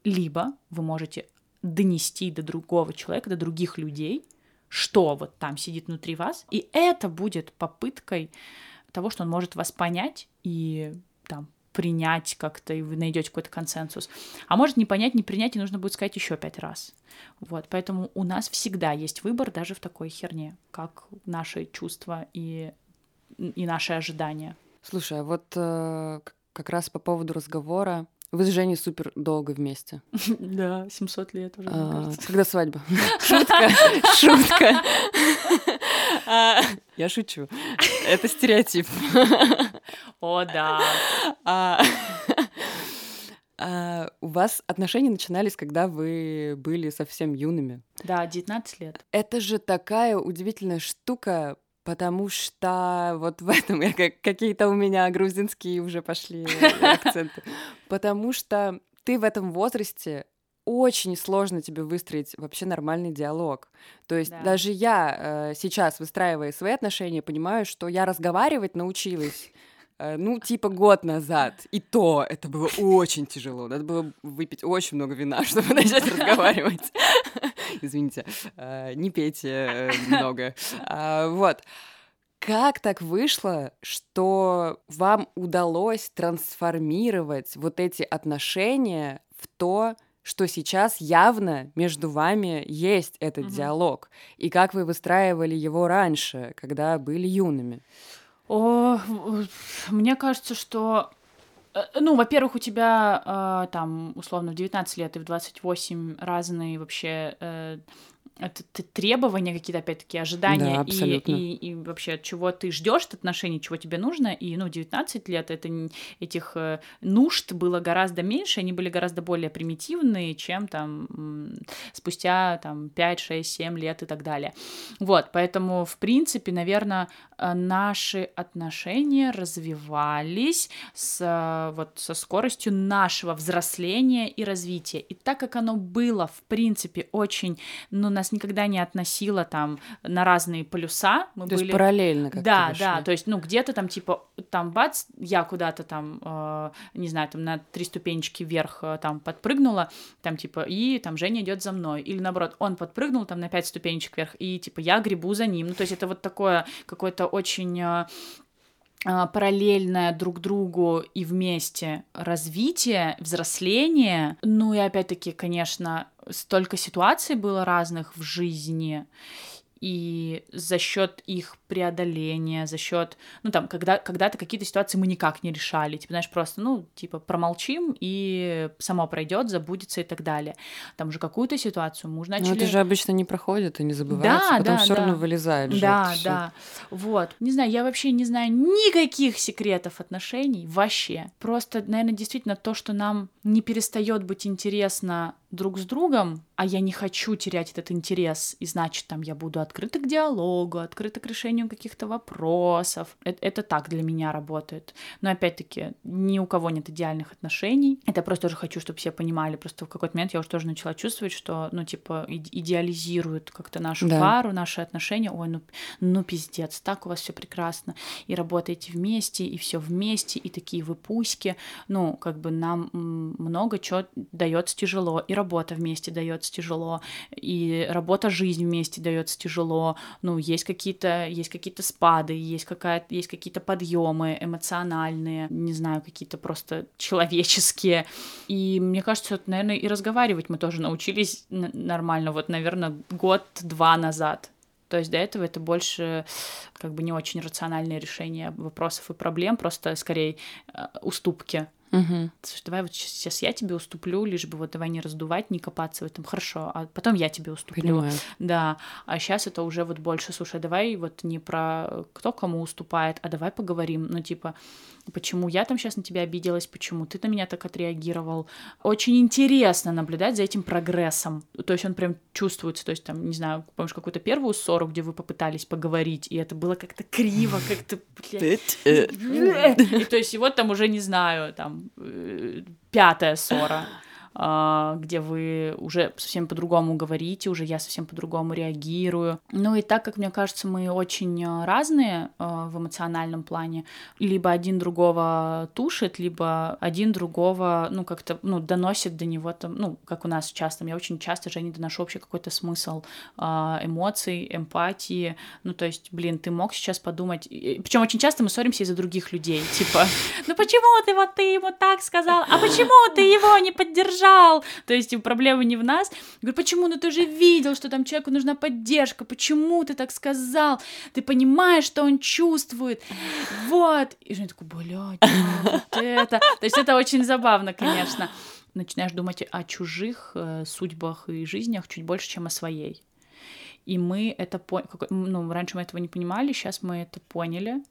либо 0.04 0.52
вы 0.70 0.82
можете 0.82 1.26
донести 1.62 2.30
до 2.30 2.42
другого 2.42 2.92
человека, 2.92 3.30
до 3.30 3.36
других 3.36 3.78
людей, 3.78 4.24
что 4.68 5.14
вот 5.14 5.38
там 5.38 5.56
сидит 5.56 5.86
внутри 5.86 6.16
вас, 6.16 6.46
и 6.50 6.68
это 6.72 7.08
будет 7.08 7.52
попыткой 7.52 8.30
того, 8.90 9.10
что 9.10 9.22
он 9.22 9.28
может 9.28 9.54
вас 9.54 9.70
понять 9.70 10.28
и 10.42 10.94
там 11.26 11.48
принять 11.72 12.36
как-то, 12.38 12.74
и 12.74 12.82
вы 12.82 12.96
найдете 12.96 13.28
какой-то 13.28 13.50
консенсус. 13.50 14.08
А 14.48 14.56
может 14.56 14.76
не 14.76 14.84
понять, 14.84 15.14
не 15.14 15.22
принять, 15.22 15.56
и 15.56 15.58
нужно 15.58 15.78
будет 15.78 15.92
сказать 15.94 16.16
еще 16.16 16.36
пять 16.36 16.58
раз. 16.58 16.94
Вот, 17.40 17.66
поэтому 17.68 18.10
у 18.14 18.24
нас 18.24 18.48
всегда 18.48 18.92
есть 18.92 19.24
выбор 19.24 19.50
даже 19.50 19.74
в 19.74 19.80
такой 19.80 20.08
херне, 20.08 20.56
как 20.70 21.04
наши 21.26 21.66
чувства 21.66 22.26
и, 22.32 22.72
и 23.38 23.66
наши 23.66 23.92
ожидания. 23.92 24.56
Слушай, 24.82 25.20
а 25.20 25.24
вот 25.24 25.44
э, 25.56 26.20
как 26.52 26.70
раз 26.70 26.90
по 26.90 26.98
поводу 26.98 27.32
разговора, 27.32 28.06
вы 28.32 28.44
с 28.44 28.48
Женей 28.48 28.76
супер 28.76 29.12
долго 29.14 29.50
вместе. 29.50 30.00
Да, 30.38 30.86
700 30.90 31.34
лет 31.34 31.58
уже, 31.58 31.68
а, 31.70 32.10
Когда 32.26 32.44
свадьба? 32.44 32.80
Шутка, 33.20 33.68
шутка. 34.16 34.82
А, 36.26 36.62
я 36.96 37.08
шучу. 37.10 37.48
Это 38.06 38.28
стереотип. 38.28 38.86
О, 40.22 40.44
да. 40.44 40.80
А, 41.44 41.82
а, 43.58 44.08
у 44.20 44.28
вас 44.28 44.62
отношения 44.68 45.10
начинались, 45.10 45.56
когда 45.56 45.88
вы 45.88 46.54
были 46.56 46.90
совсем 46.90 47.34
юными. 47.34 47.82
Да, 48.04 48.24
19 48.24 48.80
лет. 48.80 49.04
Это 49.10 49.40
же 49.40 49.58
такая 49.58 50.16
удивительная 50.16 50.78
штука, 50.78 51.56
потому 51.82 52.28
что 52.28 53.16
вот 53.18 53.42
в 53.42 53.48
этом 53.48 53.82
какие-то 54.22 54.68
у 54.68 54.74
меня 54.74 55.10
грузинские 55.10 55.82
уже 55.82 56.02
пошли 56.02 56.46
акценты. 56.80 57.42
Потому 57.88 58.32
что 58.32 58.78
ты 59.02 59.18
в 59.18 59.24
этом 59.24 59.50
возрасте 59.50 60.26
очень 60.64 61.16
сложно 61.16 61.60
тебе 61.60 61.82
выстроить 61.82 62.34
вообще 62.38 62.66
нормальный 62.66 63.10
диалог. 63.10 63.72
То 64.06 64.14
есть 64.14 64.30
да. 64.30 64.40
даже 64.42 64.70
я 64.70 65.50
э, 65.50 65.54
сейчас, 65.56 65.98
выстраивая 65.98 66.52
свои 66.52 66.72
отношения, 66.72 67.22
понимаю, 67.22 67.66
что 67.66 67.88
я 67.88 68.04
разговаривать 68.04 68.76
научилась 68.76 69.50
ну, 69.98 70.40
типа 70.40 70.68
год 70.68 71.04
назад. 71.04 71.66
И 71.70 71.80
то 71.80 72.26
это 72.28 72.48
было 72.48 72.68
очень 72.78 73.26
тяжело. 73.26 73.68
Надо 73.68 73.84
было 73.84 74.12
выпить 74.22 74.64
очень 74.64 74.96
много 74.96 75.14
вина, 75.14 75.44
чтобы 75.44 75.74
начать 75.74 76.06
разговаривать. 76.06 76.92
Извините, 77.82 78.24
э, 78.56 78.94
не 78.94 79.10
пейте 79.10 79.48
э, 79.50 79.90
много. 80.08 80.54
Вот. 81.36 81.62
Как 82.38 82.80
так 82.80 83.00
вышло, 83.00 83.72
что 83.82 84.80
вам 84.88 85.28
удалось 85.36 86.10
трансформировать 86.12 87.54
вот 87.54 87.78
эти 87.78 88.02
отношения 88.02 89.22
в 89.38 89.46
то, 89.46 89.94
что 90.22 90.48
сейчас 90.48 91.00
явно 91.00 91.70
между 91.76 92.10
вами 92.10 92.64
есть 92.66 93.16
этот 93.20 93.46
mm 93.46 93.50
диалог, 93.50 94.10
и 94.38 94.50
как 94.50 94.74
вы 94.74 94.84
выстраивали 94.84 95.54
его 95.54 95.86
раньше, 95.86 96.52
когда 96.56 96.98
были 96.98 97.28
юными? 97.28 97.82
О, 98.52 99.00
мне 99.90 100.14
кажется, 100.16 100.54
что 100.54 101.10
Э, 101.74 101.84
Ну, 102.00 102.16
во-первых, 102.16 102.54
у 102.54 102.58
тебя 102.58 103.22
э, 103.24 103.72
там, 103.72 104.12
условно, 104.16 104.52
в 104.52 104.54
19 104.54 104.96
лет 104.98 105.16
и 105.16 105.18
в 105.18 105.24
28 105.24 106.16
разные 106.20 106.78
вообще 106.78 107.36
э, 107.40 107.78
это 108.38 108.82
требования 108.82 109.52
какие-то, 109.52 109.78
опять-таки, 109.78 110.18
ожидания 110.18 110.64
Да, 110.64 110.72
и, 110.72 110.76
абсолютно. 110.76 111.32
и, 111.32 111.52
и 111.54 111.74
вообще, 111.74 112.18
чего 112.22 112.50
ты 112.50 112.70
ждешь 112.72 113.04
от 113.04 113.14
отношений, 113.14 113.60
чего 113.60 113.76
тебе 113.76 113.98
нужно. 113.98 114.28
И, 114.32 114.56
ну, 114.56 114.68
19 114.68 115.28
лет 115.28 115.50
это 115.50 115.68
этих 116.20 116.52
э, 116.56 116.80
нужд 117.00 117.52
было 117.52 117.80
гораздо 117.80 118.22
меньше, 118.22 118.60
они 118.60 118.72
были 118.72 118.88
гораздо 118.88 119.22
более 119.22 119.50
примитивные, 119.50 120.34
чем 120.34 120.68
там 120.68 121.08
спустя 121.92 122.58
там 122.62 122.88
5, 122.88 123.20
6, 123.20 123.50
7 123.50 123.78
лет 123.78 124.02
и 124.02 124.06
так 124.06 124.22
далее. 124.22 124.52
Вот, 124.98 125.30
поэтому, 125.32 125.84
в 125.84 125.96
принципе, 125.98 126.52
наверное, 126.52 127.08
наши 127.38 128.30
отношения 128.36 129.30
развивались 129.30 130.70
с, 130.94 131.20
э, 131.20 131.74
вот, 131.74 131.92
со 131.96 132.14
скоростью 132.14 132.72
нашего 132.72 133.34
взросления 133.34 134.28
и 134.28 134.44
развития. 134.44 135.00
И 135.00 135.14
так 135.14 135.40
как 135.40 135.56
оно 135.56 135.76
было, 135.76 136.26
в 136.26 136.42
принципе, 136.48 137.08
очень, 137.12 137.58
ну, 137.90 138.10
нас 138.10 138.31
никогда 138.32 138.66
не 138.66 138.78
относило 138.78 139.44
там 139.44 139.78
на 140.02 140.24
разные 140.24 140.64
полюса, 140.64 141.28
мы 141.34 141.44
То 141.44 141.54
были... 141.54 141.60
есть 141.60 141.72
параллельно 141.72 142.30
как 142.30 142.42
Да, 142.42 142.72
да, 142.78 143.02
то 143.02 143.12
есть, 143.12 143.26
ну, 143.26 143.38
где-то 143.38 143.72
там, 143.72 143.88
типа, 143.88 144.24
там, 144.50 144.70
бац, 144.70 145.06
я 145.18 145.44
куда-то 145.44 145.82
там, 145.82 146.20
э, 146.22 146.70
не 146.94 147.08
знаю, 147.08 147.28
там 147.28 147.44
на 147.44 147.58
три 147.58 147.84
ступенечки 147.84 148.42
вверх 148.42 148.80
э, 148.82 148.98
там 149.00 149.20
подпрыгнула, 149.20 149.90
там, 150.22 150.36
типа, 150.36 150.60
и 150.60 150.98
там 150.98 151.16
Женя 151.16 151.42
идет 151.42 151.62
за 151.62 151.72
мной. 151.72 152.02
Или 152.02 152.20
наоборот, 152.20 152.56
он 152.58 152.76
подпрыгнул 152.76 153.24
там 153.26 153.40
на 153.40 153.48
пять 153.48 153.66
ступенечек 153.66 154.16
вверх, 154.16 154.36
и, 154.38 154.58
типа, 154.58 154.80
я 154.80 155.00
гребу 155.00 155.34
за 155.34 155.46
ним. 155.46 155.68
Ну, 155.68 155.74
то 155.74 155.82
есть 155.82 155.92
это 155.92 156.06
вот 156.06 156.22
такое 156.22 156.66
какое-то 156.86 157.26
очень 157.26 157.80
э, 157.80 158.06
параллельное 159.04 160.12
друг 160.12 160.40
другу 160.40 161.02
и 161.14 161.24
вместе 161.24 162.04
развитие, 162.14 163.16
взросление. 163.18 164.36
Ну 164.42 164.74
и 164.74 164.78
опять-таки, 164.78 165.32
конечно, 165.32 166.08
столько 166.30 166.76
ситуаций 166.76 167.36
было 167.36 167.64
разных 167.64 168.16
в 168.16 168.22
жизни, 168.22 169.06
и 169.80 170.44
за 170.52 170.78
счет 170.78 171.22
их 171.26 171.56
преодоления, 171.72 172.66
за 172.66 172.76
счет, 172.76 173.16
ну 173.42 173.50
там, 173.50 173.66
когда, 173.66 173.96
когда-то 173.96 174.36
какие-то 174.36 174.66
ситуации 174.66 174.98
мы 174.98 175.06
никак 175.06 175.42
не 175.42 175.50
решали, 175.50 175.96
типа, 175.96 176.12
знаешь, 176.12 176.28
просто, 176.28 176.60
ну, 176.60 176.84
типа, 176.94 177.18
промолчим, 177.18 177.96
и 177.98 178.68
само 178.78 179.06
пройдет, 179.06 179.48
забудется 179.48 180.02
и 180.02 180.04
так 180.04 180.22
далее. 180.22 180.54
Там 180.98 181.08
уже 181.08 181.18
какую-то 181.18 181.56
ситуацию 181.56 182.10
мы 182.10 182.20
уже 182.20 182.30
начали... 182.30 182.50
Но 182.50 182.54
это 182.56 182.66
же 182.66 182.78
обычно 182.78 183.12
не 183.12 183.24
проходит 183.24 183.80
и 183.80 183.84
не 183.84 183.94
забывается, 183.94 184.50
Да, 184.50 184.58
потом 184.58 184.76
да, 184.76 184.82
все 184.82 184.94
равно 184.94 185.12
да. 185.14 185.18
вылезает 185.18 185.72
же 185.72 185.80
Да, 185.80 186.02
это 186.02 186.14
всё. 186.14 186.24
да. 186.24 186.52
Вот. 186.90 187.30
Не 187.40 187.52
знаю, 187.52 187.70
я 187.70 187.84
вообще 187.84 188.12
не 188.12 188.26
знаю 188.26 188.52
никаких 188.52 189.38
секретов 189.38 189.98
отношений 189.98 190.66
вообще. 190.66 191.30
Просто, 191.38 191.82
наверное, 191.86 192.12
действительно 192.12 192.54
то, 192.54 192.74
что 192.74 192.92
нам 192.92 193.30
не 193.44 193.62
перестает 193.62 194.24
быть 194.24 194.46
интересно 194.46 195.34
друг 195.50 195.78
с 195.78 195.84
другом, 195.84 196.42
а 196.56 196.64
я 196.64 196.80
не 196.80 196.92
хочу 196.92 197.36
терять 197.36 197.72
этот 197.72 197.90
интерес, 197.90 198.56
и 198.58 198.66
значит, 198.66 199.06
там 199.06 199.20
я 199.20 199.34
буду 199.34 199.60
открыта 199.60 199.98
к 199.98 200.08
диалогу, 200.08 200.78
открыта 200.78 201.20
к 201.20 201.26
решению 201.26 201.61
каких-то 201.68 202.06
вопросов. 202.06 203.16
Это, 203.24 203.38
это 203.46 203.62
так 203.62 203.88
для 203.88 204.02
меня 204.02 204.32
работает. 204.32 204.94
Но 205.20 205.30
опять-таки, 205.30 205.92
ни 206.04 206.38
у 206.38 206.46
кого 206.46 206.70
нет 206.70 206.88
идеальных 206.88 207.32
отношений. 207.32 208.00
Это 208.06 208.22
просто 208.22 208.42
тоже 208.48 208.56
хочу, 208.56 208.80
чтобы 208.80 208.98
все 208.98 209.10
понимали. 209.12 209.56
Просто 209.56 209.84
в 209.84 209.88
какой-то 209.88 210.16
момент 210.16 210.32
я 210.34 210.40
уже 210.40 210.48
тоже 210.48 210.66
начала 210.66 210.94
чувствовать, 210.94 211.32
что, 211.32 211.68
ну, 211.72 211.84
типа, 211.84 212.24
иде- 212.28 212.48
идеализируют 212.52 213.50
как-то 213.50 213.80
нашу 213.80 214.08
Да. 214.08 214.20
пару, 214.20 214.52
наши 214.52 214.80
отношения. 214.80 215.30
Ой, 215.30 215.48
ну, 215.48 215.60
ну 216.00 216.24
пиздец, 216.24 216.80
так 216.80 217.06
у 217.06 217.08
вас 217.08 217.20
все 217.20 217.32
прекрасно. 217.32 217.94
И 218.26 218.34
работаете 218.34 218.92
вместе, 218.92 219.44
и 219.44 219.56
все 219.58 219.78
вместе, 219.78 220.38
и 220.38 220.48
такие 220.48 220.82
выпуски. 220.82 221.56
Ну, 221.88 222.16
как 222.16 222.38
бы 222.40 222.50
нам 222.50 222.90
много 222.92 223.78
чего 223.78 224.04
дается 224.14 224.76
тяжело. 224.76 225.20
И 225.20 225.34
работа 225.34 225.74
вместе 225.74 226.10
дается 226.10 226.52
тяжело, 226.52 227.00
и 227.36 227.86
работа 227.90 228.30
жизнь 228.30 228.64
вместе 228.64 229.00
дается 229.00 229.38
тяжело. 229.38 229.96
Ну, 230.22 230.38
есть 230.38 230.64
какие-то 230.64 231.26
есть 231.26 231.50
какие-то 231.52 231.82
спады, 231.82 232.32
есть 232.32 232.64
какая 232.64 233.04
есть 233.10 233.28
какие-то 233.28 233.60
подъемы 233.60 234.36
эмоциональные, 234.40 235.46
не 235.50 235.72
знаю, 235.72 236.02
какие-то 236.02 236.38
просто 236.38 236.86
человеческие. 236.96 238.06
И 238.48 238.80
мне 238.80 239.02
кажется, 239.02 239.34
вот, 239.34 239.46
наверное, 239.46 239.76
и 239.76 239.86
разговаривать 239.86 240.48
мы 240.48 240.58
тоже 240.58 240.80
научились 240.80 241.46
нормально, 241.50 242.32
вот, 242.32 242.48
наверное, 242.48 242.96
год-два 243.10 243.96
назад. 243.96 244.50
То 244.88 244.98
есть 244.98 245.10
до 245.10 245.16
этого 245.16 245.44
это 245.44 245.58
больше 245.58 246.26
как 246.74 246.92
бы 246.92 247.02
не 247.02 247.12
очень 247.12 247.40
рациональное 247.40 247.98
решение 247.98 248.52
вопросов 248.56 249.08
и 249.10 249.14
проблем, 249.14 249.56
просто 249.56 249.96
скорее 249.96 250.36
э, 250.74 250.86
уступки. 251.00 251.66
Мгм. 251.92 252.32
Слушай, 252.42 252.62
давай 252.64 252.82
вот 252.82 252.94
сейчас 252.94 253.42
я 253.42 253.52
тебе 253.52 253.74
уступлю, 253.74 254.24
лишь 254.24 254.46
бы 254.46 254.56
вот 254.56 254.70
давай 254.70 254.88
не 254.88 255.00
раздувать, 255.00 255.50
не 255.50 255.58
копаться 255.58 256.04
в 256.04 256.06
этом. 256.06 256.24
Хорошо, 256.24 256.70
а 256.74 256.86
потом 256.86 257.14
я 257.14 257.28
тебе 257.28 257.52
уступлю. 257.52 257.82
Понимаю. 257.82 258.12
Да, 258.38 258.78
а 259.04 259.18
сейчас 259.18 259.46
это 259.46 259.62
уже 259.62 259.84
вот 259.84 259.98
больше, 259.98 260.32
слушай, 260.32 260.58
давай 260.58 260.96
вот 260.96 261.22
не 261.22 261.38
про 261.38 262.04
кто 262.14 262.32
кому 262.32 262.62
уступает, 262.62 263.18
а 263.22 263.28
давай 263.28 263.50
поговорим, 263.52 264.06
ну 264.10 264.20
типа, 264.20 264.54
почему 265.12 265.48
я 265.48 265.64
там 265.64 265.78
сейчас 265.78 265.96
на 265.96 266.02
тебя 266.02 266.22
обиделась, 266.22 266.66
почему 266.66 267.06
ты 267.06 267.18
на 267.22 267.28
меня 267.28 267.46
так 267.46 267.64
отреагировал. 267.64 268.46
Очень 268.82 269.18
интересно 269.18 269.92
наблюдать 269.92 270.36
за 270.36 270.42
этим 270.44 270.62
прогрессом. 270.62 271.44
То 271.64 271.72
есть 271.72 271.84
он 271.84 271.94
прям 271.94 272.16
чувствуется, 272.32 272.84
то 272.84 272.90
есть 272.90 273.04
там, 273.04 273.26
не 273.26 273.34
знаю, 273.34 273.64
помнишь 273.76 273.94
какую-то 273.94 274.20
первую 274.20 274.54
ссору, 274.54 274.86
где 274.86 275.02
вы 275.02 275.12
попытались 275.12 275.64
поговорить, 275.64 276.26
и 276.30 276.36
это 276.36 276.54
было 276.54 276.74
как-то 276.74 277.02
криво, 277.04 277.58
как-то, 277.68 277.98
блядь, 278.30 278.78
и 278.84 280.04
то 280.04 280.16
есть, 280.16 280.34
и 280.34 280.38
вот 280.38 280.54
там 280.54 280.70
уже, 280.70 280.88
не 280.88 281.00
знаю, 281.00 281.52
там, 281.54 281.90
э, 281.96 282.62
пятая 282.90 283.36
ссора, 283.36 283.86
где 284.34 285.20
вы 285.20 285.74
уже 285.78 286.12
совсем 286.16 286.46
по-другому 286.46 286.94
говорите, 286.94 287.50
уже 287.50 287.64
я 287.64 287.78
совсем 287.78 288.06
по-другому 288.06 288.54
реагирую. 288.54 289.38
Ну 289.50 289.74
и 289.74 289.82
так 289.82 290.04
как, 290.04 290.16
мне 290.16 290.30
кажется, 290.30 290.66
мы 290.66 290.90
очень 290.90 291.42
э, 291.42 291.64
разные 291.64 292.30
э, 292.38 292.44
в 292.44 292.78
эмоциональном 292.78 293.42
плане, 293.42 293.84
либо 294.18 294.50
один 294.50 294.78
другого 294.78 295.68
тушит, 295.74 296.18
либо 296.18 296.76
один 296.80 297.12
другого, 297.12 297.88
ну, 297.90 298.04
как-то, 298.04 298.38
ну, 298.42 298.60
доносит 298.60 299.16
до 299.16 299.24
него 299.24 299.52
там, 299.52 299.74
ну, 299.74 299.96
как 300.04 300.24
у 300.24 300.28
нас 300.28 300.52
часто, 300.52 300.84
я 300.84 300.96
очень 300.96 301.18
часто 301.18 301.50
же 301.50 301.60
не 301.60 301.70
доношу 301.70 302.02
вообще 302.02 302.18
какой-то 302.18 302.50
смысл 302.50 303.02
а, 303.36 303.80
эмоций, 303.82 304.48
эмпатии, 304.50 305.36
ну, 305.64 305.74
то 305.74 305.84
есть, 305.84 306.08
блин, 306.12 306.38
ты 306.38 306.50
мог 306.50 306.74
сейчас 306.74 306.98
подумать, 306.98 307.48
причем 307.48 308.02
очень 308.02 308.18
часто 308.18 308.42
мы 308.42 308.48
ссоримся 308.48 308.84
из-за 308.84 308.94
других 308.94 309.32
людей, 309.32 309.62
типа, 309.72 310.06
ну 310.46 310.54
почему 310.54 311.04
ты 311.04 311.14
вот 311.14 311.34
ты 311.34 311.54
ему 311.54 311.70
так 311.78 312.02
сказал, 312.02 312.42
а 312.48 312.58
почему 312.58 313.14
ты 313.14 313.22
его 313.22 313.58
не 313.58 313.72
поддержал? 313.72 314.21
То 314.86 314.94
есть 314.94 315.20
проблема 315.22 315.64
не 315.64 315.76
в 315.76 315.84
нас. 315.84 316.10
Я 316.10 316.18
говорю, 316.42 316.56
почему? 316.56 316.88
Ну 316.88 316.98
ты 316.98 317.10
же 317.10 317.24
видел, 317.24 317.74
что 317.74 317.88
там 317.88 318.04
человеку 318.04 318.30
нужна 318.30 318.54
поддержка, 318.54 319.24
почему 319.24 319.84
ты 319.84 319.94
так 319.94 320.10
сказал? 320.10 320.80
Ты 321.12 321.22
понимаешь, 321.22 321.84
что 321.84 322.02
он 322.02 322.18
чувствует? 322.18 323.02
Вот. 323.68 324.16
И 324.20 324.34
Женя 324.34 324.48
такой, 324.48 324.66
блядь, 324.66 325.20
да, 325.20 325.28
вот 325.62 325.82
это. 325.92 326.38
То 326.38 326.66
есть 326.66 326.78
это 326.78 326.96
очень 326.96 327.24
забавно, 327.24 327.72
конечно. 327.72 328.30
Начинаешь 328.74 329.12
думать 329.12 329.42
о 329.50 329.64
чужих 329.64 330.32
э, 330.34 330.64
судьбах 330.66 331.28
и 331.28 331.44
жизнях 331.44 331.88
чуть 331.88 332.04
больше, 332.04 332.28
чем 332.28 332.46
о 332.46 332.50
своей. 332.50 333.02
И 333.86 333.98
мы 333.98 334.34
это 334.36 334.58
поняли, 334.58 334.88
ну, 335.10 335.50
раньше 335.52 335.76
мы 335.76 335.82
этого 335.82 336.00
не 336.00 336.08
понимали, 336.08 336.52
сейчас 336.52 336.82
мы 336.82 336.98
это 336.98 337.20
поняли, 337.20 337.82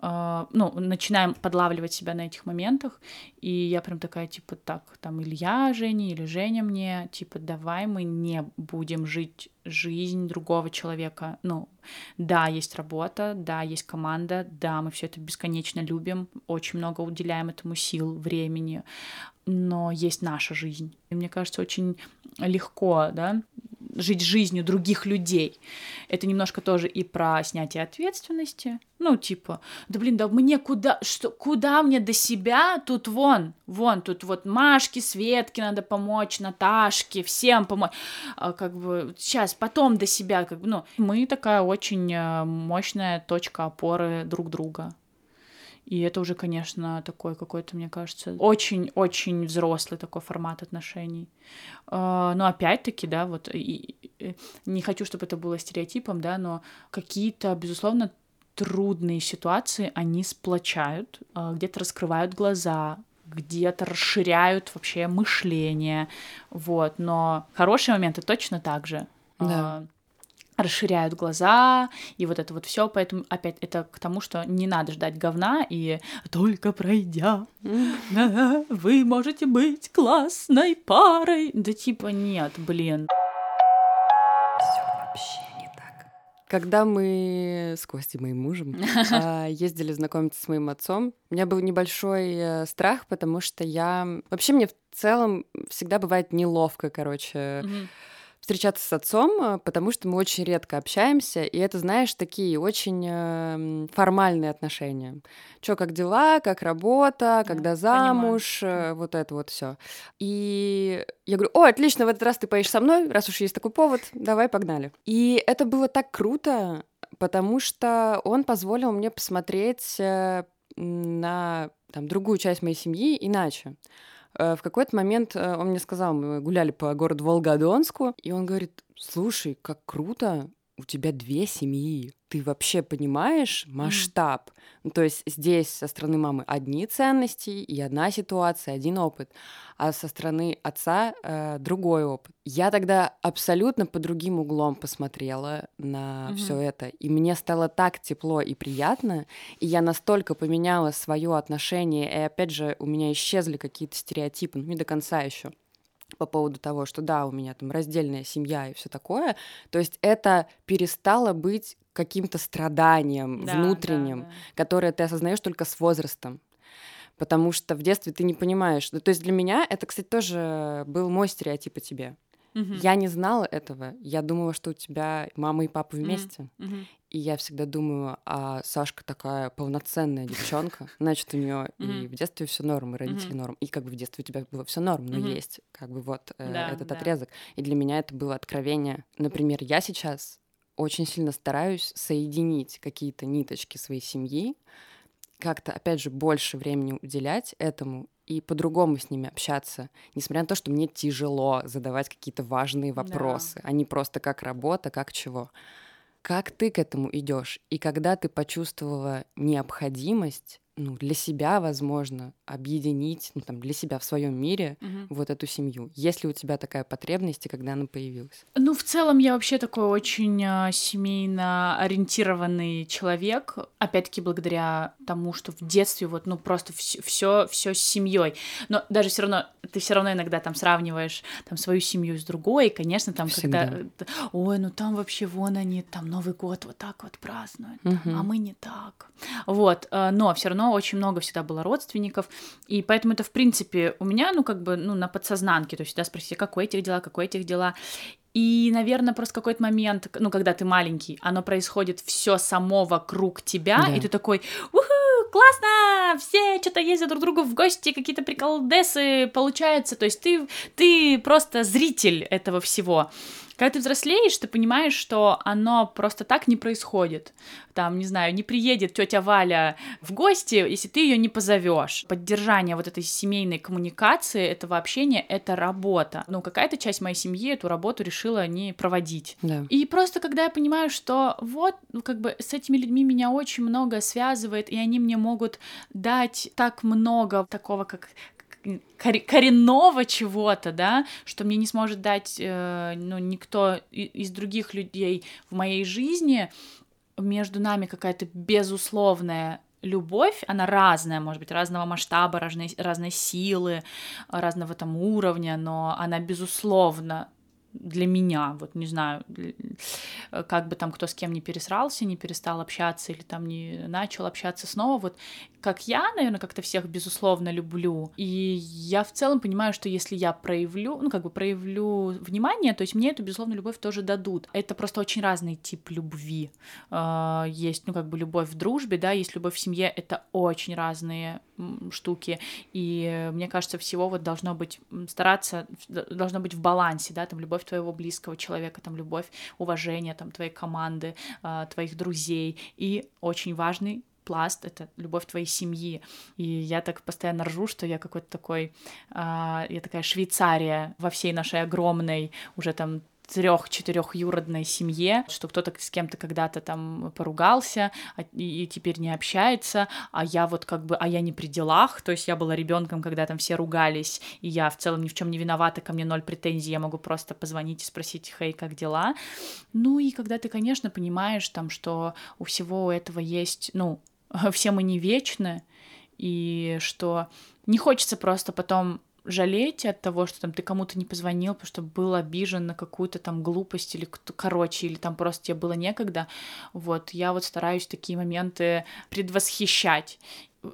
Э, 0.00 0.46
ну, 0.52 0.72
начинаем 0.80 1.34
подлавливать 1.34 1.92
себя 1.92 2.14
на 2.14 2.26
этих 2.26 2.46
моментах, 2.46 3.00
и 3.40 3.50
я 3.50 3.80
прям 3.80 3.98
такая, 3.98 4.26
типа, 4.26 4.56
так, 4.56 4.96
там, 5.00 5.20
или 5.20 5.34
я 5.34 5.72
Женя, 5.74 6.10
или 6.10 6.24
Женя 6.24 6.62
мне, 6.62 7.08
типа, 7.12 7.38
давай 7.38 7.86
мы 7.86 8.04
не 8.04 8.44
будем 8.56 9.06
жить 9.06 9.50
жизнь 9.64 10.28
другого 10.28 10.70
человека, 10.70 11.38
ну, 11.42 11.68
да, 12.16 12.46
есть 12.46 12.76
работа, 12.76 13.34
да, 13.36 13.62
есть 13.62 13.82
команда, 13.84 14.46
да, 14.50 14.82
мы 14.82 14.90
все 14.90 15.06
это 15.06 15.20
бесконечно 15.20 15.80
любим, 15.80 16.28
очень 16.46 16.78
много 16.78 17.00
уделяем 17.00 17.48
этому 17.48 17.74
сил, 17.74 18.14
времени, 18.18 18.82
но 19.46 19.90
есть 19.90 20.22
наша 20.22 20.54
жизнь. 20.54 20.96
И 21.10 21.14
мне 21.14 21.28
кажется, 21.28 21.60
очень 21.60 21.96
легко, 22.38 23.10
да, 23.12 23.42
жить 23.94 24.22
жизнью 24.22 24.64
других 24.64 25.06
людей. 25.06 25.58
Это 26.08 26.26
немножко 26.26 26.60
тоже 26.60 26.88
и 26.88 27.04
про 27.04 27.42
снятие 27.44 27.82
ответственности. 27.82 28.78
Ну, 28.98 29.16
типа, 29.16 29.60
да 29.88 30.00
блин, 30.00 30.16
да 30.16 30.28
мне 30.28 30.58
куда, 30.58 30.98
что, 31.02 31.30
куда 31.30 31.82
мне 31.82 32.00
до 32.00 32.12
себя? 32.12 32.78
Тут 32.84 33.06
вон, 33.06 33.54
вон, 33.66 34.02
тут 34.02 34.24
вот 34.24 34.44
Машке, 34.44 35.00
Светке 35.00 35.62
надо 35.62 35.82
помочь, 35.82 36.40
Наташке, 36.40 37.22
всем 37.22 37.64
помочь. 37.64 37.92
А, 38.36 38.52
как 38.52 38.76
бы 38.76 39.14
сейчас, 39.16 39.54
потом 39.54 39.96
до 39.96 40.06
себя, 40.06 40.44
как 40.44 40.60
бы, 40.60 40.68
ну, 40.68 40.84
мы 40.96 41.26
такая 41.26 41.62
очень 41.62 42.12
э, 42.12 42.44
мощная 42.44 43.20
точка 43.20 43.66
опоры 43.66 44.24
друг 44.24 44.50
друга. 44.50 44.94
И 45.88 46.00
это 46.00 46.20
уже, 46.20 46.34
конечно, 46.34 47.02
такой 47.02 47.34
какой-то, 47.34 47.74
мне 47.74 47.88
кажется, 47.88 48.34
очень-очень 48.38 49.46
взрослый 49.46 49.96
такой 49.96 50.20
формат 50.20 50.62
отношений. 50.62 51.28
А, 51.86 52.34
Но 52.34 52.46
опять-таки, 52.46 53.06
да, 53.06 53.24
вот 53.24 53.48
и, 53.54 53.96
и, 54.18 54.36
не 54.66 54.82
хочу, 54.82 55.06
чтобы 55.06 55.24
это 55.24 55.38
было 55.38 55.58
стереотипом, 55.58 56.20
да, 56.20 56.36
но 56.36 56.60
какие-то, 56.90 57.54
безусловно, 57.54 58.10
трудные 58.54 59.20
ситуации, 59.20 59.90
они 59.94 60.24
сплочают, 60.24 61.20
а, 61.32 61.54
где-то 61.54 61.80
раскрывают 61.80 62.34
глаза, 62.34 62.98
где-то 63.24 63.86
расширяют 63.86 64.70
вообще 64.74 65.08
мышление, 65.08 66.08
вот, 66.50 66.98
но 66.98 67.46
хорошие 67.54 67.94
моменты 67.94 68.20
точно 68.20 68.60
так 68.60 68.86
же. 68.86 69.06
Да. 69.38 69.86
Расширяют 70.58 71.14
глаза, 71.14 71.88
и 72.16 72.26
вот 72.26 72.38
это 72.38 72.52
вот 72.52 72.66
все, 72.66 72.88
поэтому 72.88 73.24
опять 73.28 73.56
это 73.60 73.84
к 73.84 73.98
тому, 73.98 74.20
что 74.20 74.44
не 74.44 74.66
надо 74.66 74.92
ждать 74.92 75.16
говна, 75.16 75.64
и 75.70 76.00
только 76.30 76.72
пройдя, 76.72 77.46
вы 78.68 79.04
можете 79.04 79.46
быть 79.46 79.90
классной 79.92 80.74
парой. 80.74 81.52
Да 81.54 81.72
типа 81.72 82.08
нет, 82.08 82.52
блин. 82.58 83.06
Когда 86.48 86.86
мы 86.86 87.74
с 87.76 87.86
Костей, 87.86 88.18
моим 88.18 88.40
мужем, 88.40 88.74
а, 89.12 89.46
ездили 89.46 89.92
знакомиться 89.92 90.42
с 90.42 90.48
моим 90.48 90.70
отцом, 90.70 91.12
у 91.30 91.34
меня 91.34 91.44
был 91.44 91.60
небольшой 91.60 92.34
э, 92.34 92.66
страх, 92.66 93.06
потому 93.06 93.40
что 93.40 93.64
я... 93.64 94.08
Вообще 94.30 94.54
мне 94.54 94.66
в 94.66 94.72
целом 94.90 95.44
всегда 95.68 95.98
бывает 95.98 96.32
неловко, 96.32 96.88
короче, 96.88 97.62
Мгм. 97.64 97.88
Встречаться 98.48 98.88
с 98.88 98.92
отцом, 98.94 99.42
э, 99.42 99.58
потому 99.58 99.92
что 99.92 100.08
мы 100.08 100.16
очень 100.16 100.42
редко 100.44 100.78
общаемся, 100.78 101.44
и 101.44 101.58
это, 101.58 101.78
знаешь, 101.78 102.14
такие 102.14 102.58
очень 102.58 103.06
эм, 103.06 103.88
формальные 103.92 104.50
отношения. 104.50 105.20
Чё, 105.60 105.76
как 105.76 105.92
дела, 105.92 106.40
как 106.40 106.62
работа, 106.62 107.44
когда 107.46 107.72
понимаю. 107.72 107.76
замуж, 107.76 108.60
э, 108.62 108.94
вот 108.94 109.14
это 109.14 109.34
вот 109.34 109.50
все. 109.50 109.76
И 110.18 111.04
я 111.26 111.36
говорю, 111.36 111.50
о, 111.52 111.64
отлично, 111.64 112.06
в 112.06 112.08
этот 112.08 112.22
раз 112.22 112.38
ты 112.38 112.46
поедешь 112.46 112.70
со 112.70 112.80
мной, 112.80 113.10
раз 113.10 113.28
уж 113.28 113.38
есть 113.42 113.54
такой 113.54 113.70
повод, 113.70 114.00
давай, 114.14 114.48
погнали. 114.48 114.92
И 115.04 115.42
это 115.46 115.66
было 115.66 115.86
так 115.86 116.10
круто, 116.10 116.84
потому 117.18 117.60
что 117.60 118.18
он 118.24 118.44
позволил 118.44 118.92
мне 118.92 119.10
посмотреть 119.10 119.96
э, 120.00 120.44
на 120.74 121.68
там, 121.92 122.08
другую 122.08 122.38
часть 122.38 122.62
моей 122.62 122.76
семьи 122.76 123.14
иначе. 123.20 123.74
Э, 124.38 124.56
В 124.56 124.62
какой-то 124.62 124.96
момент 124.96 125.36
э, 125.36 125.56
он 125.56 125.68
мне 125.68 125.78
сказал, 125.78 126.14
мы 126.14 126.40
гуляли 126.40 126.70
по 126.70 126.94
городу 126.94 127.24
Волгодонску, 127.24 128.14
и 128.22 128.32
он 128.32 128.46
говорит, 128.46 128.84
слушай, 128.96 129.58
как 129.60 129.84
круто, 129.84 130.50
у 130.76 130.84
тебя 130.84 131.12
две 131.12 131.46
семьи. 131.46 132.12
Ты 132.28 132.42
вообще 132.42 132.82
понимаешь 132.82 133.64
масштаб? 133.68 134.50
Ну, 134.84 134.90
то 134.90 135.02
есть 135.02 135.22
здесь 135.26 135.70
со 135.70 135.86
стороны 135.86 136.18
мамы 136.18 136.44
одни 136.46 136.86
ценности 136.86 137.50
и 137.50 137.80
одна 137.80 138.10
ситуация, 138.10 138.74
один 138.74 138.98
опыт, 138.98 139.32
а 139.78 139.92
со 139.92 140.08
стороны 140.08 140.58
отца 140.62 141.14
э, 141.22 141.58
другой 141.58 142.04
опыт. 142.04 142.34
Я 142.44 142.70
тогда 142.70 143.14
абсолютно 143.22 143.86
по 143.86 143.98
другим 143.98 144.40
углом 144.40 144.74
посмотрела 144.74 145.68
на 145.78 146.28
Мгм. 146.28 146.36
все 146.36 146.56
это, 146.58 146.88
и 146.88 147.08
мне 147.08 147.34
стало 147.34 147.68
так 147.68 147.98
тепло 148.00 148.40
и 148.42 148.54
приятно, 148.54 149.26
и 149.58 149.66
я 149.66 149.80
настолько 149.80 150.34
поменяла 150.34 150.90
свое 150.90 151.34
отношение, 151.36 152.10
и 152.10 152.24
опять 152.24 152.50
же 152.50 152.76
у 152.78 152.86
меня 152.86 153.10
исчезли 153.12 153.56
какие-то 153.56 153.96
стереотипы, 153.96 154.58
ну 154.58 154.64
не 154.64 154.76
до 154.76 154.84
конца 154.84 155.22
еще 155.22 155.50
по 156.16 156.26
поводу 156.26 156.58
того, 156.58 156.86
что 156.86 157.02
да, 157.02 157.26
у 157.26 157.32
меня 157.32 157.54
там 157.54 157.70
раздельная 157.70 158.24
семья 158.24 158.68
и 158.68 158.74
все 158.74 158.88
такое. 158.88 159.36
То 159.70 159.78
есть 159.78 159.98
это 160.00 160.46
перестало 160.64 161.32
быть 161.32 161.76
каким-то 161.92 162.38
страданием 162.38 163.44
Да, 163.44 163.54
внутренним, 163.54 164.20
да, 164.22 164.26
да. 164.26 164.32
которое 164.54 164.92
ты 164.92 165.02
осознаешь 165.02 165.40
только 165.40 165.64
с 165.64 165.78
возрастом. 165.80 166.40
Потому 167.18 167.52
что 167.52 167.74
в 167.74 167.82
детстве 167.82 168.12
ты 168.12 168.22
не 168.24 168.34
понимаешь. 168.34 168.92
Ну, 168.92 169.00
то 169.00 169.10
есть 169.10 169.22
для 169.22 169.32
меня 169.32 169.66
это, 169.68 169.86
кстати, 169.86 170.06
тоже 170.06 170.84
был 170.86 171.10
мой 171.10 171.28
стереотип 171.28 171.76
о 171.76 171.80
тебе. 171.80 172.16
Мгм. 172.54 172.74
Я 172.74 172.94
не 172.94 173.08
знала 173.08 173.44
этого. 173.44 173.94
Я 174.00 174.22
думала, 174.22 174.52
что 174.52 174.70
у 174.70 174.72
тебя 174.72 175.28
мама 175.36 175.64
и 175.64 175.68
папа 175.68 175.96
вместе. 175.96 176.48
Мгм. 176.58 176.86
И 177.10 177.18
я 177.18 177.36
всегда 177.38 177.64
думаю, 177.64 178.18
а 178.26 178.62
Сашка 178.64 179.02
такая 179.02 179.48
полноценная 179.50 180.26
девчонка, 180.26 180.88
значит, 181.00 181.32
у 181.32 181.38
нее 181.38 181.70
и 181.78 182.06
в 182.06 182.14
детстве 182.14 182.46
все 182.46 182.62
норм, 182.64 182.94
и 182.94 182.98
родители 182.98 183.32
норм. 183.32 183.56
И 183.60 183.66
как 183.66 183.84
бы 183.84 183.90
в 183.90 183.96
детстве 183.96 184.22
у 184.22 184.26
тебя 184.26 184.44
было 184.50 184.64
все 184.64 184.80
норм, 184.80 185.06
но 185.06 185.16
есть 185.16 185.60
как 185.72 185.90
бы 185.90 186.00
вот 186.02 186.32
э, 186.38 186.52
этот 186.72 186.92
отрезок. 186.92 187.30
И 187.56 187.62
для 187.62 187.74
меня 187.74 187.98
это 187.98 188.14
было 188.14 188.34
откровение. 188.34 189.04
Например, 189.16 189.58
я 189.62 189.80
сейчас 189.80 190.38
очень 190.76 191.06
сильно 191.06 191.32
стараюсь 191.32 191.92
соединить 191.96 192.78
какие-то 192.78 193.24
ниточки 193.26 193.78
своей 193.78 194.02
семьи, 194.02 194.54
как-то, 195.38 195.72
опять 195.72 196.00
же, 196.00 196.10
больше 196.10 196.56
времени 196.58 196.98
уделять 197.00 197.54
этому 197.58 198.08
и 198.28 198.40
по-другому 198.40 198.96
с 198.98 199.10
ними 199.10 199.28
общаться, 199.28 199.90
несмотря 200.14 200.42
на 200.42 200.48
то, 200.48 200.54
что 200.54 200.70
мне 200.70 200.86
тяжело 200.88 201.62
задавать 201.64 202.08
какие-то 202.08 202.42
важные 202.44 202.92
Да. 202.94 203.28
вопросы, 203.32 203.60
а 203.64 203.72
не 203.72 203.84
просто 203.84 204.20
как 204.20 204.42
работа, 204.42 204.90
как 204.90 205.12
чего. 205.12 205.50
Как 206.22 206.50
ты 206.50 206.70
к 206.70 206.78
этому 206.78 207.08
идешь? 207.12 207.60
И 207.70 207.78
когда 207.78 208.16
ты 208.16 208.28
почувствовала 208.28 209.24
необходимость, 209.36 210.60
ну, 210.78 210.94
для 210.96 211.14
себя, 211.14 211.60
возможно, 211.60 212.32
объединить, 212.46 213.30
ну, 213.34 213.40
там, 213.42 213.60
для 213.60 213.72
себя 213.74 213.98
в 213.98 214.04
своем 214.04 214.34
мире 214.34 214.76
Мгм. 214.80 215.06
вот 215.10 215.28
эту 215.30 215.46
семью. 215.46 215.90
Есть 215.94 216.22
ли 216.22 216.30
у 216.30 216.32
тебя 216.32 216.56
такая 216.56 216.84
потребность 216.84 217.44
и 217.46 217.48
когда 217.48 217.72
она 217.72 217.86
появилась? 217.86 218.44
Ну, 218.54 218.74
в 218.74 218.82
целом, 218.82 219.18
я 219.18 219.32
вообще 219.34 219.58
такой 219.58 219.84
очень 219.84 220.42
а, 220.44 220.70
семейно 220.72 221.76
ориентированный 221.78 222.86
человек. 222.86 223.56
Опять-таки, 223.78 224.20
благодаря 224.20 224.94
тому, 225.06 225.32
что 225.32 225.52
в 225.52 225.58
детстве 225.60 226.06
вот, 226.06 226.26
ну, 226.26 226.36
просто 226.36 226.72
все, 226.72 227.46
все 227.50 227.74
с 227.74 227.78
семьей. 227.78 228.34
Но 228.68 228.84
даже 228.88 229.08
все 229.08 229.22
равно, 229.22 229.46
ты 229.72 229.80
все 229.80 229.94
равно 229.94 230.12
иногда 230.12 230.40
там 230.40 230.54
сравниваешь 230.54 231.22
там 231.48 231.58
свою 231.58 231.80
семью 231.80 232.18
с 232.18 232.24
другой. 232.24 232.68
И, 232.68 232.70
конечно, 232.70 233.12
там, 233.12 233.28
Всегда. 233.28 233.66
когда. 233.66 234.06
Ой, 234.32 234.58
ну 234.58 234.70
там 234.70 234.94
вообще 234.94 235.26
вон 235.26 235.56
они, 235.56 235.82
там 235.82 236.06
Новый 236.08 236.34
год 236.34 236.64
вот 236.64 236.76
так 236.78 237.02
вот 237.02 237.18
празднуют, 237.18 237.80
там, 237.82 237.92
Мгм. 238.04 238.18
а 238.18 238.22
мы 238.22 238.38
не 238.38 238.54
так. 238.54 239.10
Вот, 239.46 239.88
э, 239.90 240.10
но 240.12 240.32
все 240.34 240.48
равно 240.50 240.67
очень 240.72 240.98
много 240.98 241.20
всегда 241.20 241.42
было 241.42 241.62
родственников, 241.62 242.28
и 242.66 242.82
поэтому 242.82 243.14
это, 243.14 243.22
в 243.22 243.30
принципе, 243.30 243.94
у 243.98 244.04
меня, 244.04 244.32
ну, 244.32 244.44
как 244.44 244.62
бы, 244.62 244.76
ну, 244.76 244.94
на 244.94 245.08
подсознанке, 245.08 245.76
то 245.76 245.82
есть 245.82 245.90
всегда 245.90 246.04
спросите, 246.04 246.36
как 246.36 246.56
у 246.56 246.60
этих 246.60 246.82
дела, 246.82 247.00
как 247.00 247.18
у 247.18 247.20
этих 247.20 247.44
дела. 247.44 247.74
И, 248.34 248.70
наверное, 248.72 249.14
просто 249.14 249.34
какой-то 249.34 249.62
момент, 249.62 250.08
ну, 250.18 250.30
когда 250.30 250.52
ты 250.52 250.64
маленький, 250.64 251.18
оно 251.22 251.42
происходит 251.42 252.00
все 252.00 252.38
само 252.38 252.84
вокруг 252.84 253.42
тебя, 253.42 253.82
Да. 253.86 253.96
и 253.96 254.00
ты 254.00 254.08
такой, 254.08 254.42
уху, 254.72 255.30
классно, 255.32 256.18
все 256.18 256.58
что-то 256.60 256.80
ездят 256.80 257.08
друг 257.08 257.20
к 257.20 257.24
другу 257.24 257.42
в 257.42 257.54
гости, 257.54 257.92
какие-то 257.92 258.22
приколдесы 258.22 259.26
получаются, 259.28 259.96
то 259.96 260.04
есть 260.04 260.20
ты, 260.20 260.46
ты 260.76 261.18
просто 261.18 261.64
зритель 261.64 262.22
этого 262.22 262.60
всего. 262.60 263.10
Когда 263.58 263.70
ты 263.70 263.80
взрослеешь, 263.80 264.38
ты 264.38 264.46
понимаешь, 264.46 264.94
что 264.94 265.40
оно 265.44 265.84
просто 265.92 266.22
так 266.22 266.46
не 266.46 266.56
происходит. 266.56 267.32
Там, 267.74 267.98
не 267.98 268.04
знаю, 268.04 268.32
не 268.32 268.44
приедет 268.44 268.94
тетя 268.94 269.20
Валя 269.20 269.76
в 270.00 270.12
гости, 270.12 270.54
если 270.54 270.86
ты 270.86 271.00
ее 271.00 271.18
не 271.18 271.28
позовешь. 271.28 272.04
Поддержание 272.08 272.76
вот 272.76 272.86
этой 272.86 273.02
семейной 273.02 273.58
коммуникации, 273.58 274.46
этого 274.46 274.78
общения— 274.78 275.20
это 275.28 275.56
работа. 275.56 276.22
Ну, 276.28 276.40
какая-то 276.40 276.76
часть 276.76 277.00
моей 277.00 277.16
семьи 277.16 277.52
эту 277.52 277.66
работу 277.66 278.04
решила 278.04 278.46
не 278.46 278.72
проводить. 278.72 279.36
Да. 279.42 279.64
И 279.68 279.84
просто 279.86 280.20
когда 280.20 280.44
я 280.44 280.50
понимаю, 280.50 280.88
что 280.88 281.36
вот, 281.40 281.74
ну, 281.92 282.00
как 282.00 282.20
бы 282.20 282.36
с 282.38 282.54
этими 282.54 282.76
людьми 282.76 283.02
меня 283.02 283.30
очень 283.30 283.64
много 283.64 284.00
связывает, 284.00 284.70
и 284.70 284.78
они 284.78 285.00
мне 285.00 285.16
могут 285.16 285.58
дать 285.92 286.48
так 286.54 286.84
много 286.84 287.44
такого, 287.50 287.82
как 287.82 288.08
коренного 288.96 290.04
чего-то, 290.04 290.72
да, 290.72 291.06
что 291.24 291.44
мне 291.44 291.56
не 291.56 291.66
сможет 291.66 292.00
дать, 292.00 292.36
э, 292.38 292.94
ну, 292.96 293.18
никто 293.18 293.80
из 293.90 294.30
других 294.30 294.74
людей 294.74 295.24
в 295.50 295.54
моей 295.54 295.84
жизни, 295.84 296.50
между 297.16 297.60
нами 297.60 297.86
какая-то 297.86 298.26
безусловная 298.32 299.60
любовь, 299.82 300.42
она 300.46 300.66
разная, 300.66 301.20
может 301.20 301.40
быть, 301.40 301.50
разного 301.50 301.84
масштаба, 301.84 302.40
разной, 302.40 302.74
разной 302.78 303.10
силы, 303.10 303.82
разного 304.28 304.74
там 304.74 304.96
уровня, 304.96 305.56
но 305.56 305.96
она 305.98 306.18
безусловно 306.18 307.28
для 307.72 308.06
меня, 308.06 308.56
вот 308.58 308.74
не 308.74 308.86
знаю, 308.86 309.24
э, 309.36 310.42
как 310.44 310.68
бы 310.68 310.76
там 310.76 310.90
кто 310.90 311.06
с 311.06 311.14
кем 311.14 311.32
не 311.32 311.40
пересрался, 311.40 312.04
не 312.04 312.16
перестал 312.16 312.60
общаться 312.60 313.12
или 313.12 313.22
там 313.22 313.46
не 313.46 313.84
начал 313.88 314.26
общаться 314.26 314.66
снова, 314.66 314.98
вот 314.98 315.16
как 315.60 315.86
я, 315.86 316.12
наверное, 316.16 316.40
как-то 316.40 316.62
всех 316.62 316.86
безусловно 316.86 317.50
люблю, 317.50 318.10
и 318.16 318.24
я 318.24 319.04
в 319.04 319.12
целом 319.12 319.40
понимаю, 319.40 319.72
что 319.72 319.88
если 319.88 320.16
я 320.16 320.32
проявлю, 320.32 320.98
ну 321.00 321.10
как 321.10 321.22
бы 321.22 321.30
проявлю 321.30 322.18
внимание, 322.20 322.74
то 322.74 322.82
есть 322.82 322.94
мне 322.94 323.10
эту 323.10 323.22
безусловную 323.22 323.56
любовь 323.56 323.78
тоже 323.78 324.02
дадут. 324.02 324.48
Это 324.52 324.74
просто 324.74 325.00
очень 325.00 325.22
разный 325.22 325.56
тип 325.56 325.90
любви. 325.90 326.50
Э, 326.90 327.44
Есть, 327.48 327.86
ну 327.86 327.92
как 327.92 328.08
бы 328.08 328.18
любовь 328.18 328.48
в 328.48 328.54
дружбе, 328.56 328.98
да, 328.98 329.12
есть 329.12 329.34
любовь 329.34 329.54
в 329.54 329.58
семье, 329.58 329.88
это 329.88 330.24
очень 330.32 330.74
разные 330.74 331.40
штуки, 331.90 332.38
и 332.72 333.08
э, 333.10 333.30
мне 333.30 333.48
кажется, 333.48 333.78
всего 333.78 334.08
вот 334.08 334.22
должно 334.22 334.54
быть 334.54 334.80
стараться, 335.08 335.66
должно 335.88 336.40
быть 336.40 336.54
в 336.54 336.60
балансе, 336.60 337.14
да, 337.14 337.26
там 337.26 337.40
любовь 337.40 337.64
твоего 337.64 337.92
близкого 337.92 338.36
человека, 338.36 338.80
там 338.80 338.96
любовь, 338.96 339.26
уважение 339.58 340.14
там 340.14 340.30
твоей 340.30 340.50
команды, 340.50 341.14
а, 341.42 341.66
твоих 341.66 341.96
друзей, 341.96 342.56
и 342.76 343.08
очень 343.20 343.54
важный 343.54 344.02
пласт— 344.24 344.64
это 344.66 344.88
любовь 344.98 345.24
твоей 345.24 345.46
семьи. 345.46 346.02
И 346.36 346.44
я 346.44 346.82
так 346.82 347.00
постоянно 347.02 347.44
ржу, 347.44 347.66
что 347.66 347.86
я 347.86 347.98
какой-то 347.98 348.28
такой, 348.28 348.72
а, 349.10 349.66
я 349.70 349.80
такая 349.80 350.02
Швейцария 350.02 350.94
во 350.98 351.08
всей 351.08 351.32
нашей 351.32 351.62
огромной, 351.62 352.30
уже 352.56 352.74
там 352.74 353.00
трех-четырехюродной 353.32 354.64
семье, 354.64 355.24
что 355.28 355.48
кто-то 355.48 355.72
с 355.78 355.90
кем-то 355.90 356.16
когда-то 356.16 356.60
там 356.60 357.12
поругался 357.14 357.92
а, 358.16 358.22
и, 358.32 358.64
и 358.64 358.66
теперь 358.66 358.98
не 358.98 359.12
общается, 359.12 359.88
а 360.12 360.24
я 360.24 360.46
вот 360.46 360.64
как 360.64 360.86
бы, 360.86 360.96
а 360.96 361.06
я 361.06 361.20
не 361.20 361.32
при 361.32 361.46
делах, 361.46 362.00
то 362.00 362.10
есть 362.10 362.26
я 362.26 362.36
была 362.36 362.56
ребенком, 362.56 363.02
когда 363.02 363.26
там 363.26 363.36
все 363.36 363.54
ругались, 363.54 364.22
и 364.40 364.48
я 364.48 364.70
в 364.70 364.78
целом 364.78 365.02
ни 365.02 365.08
в 365.08 365.14
чем 365.14 365.30
не 365.30 365.36
виновата, 365.36 365.82
ко 365.82 365.92
мне 365.92 366.06
ноль 366.06 366.22
претензий, 366.22 366.70
я 366.70 366.80
могу 366.80 366.96
просто 366.96 367.34
позвонить 367.34 367.82
и 367.82 367.86
спросить, 367.86 368.32
хей, 368.38 368.54
как 368.54 368.74
дела? 368.74 369.14
Ну 369.74 369.98
и 369.98 370.10
когда 370.10 370.38
ты, 370.38 370.48
конечно, 370.48 370.88
понимаешь 370.88 371.48
там, 371.50 371.68
что 371.68 372.14
у 372.38 372.44
всего 372.44 372.90
этого 372.90 373.18
есть, 373.18 373.70
ну, 373.74 374.00
все 374.52 374.70
мы 374.70 374.82
не 374.82 374.98
вечны, 374.98 375.62
и 376.16 376.78
что 376.80 377.28
не 377.66 377.76
хочется 377.76 378.16
просто 378.16 378.52
потом 378.52 379.00
жалеть 379.28 379.86
от 379.86 380.00
того, 380.00 380.26
что 380.26 380.40
там 380.40 380.52
ты 380.52 380.62
кому-то 380.62 380.98
не 380.98 381.04
позвонил, 381.04 381.54
потому 381.54 381.68
что 381.68 381.82
был 381.82 382.14
обижен 382.14 382.66
на 382.66 382.74
какую-то 382.74 383.18
там 383.18 383.42
глупость 383.42 383.94
или 383.94 384.08
короче, 384.36 384.86
или 384.86 384.96
там 384.96 385.14
просто 385.14 385.44
тебе 385.44 385.54
было 385.54 385.74
некогда. 385.74 386.26
Вот, 386.72 387.10
я 387.10 387.32
вот 387.32 387.44
стараюсь 387.44 387.86
такие 387.86 388.16
моменты 388.16 388.84
предвосхищать 389.10 390.18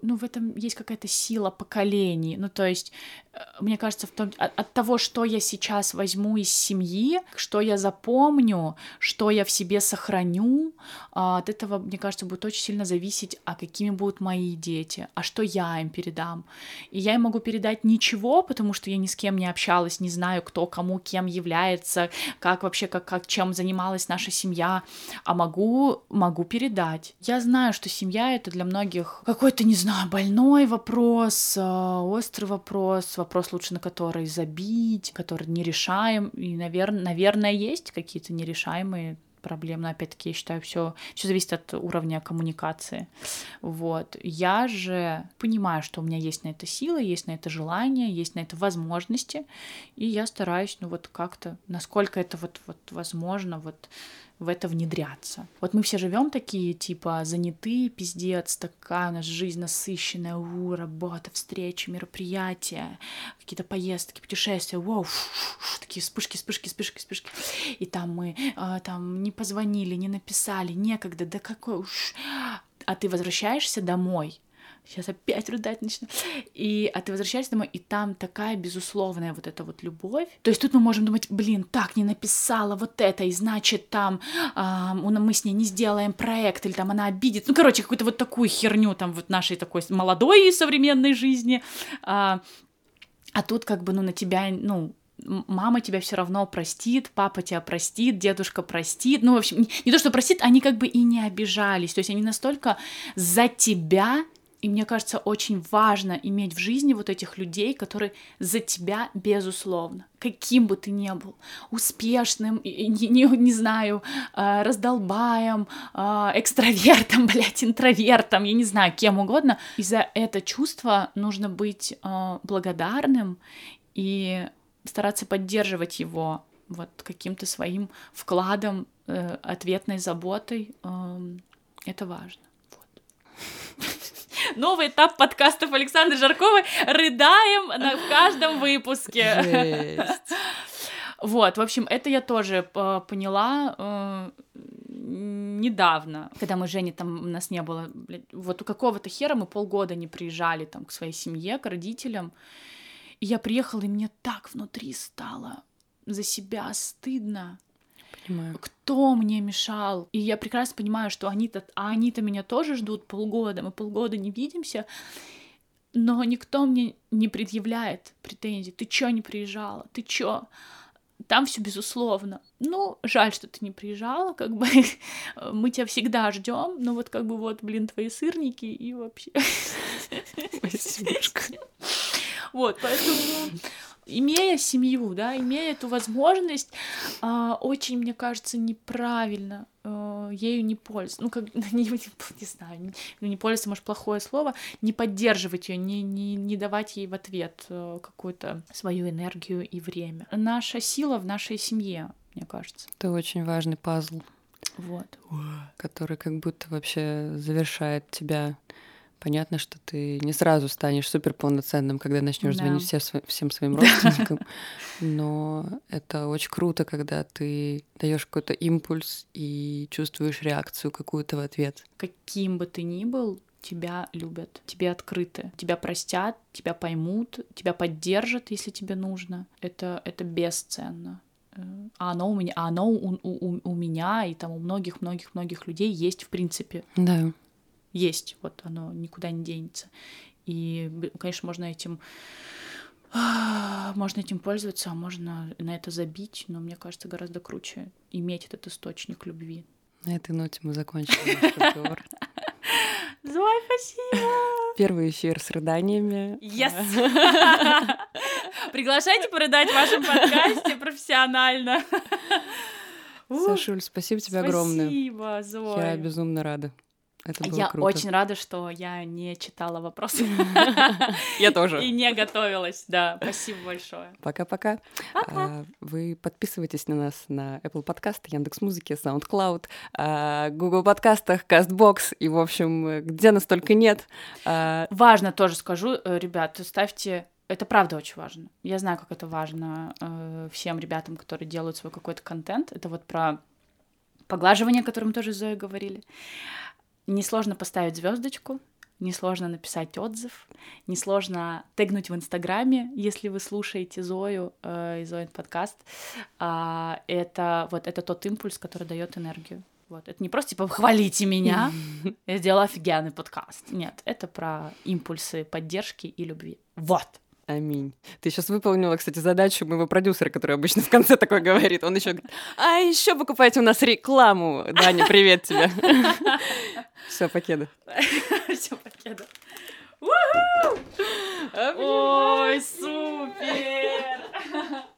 ну, 0.02 0.16
в 0.16 0.24
этом 0.24 0.56
есть 0.56 0.74
какая-то 0.74 1.08
сила 1.08 1.50
поколений. 1.50 2.36
Ну, 2.36 2.48
то 2.48 2.66
есть, 2.66 2.92
э, 3.32 3.38
мне 3.60 3.76
кажется, 3.76 4.06
в 4.06 4.10
том, 4.10 4.32
от, 4.38 4.58
от 4.58 4.72
того, 4.72 4.98
что 4.98 5.24
я 5.24 5.40
сейчас 5.40 5.94
возьму 5.94 6.36
из 6.36 6.50
семьи, 6.50 7.20
что 7.36 7.60
я 7.60 7.76
запомню, 7.76 8.76
что 8.98 9.30
я 9.30 9.44
в 9.44 9.50
себе 9.50 9.80
сохраню, 9.80 10.72
а, 11.12 11.38
от 11.38 11.48
этого, 11.48 11.78
мне 11.78 11.98
кажется, 11.98 12.26
будет 12.26 12.44
очень 12.44 12.62
сильно 12.62 12.84
зависеть, 12.84 13.36
а 13.44 13.54
какими 13.54 13.90
будут 13.90 14.20
мои 14.20 14.54
дети, 14.56 15.08
а 15.14 15.22
что 15.22 15.42
я 15.42 15.80
им 15.80 15.90
передам. 15.90 16.44
И 16.90 16.98
я 16.98 17.14
им 17.14 17.22
могу 17.22 17.40
передать 17.40 17.84
ничего, 17.84 18.42
потому 18.42 18.72
что 18.72 18.90
я 18.90 18.96
ни 18.96 19.06
с 19.06 19.16
кем 19.16 19.36
не 19.38 19.46
общалась, 19.46 20.00
не 20.00 20.10
знаю, 20.10 20.42
кто 20.42 20.66
кому 20.66 20.98
кем 20.98 21.26
является, 21.26 22.10
как 22.38 22.62
вообще, 22.62 22.86
как, 22.86 23.04
как 23.04 23.26
чем 23.26 23.54
занималась 23.54 24.08
наша 24.08 24.30
семья, 24.30 24.82
а 25.24 25.34
могу, 25.34 26.02
могу 26.08 26.44
передать. 26.44 27.14
Я 27.20 27.40
знаю, 27.40 27.72
что 27.72 27.88
семья— 27.88 28.34
это 28.36 28.50
для 28.50 28.64
многих 28.64 29.22
какой-то, 29.24 29.64
не 29.64 29.74
знаю, 29.84 30.08
больной 30.08 30.66
вопрос, 30.66 31.56
а, 31.58 32.02
острый 32.02 32.46
вопрос, 32.46 33.16
вопрос 33.16 33.52
лучше 33.52 33.74
на 33.74 33.80
который 33.80 34.26
забить, 34.26 35.12
который 35.12 35.46
не 35.46 35.62
решаем. 35.62 36.28
И, 36.28 36.56
наверное, 36.56 37.02
наверное, 37.02 37.52
есть 37.52 37.90
какие-то 37.92 38.32
нерешаемые 38.32 39.16
проблем, 39.42 39.82
но 39.82 39.90
опять-таки 39.90 40.30
я 40.30 40.34
считаю, 40.34 40.60
все, 40.62 40.94
все 41.14 41.28
зависит 41.28 41.52
от 41.52 41.74
уровня 41.74 42.20
коммуникации. 42.20 43.06
Вот. 43.60 44.16
Я 44.22 44.68
же 44.68 45.28
понимаю, 45.38 45.82
что 45.82 46.00
у 46.00 46.04
меня 46.04 46.16
есть 46.16 46.44
на 46.44 46.48
это 46.48 46.66
силы, 46.66 47.02
есть 47.02 47.26
на 47.26 47.32
это 47.32 47.50
желание, 47.50 48.10
есть 48.10 48.34
на 48.34 48.40
это 48.40 48.56
возможности, 48.56 49.44
и 49.96 50.06
я 50.06 50.26
стараюсь, 50.26 50.78
ну 50.80 50.88
вот 50.88 51.08
как-то, 51.08 51.58
насколько 51.68 52.18
это 52.18 52.38
вот, 52.38 52.58
вот 52.66 52.78
возможно, 52.90 53.58
вот 53.58 53.88
в 54.44 54.48
это 54.48 54.68
внедряться. 54.68 55.48
Вот 55.60 55.74
мы 55.74 55.82
все 55.82 55.98
живем 55.98 56.30
такие, 56.30 56.74
типа, 56.74 57.24
занятые, 57.24 57.88
пиздец, 57.88 58.56
такая 58.56 59.10
у 59.10 59.14
нас 59.14 59.24
жизнь 59.24 59.60
насыщенная, 59.60 60.36
у, 60.36 60.76
работа, 60.76 61.30
встречи, 61.32 61.90
мероприятия, 61.90 62.98
какие-то 63.40 63.64
поездки, 63.64 64.20
путешествия, 64.20 64.78
вау, 64.78 65.06
такие 65.80 66.02
вспышки, 66.02 66.36
вспышки, 66.36 66.68
вспышки, 66.68 66.98
вспышки. 66.98 67.30
И 67.78 67.86
там 67.86 68.10
мы 68.10 68.36
э, 68.38 68.80
там 68.84 69.22
не 69.22 69.32
позвонили, 69.32 69.94
не 69.94 70.08
написали, 70.08 70.72
некогда, 70.72 71.26
да 71.26 71.38
какой 71.38 71.78
уж... 71.78 72.14
А 72.86 72.94
ты 72.94 73.08
возвращаешься 73.08 73.80
домой, 73.80 74.40
сейчас 74.86 75.08
опять 75.08 75.48
рыдать 75.48 75.82
начну. 75.82 76.08
И, 76.54 76.90
а 76.92 77.00
ты 77.00 77.12
возвращаешься 77.12 77.52
домой, 77.52 77.70
и 77.72 77.78
там 77.78 78.14
такая 78.14 78.56
безусловная 78.56 79.32
вот 79.32 79.46
эта 79.46 79.64
вот 79.64 79.82
любовь. 79.82 80.28
То 80.42 80.50
есть 80.50 80.60
тут 80.60 80.74
мы 80.74 80.80
можем 80.80 81.04
думать, 81.04 81.26
блин, 81.30 81.64
так, 81.64 81.96
не 81.96 82.04
написала 82.04 82.76
вот 82.76 83.00
это, 83.00 83.24
и 83.24 83.32
значит 83.32 83.90
там 83.90 84.20
э, 84.54 84.94
мы 84.94 85.32
с 85.32 85.44
ней 85.44 85.52
не 85.52 85.64
сделаем 85.64 86.12
проект, 86.12 86.66
или 86.66 86.72
там 86.72 86.90
она 86.90 87.06
обидит. 87.06 87.48
Ну, 87.48 87.54
короче, 87.54 87.82
какую-то 87.82 88.04
вот 88.04 88.16
такую 88.16 88.48
херню 88.48 88.94
там 88.94 89.12
вот 89.12 89.28
нашей 89.28 89.56
такой 89.56 89.82
молодой 89.88 90.48
и 90.48 90.52
современной 90.52 91.14
жизни. 91.14 91.62
А, 92.02 92.40
а 93.32 93.42
тут 93.42 93.64
как 93.64 93.82
бы, 93.82 93.92
ну, 93.92 94.02
на 94.02 94.12
тебя, 94.12 94.48
ну, 94.50 94.94
мама 95.24 95.80
тебя 95.80 96.00
все 96.00 96.16
равно 96.16 96.46
простит, 96.46 97.10
папа 97.14 97.42
тебя 97.42 97.60
простит, 97.60 98.18
дедушка 98.18 98.62
простит. 98.62 99.22
Ну, 99.22 99.34
в 99.34 99.38
общем, 99.38 99.60
не, 99.60 99.68
не 99.84 99.92
то, 99.92 99.98
что 99.98 100.10
простит, 100.10 100.38
они 100.42 100.60
как 100.60 100.76
бы 100.76 100.86
и 100.86 101.02
не 101.02 101.22
обижались. 101.24 101.94
То 101.94 102.00
есть 102.00 102.10
они 102.10 102.22
настолько 102.22 102.76
за 103.16 103.48
тебя 103.48 104.24
и 104.64 104.68
мне 104.70 104.86
кажется, 104.86 105.18
очень 105.18 105.62
важно 105.70 106.18
иметь 106.22 106.54
в 106.54 106.58
жизни 106.58 106.94
вот 106.94 107.10
этих 107.10 107.36
людей, 107.36 107.74
которые 107.74 108.14
за 108.38 108.60
тебя, 108.60 109.10
безусловно, 109.12 110.06
каким 110.18 110.66
бы 110.66 110.76
ты 110.76 110.90
ни 110.90 111.10
был, 111.10 111.36
успешным, 111.70 112.62
не, 112.64 113.08
не, 113.08 113.24
не 113.24 113.52
знаю, 113.52 114.02
э, 114.34 114.62
раздолбаем, 114.62 115.68
э, 115.92 115.98
экстравертом, 116.36 117.26
блядь, 117.32 117.62
интровертом, 117.62 118.44
я 118.44 118.54
не 118.54 118.64
знаю, 118.64 118.94
кем 118.96 119.18
угодно. 119.18 119.58
И 119.76 119.82
за 119.82 120.08
это 120.14 120.40
чувство 120.40 121.10
нужно 121.14 121.50
быть 121.50 121.98
э, 122.02 122.38
благодарным 122.42 123.36
и 123.94 124.48
стараться 124.84 125.26
поддерживать 125.26 126.00
его 126.00 126.42
вот 126.68 126.88
каким-то 127.02 127.44
своим 127.44 127.90
вкладом, 128.14 128.86
ответной 129.06 129.98
заботой. 129.98 130.74
Эм, 130.82 131.42
это 131.84 132.06
важно. 132.06 132.40
Новый 134.56 134.88
этап 134.88 135.16
подкастов 135.16 135.72
Александры 135.72 136.16
Жарковой. 136.16 136.64
Рыдаем 136.86 137.68
на, 137.68 137.96
в 137.96 138.08
каждом 138.08 138.60
выпуске. 138.60 139.42
Жесть. 139.42 140.32
Вот, 141.22 141.56
в 141.56 141.60
общем, 141.60 141.86
это 141.88 142.10
я 142.10 142.20
тоже 142.20 142.68
э, 142.74 143.00
поняла 143.08 143.74
э, 143.78 144.30
недавно, 144.88 146.30
когда 146.38 146.56
мы 146.56 146.68
Жене 146.68 146.92
там 146.92 147.20
у 147.20 147.28
нас 147.28 147.50
не 147.50 147.62
было, 147.62 147.90
блядь, 147.94 148.32
вот 148.32 148.60
у 148.60 148.64
какого-то 148.64 149.08
хера 149.08 149.34
мы 149.34 149.46
полгода 149.46 149.94
не 149.94 150.06
приезжали 150.06 150.66
там 150.66 150.84
к 150.84 150.92
своей 150.92 151.12
семье, 151.12 151.58
к 151.58 151.66
родителям, 151.66 152.32
и 153.20 153.26
я 153.26 153.38
приехала, 153.38 153.80
и 153.82 153.88
мне 153.88 154.10
так 154.22 154.52
внутри 154.52 154.92
стало 154.92 155.62
за 156.04 156.22
себя 156.22 156.72
стыдно, 156.74 157.58
Понимаю. 158.26 158.56
Кто 158.60 159.14
мне 159.14 159.40
мешал? 159.40 160.08
И 160.12 160.18
я 160.18 160.36
прекрасно 160.36 160.76
понимаю, 160.76 161.10
что 161.10 161.28
они-то, 161.28 161.64
а 161.74 161.88
они-то 161.88 162.22
меня 162.22 162.42
тоже 162.42 162.76
ждут 162.76 163.06
полгода, 163.06 163.62
мы 163.62 163.70
полгода 163.70 164.16
не 164.16 164.30
видимся, 164.30 164.86
но 165.92 166.24
никто 166.24 166.66
мне 166.66 166.94
не 167.10 167.28
предъявляет 167.28 168.14
претензий. 168.22 168.72
Ты 168.72 168.84
чё 168.84 169.10
не 169.10 169.22
приезжала? 169.22 169.86
Ты 169.92 170.02
чё? 170.02 170.48
Там 171.28 171.46
все 171.46 171.60
безусловно. 171.60 172.40
Ну, 172.58 172.98
жаль, 173.02 173.32
что 173.32 173.46
ты 173.46 173.58
не 173.60 173.70
приезжала, 173.70 174.32
как 174.32 174.56
бы 174.56 174.66
мы 175.52 175.70
тебя 175.70 175.86
всегда 175.86 176.30
ждем, 176.32 176.76
но 176.78 176.94
вот 176.94 177.08
как 177.08 177.26
бы 177.26 177.36
вот, 177.36 177.62
блин, 177.62 177.86
твои 177.86 178.08
сырники 178.08 178.66
и 178.66 178.92
вообще. 178.94 179.30
Вот, 182.52 182.78
поэтому 182.80 183.16
имея 184.06 184.56
семью, 184.58 185.14
да, 185.14 185.36
имея 185.36 185.72
эту 185.72 185.88
возможность, 185.88 186.70
э, 187.22 187.54
очень, 187.60 187.98
мне 187.98 188.14
кажется, 188.14 188.58
неправильно 188.58 189.66
э, 189.84 190.30
ею 190.32 190.64
не 190.64 190.74
пользоваться. 190.74 191.22
Ну, 191.22 191.30
как, 191.30 191.54
не, 191.72 191.84
не, 191.84 192.00
не 192.40 192.46
знаю, 192.46 192.80
не, 192.80 192.92
ну, 193.20 193.28
не 193.28 193.36
пользоваться, 193.36 193.68
может, 193.68 193.84
плохое 193.84 194.20
слово, 194.20 194.54
не 194.82 194.92
поддерживать 194.92 195.68
ее, 195.68 195.76
не, 195.76 196.02
не, 196.02 196.36
не 196.36 196.56
давать 196.56 196.96
ей 196.96 197.06
в 197.06 197.14
ответ 197.14 197.66
э, 197.68 197.98
какую-то 198.02 198.62
свою 198.72 199.08
энергию 199.08 199.66
и 199.66 199.80
время. 199.80 200.26
Наша 200.30 200.80
сила 200.80 201.18
в 201.18 201.24
нашей 201.24 201.58
семье, 201.58 202.10
мне 202.34 202.46
кажется. 202.46 202.88
Это 202.98 203.10
очень 203.10 203.44
важный 203.44 203.76
пазл. 203.76 204.20
Вот. 204.76 205.06
Который 205.76 206.16
как 206.16 206.40
будто 206.40 206.66
вообще 206.68 207.32
завершает 207.36 208.10
тебя 208.10 208.56
Понятно, 209.24 209.56
что 209.56 209.78
ты 209.86 210.18
не 210.20 210.34
сразу 210.34 210.68
станешь 210.68 211.08
супер 211.08 211.32
полноценным, 211.32 211.98
когда 211.98 212.20
начнешь 212.20 212.56
да. 212.56 212.66
звонить 212.66 212.82
все, 212.82 212.98
всем 213.26 213.50
своим 213.50 213.74
родственникам, 213.74 214.38
но 215.00 215.80
это 215.88 216.26
очень 216.26 216.50
круто, 216.50 216.84
когда 216.84 217.24
ты 217.24 217.84
даешь 217.98 218.26
какой-то 218.26 218.52
импульс 218.52 219.26
и 219.32 219.88
чувствуешь 219.88 220.42
реакцию 220.42 220.90
какую-то 220.90 221.38
в 221.38 221.40
ответ. 221.40 221.86
Каким 221.96 222.58
бы 222.58 222.66
ты 222.66 222.82
ни 222.82 223.06
был, 223.06 223.40
тебя 223.62 224.10
любят, 224.12 224.60
тебе 224.66 224.90
открыты, 224.90 225.52
тебя 225.56 225.78
простят, 225.78 226.36
тебя 226.52 226.74
поймут, 226.74 227.40
тебя 227.54 227.72
поддержат, 227.72 228.50
если 228.50 228.70
тебе 228.70 228.94
нужно. 228.94 229.46
Это, 229.62 230.02
это 230.04 230.22
бесценно. 230.24 231.22
Э, 231.52 231.62
а 231.96 232.10
оно 232.10 232.30
у 232.30 232.34
меня, 232.34 232.52
а 232.56 232.68
оно 232.68 232.90
у, 232.90 233.18
у, 233.22 233.60
у 233.64 233.74
меня 233.74 234.26
и 234.26 234.34
там 234.34 234.50
у 234.50 234.58
многих-многих-многих 234.58 235.66
людей 235.66 235.90
есть 235.90 236.24
в 236.24 236.28
принципе. 236.28 236.84
Да 236.96 237.32
есть, 237.94 238.36
вот 238.42 238.60
оно 238.64 238.92
никуда 238.92 239.30
не 239.30 239.42
денется. 239.42 239.88
И, 240.44 241.10
конечно, 241.18 241.46
можно 241.46 241.64
этим 241.64 242.00
можно 243.94 244.20
этим 244.20 244.40
пользоваться, 244.40 244.90
а 244.90 244.94
можно 244.94 245.54
на 245.58 245.76
это 245.76 245.92
забить, 245.92 246.46
но 246.48 246.58
мне 246.58 246.74
кажется, 246.74 247.06
гораздо 247.06 247.38
круче 247.38 247.92
иметь 248.10 248.46
этот 248.46 248.66
источник 248.66 249.24
любви. 249.24 249.64
На 250.04 250.16
этой 250.16 250.32
ноте 250.32 250.58
мы 250.62 250.74
закончили 250.74 251.38
наш 251.40 251.56
разговор. 251.56 252.02
Зой, 253.22 253.62
спасибо! 253.66 254.28
Первый 254.76 255.10
эфир 255.10 255.40
с 255.40 255.50
рыданиями. 255.50 256.38
Yes! 256.42 256.74
Приглашайте 258.72 259.28
порыдать 259.28 259.70
в 259.70 259.74
вашем 259.74 260.02
подкасте 260.04 260.76
профессионально. 260.76 261.84
Сашуль, 263.30 263.80
спасибо 263.80 264.20
тебе 264.20 264.40
огромное. 264.40 264.86
Спасибо, 264.86 265.40
Зоя. 265.42 265.90
Я 265.92 265.96
безумно 265.96 266.42
рада. 266.42 266.72
Это 267.24 267.44
было 267.44 267.58
Я 267.58 267.68
круто. 267.68 267.86
очень 267.86 268.10
рада, 268.10 268.34
что 268.34 268.68
я 268.68 269.02
не 269.04 269.34
читала 269.36 269.80
вопросы 269.80 270.26
Я 271.40 271.50
тоже. 271.52 271.82
и 271.82 271.90
не 271.90 272.12
готовилась. 272.12 272.84
Да, 272.86 273.18
спасибо 273.22 273.58
большое. 273.64 274.12
Пока-пока. 274.20 274.78
А, 275.14 275.64
Вы 275.80 276.18
подписывайтесь 276.20 276.86
на 276.86 276.96
нас 276.96 277.24
на 277.28 277.58
Apple 277.58 277.82
Podcast, 277.82 278.20
Яндекс.Музыке, 278.26 278.94
SoundCloud, 278.94 279.64
а, 279.96 280.50
Google 280.50 280.82
подкастах, 280.82 281.46
CastBox 281.46 282.14
и, 282.18 282.28
в 282.28 282.38
общем, 282.38 283.00
где 283.06 283.32
нас 283.32 283.46
только 283.46 283.72
нет. 283.72 284.06
А, 284.44 284.86
Важно 284.90 285.32
тоже 285.32 285.56
скажу, 285.56 285.96
э, 286.04 286.18
ребят, 286.18 286.60
ставьте 286.62 287.26
это 287.48 287.66
правда 287.66 287.96
очень 287.96 288.14
важно. 288.16 288.48
Я 288.62 288.78
знаю, 288.78 288.98
как 288.98 289.12
это 289.12 289.26
важно 289.26 289.94
э, 290.00 290.48
всем 290.52 290.78
ребятам, 290.78 291.16
которые 291.16 291.46
делают 291.46 291.76
свой 291.76 291.92
какой-то 291.92 292.22
контент. 292.22 292.72
Это 292.72 292.88
вот 292.88 293.04
про 293.04 293.38
поглаживание, 294.26 294.80
о 294.82 294.84
котором 294.84 295.12
тоже 295.12 295.32
Зоей 295.32 295.56
говорили. 295.56 296.02
Несложно 297.06 297.54
поставить 297.54 297.96
звездочку, 297.96 298.60
несложно 298.98 299.48
написать 299.48 299.98
отзыв, 299.98 300.48
несложно 300.86 301.64
тегнуть 301.74 302.10
в 302.10 302.14
Инстаграме, 302.14 302.90
если 302.94 303.28
вы 303.28 303.40
слушаете 303.40 304.02
Зою 304.02 304.54
э, 304.62 305.02
и 305.02 305.04
Зоин 305.04 305.28
подкаст. 305.28 305.76
А, 306.38 307.00
это 307.06 307.68
вот 307.70 307.86
это 307.86 308.02
тот 308.02 308.24
импульс, 308.26 308.58
который 308.58 308.86
дает 308.86 309.18
энергию. 309.18 309.62
Вот. 309.88 310.08
Это 310.08 310.22
не 310.22 310.28
просто 310.28 310.50
типа 310.50 310.66
хвалите 310.66 311.26
меня, 311.26 311.70
я 312.26 312.38
сделала 312.38 312.64
офигенный 312.64 313.10
подкаст. 313.10 313.70
Нет, 313.70 314.00
это 314.04 314.26
про 314.26 314.72
импульсы 314.84 315.44
поддержки 315.44 316.06
и 316.06 316.24
любви. 316.24 316.58
Вот. 316.76 317.06
Аминь. 317.46 317.92
Ты 318.20 318.30
сейчас 318.30 318.48
выполнила, 318.48 318.96
кстати, 318.96 319.18
задачу 319.18 319.66
моего 319.66 319.86
продюсера, 319.86 320.30
который 320.30 320.56
обычно 320.56 320.80
в 320.82 320.88
конце 320.88 321.16
такой 321.16 321.40
говорит. 321.40 321.84
Он 321.84 321.94
еще 321.94 322.12
говорит, 322.12 322.30
а 322.56 322.78
еще 322.78 323.14
покупайте 323.14 323.60
у 323.60 323.62
нас 323.62 323.82
рекламу. 323.82 324.64
Даня, 324.72 325.06
привет 325.06 325.42
тебе. 325.42 325.70
Все, 327.08 327.28
покеда. 327.28 327.68
Все, 328.48 328.76
покеда. 328.76 329.26
Ой, 331.76 332.60
супер! 332.60 334.14